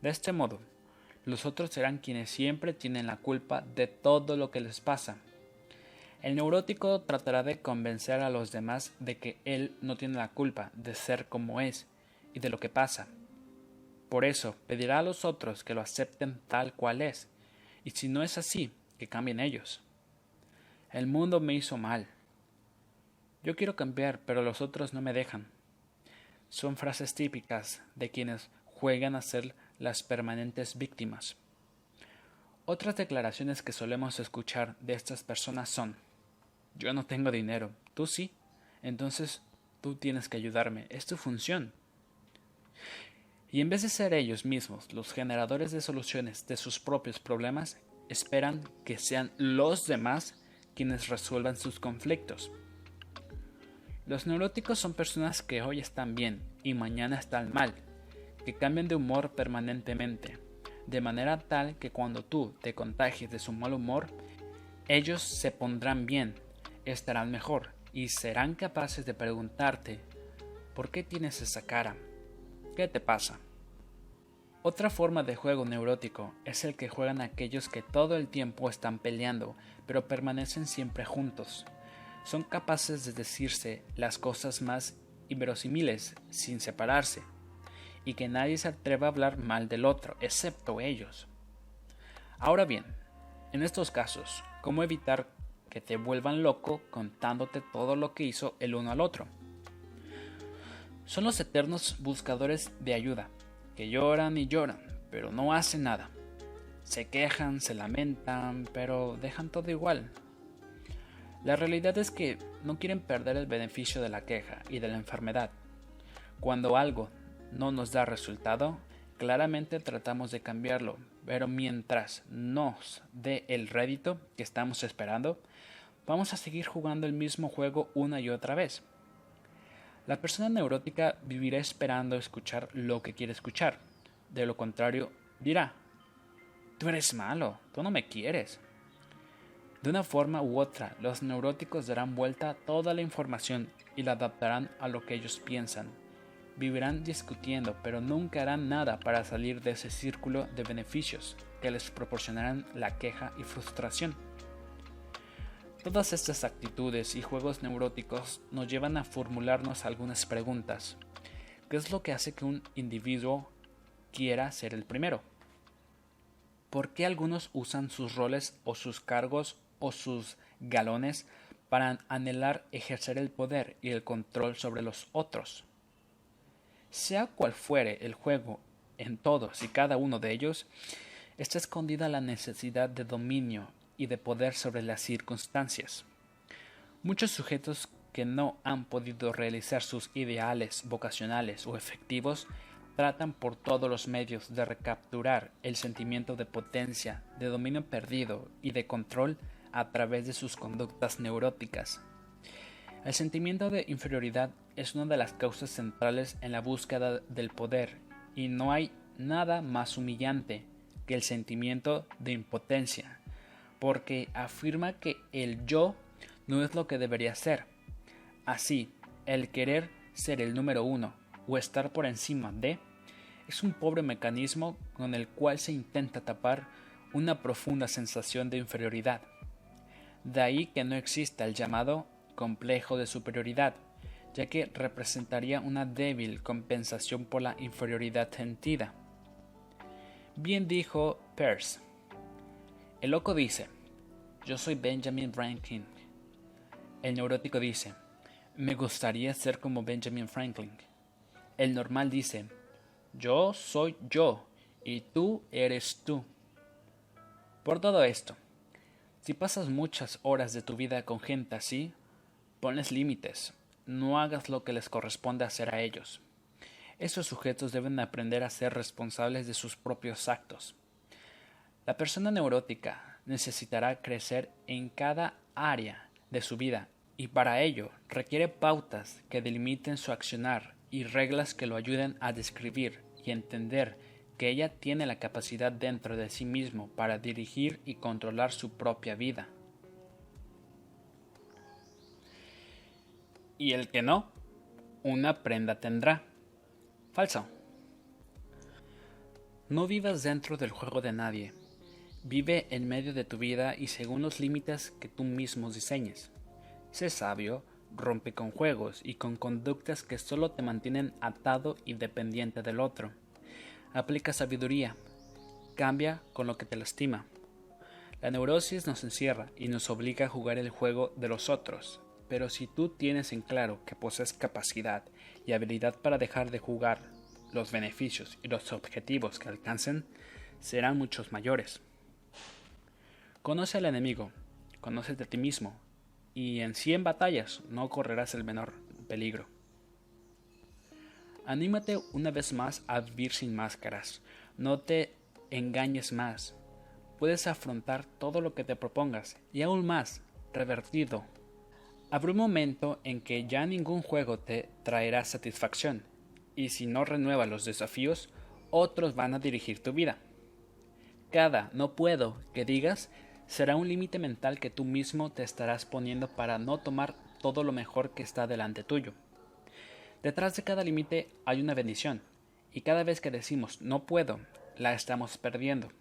De 0.00 0.10
este 0.10 0.30
modo, 0.30 0.60
los 1.24 1.44
otros 1.44 1.70
serán 1.70 1.98
quienes 1.98 2.30
siempre 2.30 2.72
tienen 2.72 3.08
la 3.08 3.16
culpa 3.16 3.62
de 3.62 3.88
todo 3.88 4.36
lo 4.36 4.52
que 4.52 4.60
les 4.60 4.80
pasa. 4.80 5.16
El 6.22 6.36
neurótico 6.36 7.00
tratará 7.00 7.42
de 7.42 7.60
convencer 7.60 8.20
a 8.20 8.30
los 8.30 8.52
demás 8.52 8.92
de 9.00 9.18
que 9.18 9.38
él 9.44 9.74
no 9.80 9.96
tiene 9.96 10.18
la 10.18 10.28
culpa 10.28 10.70
de 10.74 10.94
ser 10.94 11.26
como 11.26 11.60
es 11.60 11.88
y 12.32 12.38
de 12.38 12.48
lo 12.48 12.60
que 12.60 12.68
pasa. 12.68 13.08
Por 14.08 14.24
eso 14.24 14.54
pedirá 14.68 15.00
a 15.00 15.02
los 15.02 15.24
otros 15.24 15.64
que 15.64 15.74
lo 15.74 15.80
acepten 15.80 16.38
tal 16.46 16.74
cual 16.74 17.02
es, 17.02 17.28
y 17.82 17.90
si 17.90 18.06
no 18.06 18.22
es 18.22 18.38
así, 18.38 18.70
que 18.98 19.08
cambien 19.08 19.40
ellos. 19.40 19.82
El 20.92 21.08
mundo 21.08 21.40
me 21.40 21.54
hizo 21.54 21.76
mal. 21.76 22.06
Yo 23.42 23.56
quiero 23.56 23.76
cambiar, 23.76 24.20
pero 24.26 24.42
los 24.42 24.60
otros 24.60 24.92
no 24.92 25.00
me 25.00 25.12
dejan. 25.12 25.46
Son 26.48 26.76
frases 26.76 27.14
típicas 27.14 27.82
de 27.94 28.10
quienes 28.10 28.50
juegan 28.64 29.14
a 29.14 29.22
ser 29.22 29.54
las 29.78 30.02
permanentes 30.02 30.76
víctimas. 30.76 31.36
Otras 32.64 32.96
declaraciones 32.96 33.62
que 33.62 33.72
solemos 33.72 34.18
escuchar 34.18 34.76
de 34.80 34.94
estas 34.94 35.22
personas 35.22 35.68
son 35.68 35.96
Yo 36.74 36.92
no 36.92 37.06
tengo 37.06 37.30
dinero, 37.30 37.70
tú 37.94 38.06
sí, 38.06 38.32
entonces 38.82 39.40
tú 39.80 39.94
tienes 39.94 40.28
que 40.28 40.36
ayudarme, 40.36 40.86
es 40.90 41.06
tu 41.06 41.16
función. 41.16 41.72
Y 43.50 43.60
en 43.60 43.70
vez 43.70 43.82
de 43.82 43.88
ser 43.88 44.12
ellos 44.12 44.44
mismos 44.44 44.92
los 44.92 45.12
generadores 45.12 45.70
de 45.70 45.80
soluciones 45.80 46.46
de 46.46 46.56
sus 46.56 46.80
propios 46.80 47.18
problemas, 47.18 47.78
esperan 48.08 48.62
que 48.84 48.98
sean 48.98 49.32
los 49.38 49.86
demás 49.86 50.34
quienes 50.74 51.08
resuelvan 51.08 51.56
sus 51.56 51.80
conflictos. 51.80 52.50
Los 54.06 54.28
neuróticos 54.28 54.78
son 54.78 54.94
personas 54.94 55.42
que 55.42 55.62
hoy 55.62 55.80
están 55.80 56.14
bien 56.14 56.40
y 56.62 56.74
mañana 56.74 57.18
están 57.18 57.52
mal, 57.52 57.74
que 58.44 58.54
cambian 58.54 58.86
de 58.86 58.94
humor 58.94 59.30
permanentemente, 59.30 60.38
de 60.86 61.00
manera 61.00 61.40
tal 61.40 61.74
que 61.74 61.90
cuando 61.90 62.24
tú 62.24 62.54
te 62.62 62.72
contagies 62.72 63.32
de 63.32 63.40
su 63.40 63.50
mal 63.50 63.72
humor, 63.72 64.06
ellos 64.86 65.22
se 65.22 65.50
pondrán 65.50 66.06
bien, 66.06 66.36
estarán 66.84 67.32
mejor 67.32 67.70
y 67.92 68.06
serán 68.10 68.54
capaces 68.54 69.06
de 69.06 69.14
preguntarte, 69.14 69.98
¿por 70.76 70.90
qué 70.90 71.02
tienes 71.02 71.42
esa 71.42 71.66
cara? 71.66 71.96
¿Qué 72.76 72.86
te 72.86 73.00
pasa? 73.00 73.40
Otra 74.62 74.88
forma 74.88 75.24
de 75.24 75.34
juego 75.34 75.64
neurótico 75.64 76.32
es 76.44 76.64
el 76.64 76.76
que 76.76 76.88
juegan 76.88 77.20
aquellos 77.20 77.68
que 77.68 77.82
todo 77.82 78.14
el 78.16 78.28
tiempo 78.28 78.70
están 78.70 79.00
peleando, 79.00 79.56
pero 79.84 80.06
permanecen 80.06 80.68
siempre 80.68 81.04
juntos. 81.04 81.66
Son 82.26 82.42
capaces 82.42 83.04
de 83.04 83.12
decirse 83.12 83.84
las 83.94 84.18
cosas 84.18 84.60
más 84.60 84.96
inverosímiles 85.28 86.16
sin 86.28 86.58
separarse, 86.58 87.22
y 88.04 88.14
que 88.14 88.26
nadie 88.26 88.58
se 88.58 88.66
atreva 88.66 89.06
a 89.06 89.10
hablar 89.10 89.38
mal 89.38 89.68
del 89.68 89.84
otro, 89.84 90.16
excepto 90.20 90.80
ellos. 90.80 91.28
Ahora 92.40 92.64
bien, 92.64 92.84
en 93.52 93.62
estos 93.62 93.92
casos, 93.92 94.42
¿cómo 94.60 94.82
evitar 94.82 95.28
que 95.70 95.80
te 95.80 95.96
vuelvan 95.96 96.42
loco 96.42 96.82
contándote 96.90 97.62
todo 97.72 97.94
lo 97.94 98.12
que 98.12 98.24
hizo 98.24 98.56
el 98.58 98.74
uno 98.74 98.90
al 98.90 99.00
otro? 99.00 99.28
Son 101.04 101.22
los 101.22 101.38
eternos 101.38 101.94
buscadores 102.00 102.72
de 102.80 102.94
ayuda, 102.94 103.28
que 103.76 103.88
lloran 103.88 104.36
y 104.36 104.48
lloran, 104.48 104.82
pero 105.12 105.30
no 105.30 105.52
hacen 105.52 105.84
nada. 105.84 106.10
Se 106.82 107.06
quejan, 107.06 107.60
se 107.60 107.74
lamentan, 107.74 108.68
pero 108.72 109.16
dejan 109.16 109.48
todo 109.48 109.70
igual. 109.70 110.10
La 111.44 111.56
realidad 111.56 111.96
es 111.98 112.10
que 112.10 112.38
no 112.64 112.78
quieren 112.78 113.00
perder 113.00 113.36
el 113.36 113.46
beneficio 113.46 114.02
de 114.02 114.08
la 114.08 114.22
queja 114.22 114.62
y 114.68 114.78
de 114.80 114.88
la 114.88 114.96
enfermedad. 114.96 115.50
Cuando 116.40 116.76
algo 116.76 117.08
no 117.52 117.72
nos 117.72 117.92
da 117.92 118.04
resultado, 118.04 118.78
claramente 119.16 119.80
tratamos 119.80 120.30
de 120.30 120.40
cambiarlo, 120.40 120.98
pero 121.24 121.48
mientras 121.48 122.24
nos 122.30 123.02
dé 123.12 123.44
el 123.48 123.68
rédito 123.68 124.20
que 124.36 124.42
estamos 124.42 124.82
esperando, 124.82 125.40
vamos 126.06 126.32
a 126.32 126.36
seguir 126.36 126.66
jugando 126.66 127.06
el 127.06 127.12
mismo 127.12 127.48
juego 127.48 127.90
una 127.94 128.20
y 128.20 128.28
otra 128.28 128.54
vez. 128.54 128.82
La 130.06 130.20
persona 130.20 130.48
neurótica 130.48 131.16
vivirá 131.24 131.58
esperando 131.58 132.16
escuchar 132.16 132.68
lo 132.72 133.02
que 133.02 133.12
quiere 133.12 133.32
escuchar. 133.32 133.78
De 134.30 134.46
lo 134.46 134.56
contrario, 134.56 135.10
dirá, 135.40 135.72
tú 136.78 136.88
eres 136.88 137.12
malo, 137.14 137.58
tú 137.74 137.82
no 137.82 137.90
me 137.90 138.06
quieres. 138.06 138.60
De 139.86 139.90
una 139.90 140.02
forma 140.02 140.42
u 140.42 140.58
otra, 140.58 140.96
los 141.00 141.22
neuróticos 141.22 141.86
darán 141.86 142.16
vuelta 142.16 142.50
a 142.50 142.54
toda 142.54 142.92
la 142.92 143.02
información 143.02 143.70
y 143.94 144.02
la 144.02 144.12
adaptarán 144.12 144.68
a 144.80 144.88
lo 144.88 145.06
que 145.06 145.14
ellos 145.14 145.38
piensan. 145.38 145.92
Vivirán 146.56 147.04
discutiendo, 147.04 147.76
pero 147.84 148.00
nunca 148.00 148.42
harán 148.42 148.68
nada 148.68 148.98
para 148.98 149.22
salir 149.22 149.60
de 149.60 149.70
ese 149.70 149.90
círculo 149.90 150.48
de 150.56 150.64
beneficios 150.64 151.36
que 151.62 151.70
les 151.70 151.92
proporcionarán 151.92 152.66
la 152.74 152.98
queja 152.98 153.32
y 153.38 153.44
frustración. 153.44 154.16
Todas 155.84 156.12
estas 156.12 156.42
actitudes 156.42 157.14
y 157.14 157.22
juegos 157.22 157.62
neuróticos 157.62 158.40
nos 158.50 158.66
llevan 158.66 158.96
a 158.96 159.04
formularnos 159.04 159.84
algunas 159.84 160.26
preguntas. 160.26 160.96
¿Qué 161.70 161.76
es 161.76 161.92
lo 161.92 162.02
que 162.02 162.12
hace 162.12 162.32
que 162.32 162.44
un 162.44 162.64
individuo 162.74 163.52
quiera 164.12 164.50
ser 164.50 164.74
el 164.74 164.82
primero? 164.82 165.22
¿Por 166.70 166.88
qué 166.88 167.06
algunos 167.06 167.50
usan 167.52 167.88
sus 167.88 168.16
roles 168.16 168.58
o 168.64 168.74
sus 168.74 169.00
cargos 169.00 169.56
o 169.78 169.92
sus 169.92 170.36
galones 170.60 171.26
para 171.68 171.98
anhelar 172.08 172.64
ejercer 172.72 173.18
el 173.18 173.30
poder 173.30 173.76
y 173.82 173.90
el 173.90 174.04
control 174.04 174.56
sobre 174.56 174.82
los 174.82 175.08
otros? 175.12 175.64
Sea 176.90 177.26
cual 177.26 177.52
fuere 177.52 177.98
el 178.04 178.14
juego 178.14 178.60
en 178.98 179.18
todos 179.18 179.62
y 179.62 179.68
cada 179.68 179.96
uno 179.96 180.18
de 180.18 180.32
ellos, 180.32 180.66
está 181.38 181.58
escondida 181.58 182.08
la 182.08 182.20
necesidad 182.20 182.88
de 182.88 183.04
dominio 183.04 183.68
y 183.96 184.06
de 184.06 184.18
poder 184.18 184.54
sobre 184.54 184.82
las 184.82 185.00
circunstancias. 185.00 186.04
Muchos 187.02 187.30
sujetos 187.30 187.88
que 188.12 188.24
no 188.24 188.56
han 188.64 188.84
podido 188.84 189.32
realizar 189.32 189.82
sus 189.82 190.10
ideales 190.14 190.82
vocacionales 190.86 191.66
o 191.66 191.76
efectivos 191.76 192.46
tratan 192.96 193.34
por 193.34 193.56
todos 193.56 193.90
los 193.90 194.08
medios 194.08 194.54
de 194.54 194.64
recapturar 194.64 195.50
el 195.62 195.76
sentimiento 195.76 196.34
de 196.34 196.46
potencia, 196.46 197.22
de 197.38 197.46
dominio 197.46 197.84
perdido 197.84 198.48
y 198.62 198.70
de 198.70 198.86
control 198.86 199.36
a 199.76 199.92
través 199.92 200.26
de 200.26 200.32
sus 200.32 200.56
conductas 200.56 201.20
neuróticas. 201.20 202.00
El 203.04 203.12
sentimiento 203.12 203.68
de 203.68 203.84
inferioridad 203.88 204.50
es 204.74 204.94
una 204.94 205.04
de 205.04 205.18
las 205.18 205.34
causas 205.34 205.68
centrales 205.68 206.38
en 206.40 206.52
la 206.52 206.62
búsqueda 206.62 207.20
del 207.28 207.50
poder 207.50 207.98
y 208.34 208.48
no 208.48 208.72
hay 208.72 208.90
nada 209.18 209.60
más 209.60 209.98
humillante 209.98 210.64
que 211.04 211.14
el 211.14 211.22
sentimiento 211.22 212.06
de 212.18 212.32
impotencia, 212.32 213.20
porque 213.78 214.30
afirma 214.32 214.94
que 214.94 215.18
el 215.32 215.66
yo 215.66 215.94
no 216.46 216.64
es 216.64 216.74
lo 216.74 216.86
que 216.86 216.96
debería 216.96 217.34
ser. 217.34 217.64
Así, 218.46 218.90
el 219.26 219.50
querer 219.50 219.90
ser 220.14 220.40
el 220.40 220.54
número 220.54 220.84
uno 220.84 221.12
o 221.46 221.58
estar 221.58 221.92
por 221.92 222.06
encima 222.06 222.50
de 222.50 222.78
es 223.46 223.62
un 223.62 223.74
pobre 223.74 224.00
mecanismo 224.00 224.78
con 224.94 225.14
el 225.14 225.28
cual 225.28 225.58
se 225.58 225.72
intenta 225.72 226.22
tapar 226.22 226.66
una 227.12 227.42
profunda 227.42 227.88
sensación 227.88 228.48
de 228.48 228.56
inferioridad. 228.56 229.20
De 230.26 230.42
ahí 230.42 230.66
que 230.66 230.82
no 230.82 230.96
exista 230.96 231.44
el 231.44 231.54
llamado 231.54 232.04
complejo 232.34 232.96
de 232.96 233.06
superioridad, 233.06 233.76
ya 234.34 234.46
que 234.46 234.66
representaría 234.74 235.60
una 235.60 235.86
débil 235.86 236.42
compensación 236.42 237.26
por 237.26 237.42
la 237.42 237.54
inferioridad 237.60 238.28
sentida. 238.32 238.92
Bien 240.34 240.66
dijo 240.66 241.20
Peirce, 241.36 241.78
el 243.00 243.12
loco 243.12 243.34
dice, 243.34 243.68
yo 244.44 244.58
soy 244.58 244.74
Benjamin 244.74 245.32
Franklin. 245.32 245.86
El 247.04 247.14
neurótico 247.14 247.60
dice, 247.60 247.94
me 248.56 248.74
gustaría 248.74 249.32
ser 249.32 249.60
como 249.60 249.84
Benjamin 249.84 250.26
Franklin. 250.26 250.72
El 251.56 251.72
normal 251.72 252.10
dice, 252.10 252.46
yo 253.12 253.54
soy 253.54 253.96
yo 254.10 254.44
y 254.82 255.02
tú 255.02 255.44
eres 255.52 256.02
tú. 256.04 256.24
Por 257.62 257.78
todo 257.78 258.02
esto, 258.02 258.36
si 259.26 259.34
pasas 259.34 259.68
muchas 259.68 260.20
horas 260.22 260.52
de 260.52 260.62
tu 260.62 260.76
vida 260.76 261.04
con 261.04 261.18
gente 261.18 261.56
así, 261.56 261.92
ponles 262.60 262.92
límites, 262.92 263.54
no 263.84 264.20
hagas 264.20 264.48
lo 264.48 264.62
que 264.62 264.72
les 264.72 264.88
corresponde 264.88 265.44
hacer 265.44 265.74
a 265.74 265.80
ellos. 265.80 266.20
Esos 267.00 267.26
sujetos 267.26 267.72
deben 267.72 267.98
aprender 267.98 268.44
a 268.44 268.50
ser 268.50 268.72
responsables 268.72 269.48
de 269.48 269.54
sus 269.54 269.74
propios 269.74 270.28
actos. 270.28 270.76
La 271.86 271.96
persona 271.96 272.30
neurótica 272.30 273.18
necesitará 273.26 274.00
crecer 274.00 274.52
en 274.68 274.90
cada 274.90 275.34
área 275.56 276.08
de 276.30 276.40
su 276.40 276.56
vida 276.56 276.86
y 277.16 277.26
para 277.26 277.62
ello 277.62 277.90
requiere 278.08 278.46
pautas 278.46 279.24
que 279.28 279.42
delimiten 279.42 279.96
su 279.96 280.12
accionar 280.12 280.76
y 280.88 281.02
reglas 281.02 281.52
que 281.52 281.66
lo 281.66 281.74
ayuden 281.74 282.16
a 282.20 282.32
describir 282.32 283.00
y 283.24 283.32
entender 283.32 283.98
que 284.36 284.48
ella 284.48 284.68
tiene 284.68 285.06
la 285.06 285.18
capacidad 285.18 285.72
dentro 285.72 286.16
de 286.16 286.28
sí 286.28 286.44
mismo 286.44 286.88
para 286.88 287.18
dirigir 287.18 287.80
y 287.84 287.96
controlar 287.96 288.52
su 288.52 288.70
propia 288.70 289.14
vida. 289.14 289.48
Y 293.58 293.72
el 293.72 293.88
que 293.88 294.02
no, 294.02 294.30
una 295.02 295.42
prenda 295.42 295.80
tendrá. 295.80 296.22
Falso. 297.12 297.46
No 299.68 299.86
vivas 299.86 300.22
dentro 300.22 300.56
del 300.56 300.70
juego 300.70 301.00
de 301.00 301.12
nadie, 301.12 301.52
Vive 302.28 302.66
en 302.70 302.88
medio 302.88 303.14
de 303.14 303.22
tu 303.22 303.38
vida 303.38 303.76
y 303.76 303.86
según 303.86 304.20
los 304.20 304.40
límites 304.40 304.90
que 304.98 305.06
tú 305.06 305.22
mismo 305.22 305.70
diseñes. 305.70 306.32
Sé 306.90 307.08
sabio, 307.08 307.62
rompe 307.94 308.32
con 308.32 308.50
juegos 308.50 309.00
y 309.04 309.14
con 309.14 309.36
conductas 309.36 310.02
que 310.02 310.18
solo 310.18 310.50
te 310.50 310.60
mantienen 310.60 311.14
atado 311.20 311.76
y 311.84 311.94
dependiente 311.94 312.62
del 312.62 312.80
otro. 312.80 313.12
Aplica 313.92 314.32
sabiduría. 314.32 314.94
Cambia 315.74 316.22
con 316.32 316.46
lo 316.46 316.56
que 316.56 316.66
te 316.66 316.76
lastima. 316.76 317.26
La 318.20 318.30
neurosis 318.30 318.86
nos 318.86 319.04
encierra 319.04 319.50
y 319.56 319.68
nos 319.68 319.90
obliga 319.90 320.26
a 320.26 320.28
jugar 320.30 320.58
el 320.58 320.70
juego 320.70 321.12
de 321.16 321.28
los 321.28 321.48
otros, 321.48 322.00
pero 322.28 322.48
si 322.48 322.66
tú 322.66 322.88
tienes 322.88 323.32
en 323.32 323.42
claro 323.42 323.80
que 323.84 323.94
posees 323.94 324.32
capacidad 324.32 325.04
y 325.46 325.52
habilidad 325.52 325.94
para 325.96 326.18
dejar 326.18 326.50
de 326.50 326.58
jugar, 326.58 327.02
los 327.52 327.72
beneficios 327.72 328.38
y 328.42 328.48
los 328.48 328.72
objetivos 328.72 329.38
que 329.38 329.48
alcancen 329.48 330.06
serán 330.60 330.98
muchos 330.98 331.32
mayores. 331.32 331.80
Conoce 333.42 333.78
al 333.78 333.84
enemigo, 333.84 334.32
conoce 334.80 335.12
a 335.12 335.16
ti 335.16 335.36
mismo, 335.36 335.78
y 336.34 336.60
en 336.60 336.74
cien 336.74 337.04
batallas 337.04 337.62
no 337.68 337.88
correrás 337.88 338.34
el 338.34 338.44
menor 338.44 338.72
peligro. 339.08 339.46
Anímate 341.46 341.96
una 342.12 342.32
vez 342.32 342.52
más 342.52 342.82
a 342.88 343.00
vivir 343.00 343.32
sin 343.32 343.54
máscaras, 343.54 344.20
no 344.58 344.80
te 344.80 345.14
engañes 345.50 346.12
más, 346.12 346.56
puedes 347.20 347.46
afrontar 347.46 348.04
todo 348.04 348.40
lo 348.40 348.52
que 348.52 348.64
te 348.64 348.74
propongas 348.74 349.36
y 349.52 349.62
aún 349.62 349.86
más, 349.86 350.22
revertido. 350.52 351.24
Habrá 352.10 352.32
un 352.32 352.38
momento 352.38 352.98
en 353.04 353.20
que 353.20 353.46
ya 353.46 353.64
ningún 353.64 354.02
juego 354.02 354.40
te 354.40 354.68
traerá 354.82 355.24
satisfacción, 355.24 356.02
y 356.56 356.70
si 356.70 356.86
no 356.86 357.04
renuevas 357.04 357.48
los 357.48 357.64
desafíos, 357.64 358.28
otros 358.70 359.14
van 359.14 359.34
a 359.34 359.38
dirigir 359.38 359.80
tu 359.80 359.92
vida. 359.92 360.18
Cada 361.30 361.70
no 361.72 361.94
puedo 361.94 362.40
que 362.54 362.64
digas 362.64 363.08
será 363.46 363.76
un 363.76 363.86
límite 363.86 364.18
mental 364.18 364.58
que 364.58 364.70
tú 364.70 364.84
mismo 364.84 365.30
te 365.30 365.44
estarás 365.44 365.86
poniendo 365.86 366.26
para 366.26 366.58
no 366.58 366.78
tomar 366.78 367.14
todo 367.40 367.62
lo 367.62 367.70
mejor 367.70 368.10
que 368.10 368.24
está 368.24 368.48
delante 368.48 368.82
tuyo. 368.82 369.12
Detrás 370.26 370.56
de 370.56 370.64
cada 370.64 370.82
límite 370.82 371.28
hay 371.44 371.60
una 371.60 371.72
bendición, 371.72 372.20
y 372.72 372.80
cada 372.80 373.04
vez 373.04 373.20
que 373.20 373.30
decimos 373.30 373.80
no 373.80 374.06
puedo, 374.06 374.40
la 374.76 374.92
estamos 374.92 375.38
perdiendo. 375.38 375.92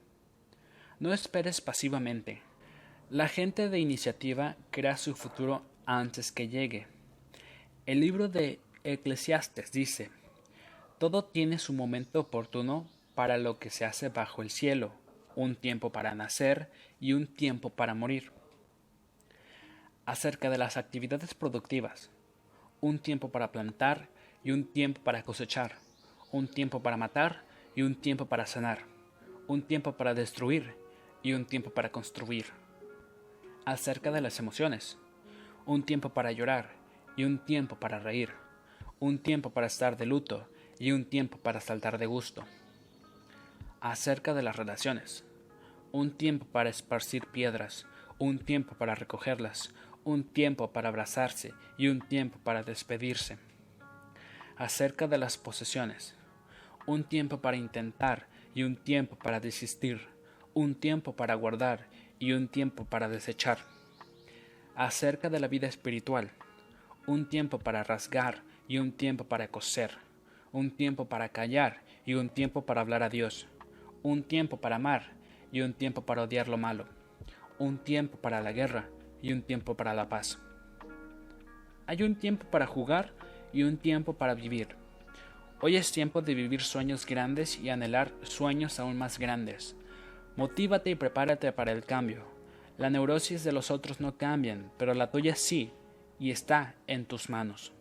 No 1.00 1.14
esperes 1.14 1.62
pasivamente. 1.62 2.42
La 3.12 3.28
gente 3.28 3.70
de 3.70 3.78
iniciativa 3.78 4.56
crea 4.72 4.98
su 4.98 5.14
futuro 5.14 5.62
antes 5.86 6.32
que 6.32 6.48
llegue. 6.48 6.88
El 7.86 8.00
libro 8.00 8.28
de 8.28 8.58
Eclesiastes 8.84 9.72
dice, 9.72 10.10
Todo 10.98 11.26
tiene 11.26 11.60
su 11.60 11.74
momento 11.74 12.22
oportuno 12.22 12.88
para 13.14 13.38
lo 13.38 13.60
que 13.60 13.70
se 13.70 13.86
hace 13.86 14.10
bajo 14.10 14.42
el 14.42 14.50
cielo, 14.50 14.92
un 15.36 15.56
tiempo 15.56 15.92
para 15.92 16.16
nacer 16.16 16.72
y 17.00 17.14
un 17.14 17.28
tiempo 17.28 17.70
para 17.70 17.94
morir. 17.94 18.32
Acerca 20.08 20.50
de 20.50 20.58
las 20.58 20.78
actividades 20.78 21.36
productivas, 21.36 22.10
un 22.82 22.98
tiempo 22.98 23.30
para 23.30 23.52
plantar 23.52 24.15
y 24.46 24.52
un 24.52 24.64
tiempo 24.64 25.02
para 25.02 25.24
cosechar, 25.24 25.76
un 26.32 26.48
tiempo 26.48 26.84
para 26.84 26.98
matar 26.98 27.44
y 27.76 27.82
un 27.82 27.96
tiempo 27.96 28.28
para 28.28 28.46
sanar, 28.46 28.86
un 29.48 29.64
tiempo 29.64 29.94
para 29.94 30.14
destruir 30.14 30.76
y 31.24 31.34
un 31.34 31.46
tiempo 31.46 31.72
para 31.72 31.92
construir. 31.92 32.46
Acerca 33.66 34.12
de 34.12 34.22
las 34.22 34.38
emociones, 34.38 35.00
un 35.66 35.82
tiempo 35.82 36.10
para 36.10 36.32
llorar 36.32 36.70
y 37.18 37.24
un 37.24 37.40
tiempo 37.40 37.78
para 37.78 37.98
reír, 37.98 38.30
un 39.00 39.18
tiempo 39.18 39.50
para 39.50 39.66
estar 39.66 39.98
de 39.98 40.06
luto 40.06 40.48
y 40.78 40.92
un 40.92 41.06
tiempo 41.06 41.40
para 41.40 41.60
saltar 41.60 41.98
de 41.98 42.06
gusto. 42.06 42.44
Acerca 43.82 44.36
de 44.36 44.44
las 44.44 44.56
relaciones, 44.56 45.26
un 45.92 46.12
tiempo 46.12 46.46
para 46.46 46.70
esparcir 46.70 47.26
piedras, 47.26 47.88
un 48.20 48.38
tiempo 48.38 48.76
para 48.76 48.94
recogerlas, 48.94 49.74
un 50.04 50.24
tiempo 50.24 50.72
para 50.72 50.90
abrazarse 50.90 51.52
y 51.80 51.88
un 51.88 52.00
tiempo 52.00 52.38
para 52.44 52.62
despedirse. 52.62 53.40
Acerca 54.58 55.08
de 55.08 55.18
las 55.18 55.38
posesiones, 55.38 56.16
un 56.86 57.04
tiempo 57.04 57.42
para 57.42 57.58
intentar 57.58 58.28
y 58.54 58.64
un 58.64 58.78
tiempo 58.78 59.18
para 59.18 59.40
desistir 59.40 60.16
un 60.56 60.74
tiempo 60.74 61.18
para 61.18 61.36
guardar 61.36 61.86
y 62.18 62.32
un 62.32 62.48
tiempo 62.48 62.86
para 62.86 63.10
desechar. 63.10 63.58
Acerca 64.74 65.30
de 65.30 65.42
la 65.42 65.50
vida 65.50 65.68
espiritual, 65.68 66.32
un 67.06 67.28
tiempo 67.28 67.60
para 67.60 67.84
rasgar 67.84 68.42
y 68.66 68.78
un 68.78 68.94
tiempo 68.94 69.26
para 69.26 69.50
coser, 69.50 69.92
un 70.54 70.72
tiempo 70.72 71.10
para 71.10 71.28
callar 71.28 71.82
y 72.06 72.14
un 72.14 72.30
tiempo 72.30 72.66
para 72.66 72.80
hablar 72.80 73.04
a 73.04 73.10
Dios, 73.10 73.48
un 74.02 74.24
tiempo 74.24 74.62
para 74.62 74.78
amar 74.78 75.12
y 75.52 75.60
un 75.60 75.74
tiempo 75.74 76.06
para 76.06 76.24
odiar 76.24 76.48
lo 76.48 76.58
malo, 76.58 76.86
un 77.60 77.78
tiempo 77.78 78.18
para 78.18 78.40
la 78.40 78.54
guerra 78.54 78.88
y 79.22 79.34
un 79.34 79.42
tiempo 79.42 79.76
para 79.76 79.94
la 79.94 80.08
paz. 80.08 80.40
Hay 81.86 82.02
un 82.02 82.16
tiempo 82.16 82.50
para 82.50 82.66
jugar 82.66 83.14
y 83.56 83.64
un 83.64 83.78
tiempo 83.78 84.14
para 84.14 84.36
vivir. 84.36 84.68
Hoy 85.62 85.78
es 85.78 85.92
tiempo 85.94 86.22
de 86.22 86.36
vivir 86.36 86.62
sueños 86.62 87.06
grandes 87.06 87.58
y 87.58 87.70
anhelar 87.70 88.12
sueños 88.22 88.80
aún 88.80 88.98
más 88.98 89.18
grandes. 89.18 89.78
Motívate 90.36 90.90
y 90.90 90.96
prepárate 90.96 91.52
para 91.54 91.72
el 91.72 91.86
cambio. 91.86 92.26
La 92.78 92.90
neurosis 92.90 93.46
de 93.46 93.54
los 93.54 93.72
otros 93.72 94.02
no 94.02 94.18
cambian, 94.18 94.70
pero 94.78 94.94
la 94.94 95.10
tuya 95.10 95.36
sí, 95.36 95.72
y 96.20 96.32
está 96.32 96.76
en 96.88 97.06
tus 97.06 97.30
manos. 97.30 97.72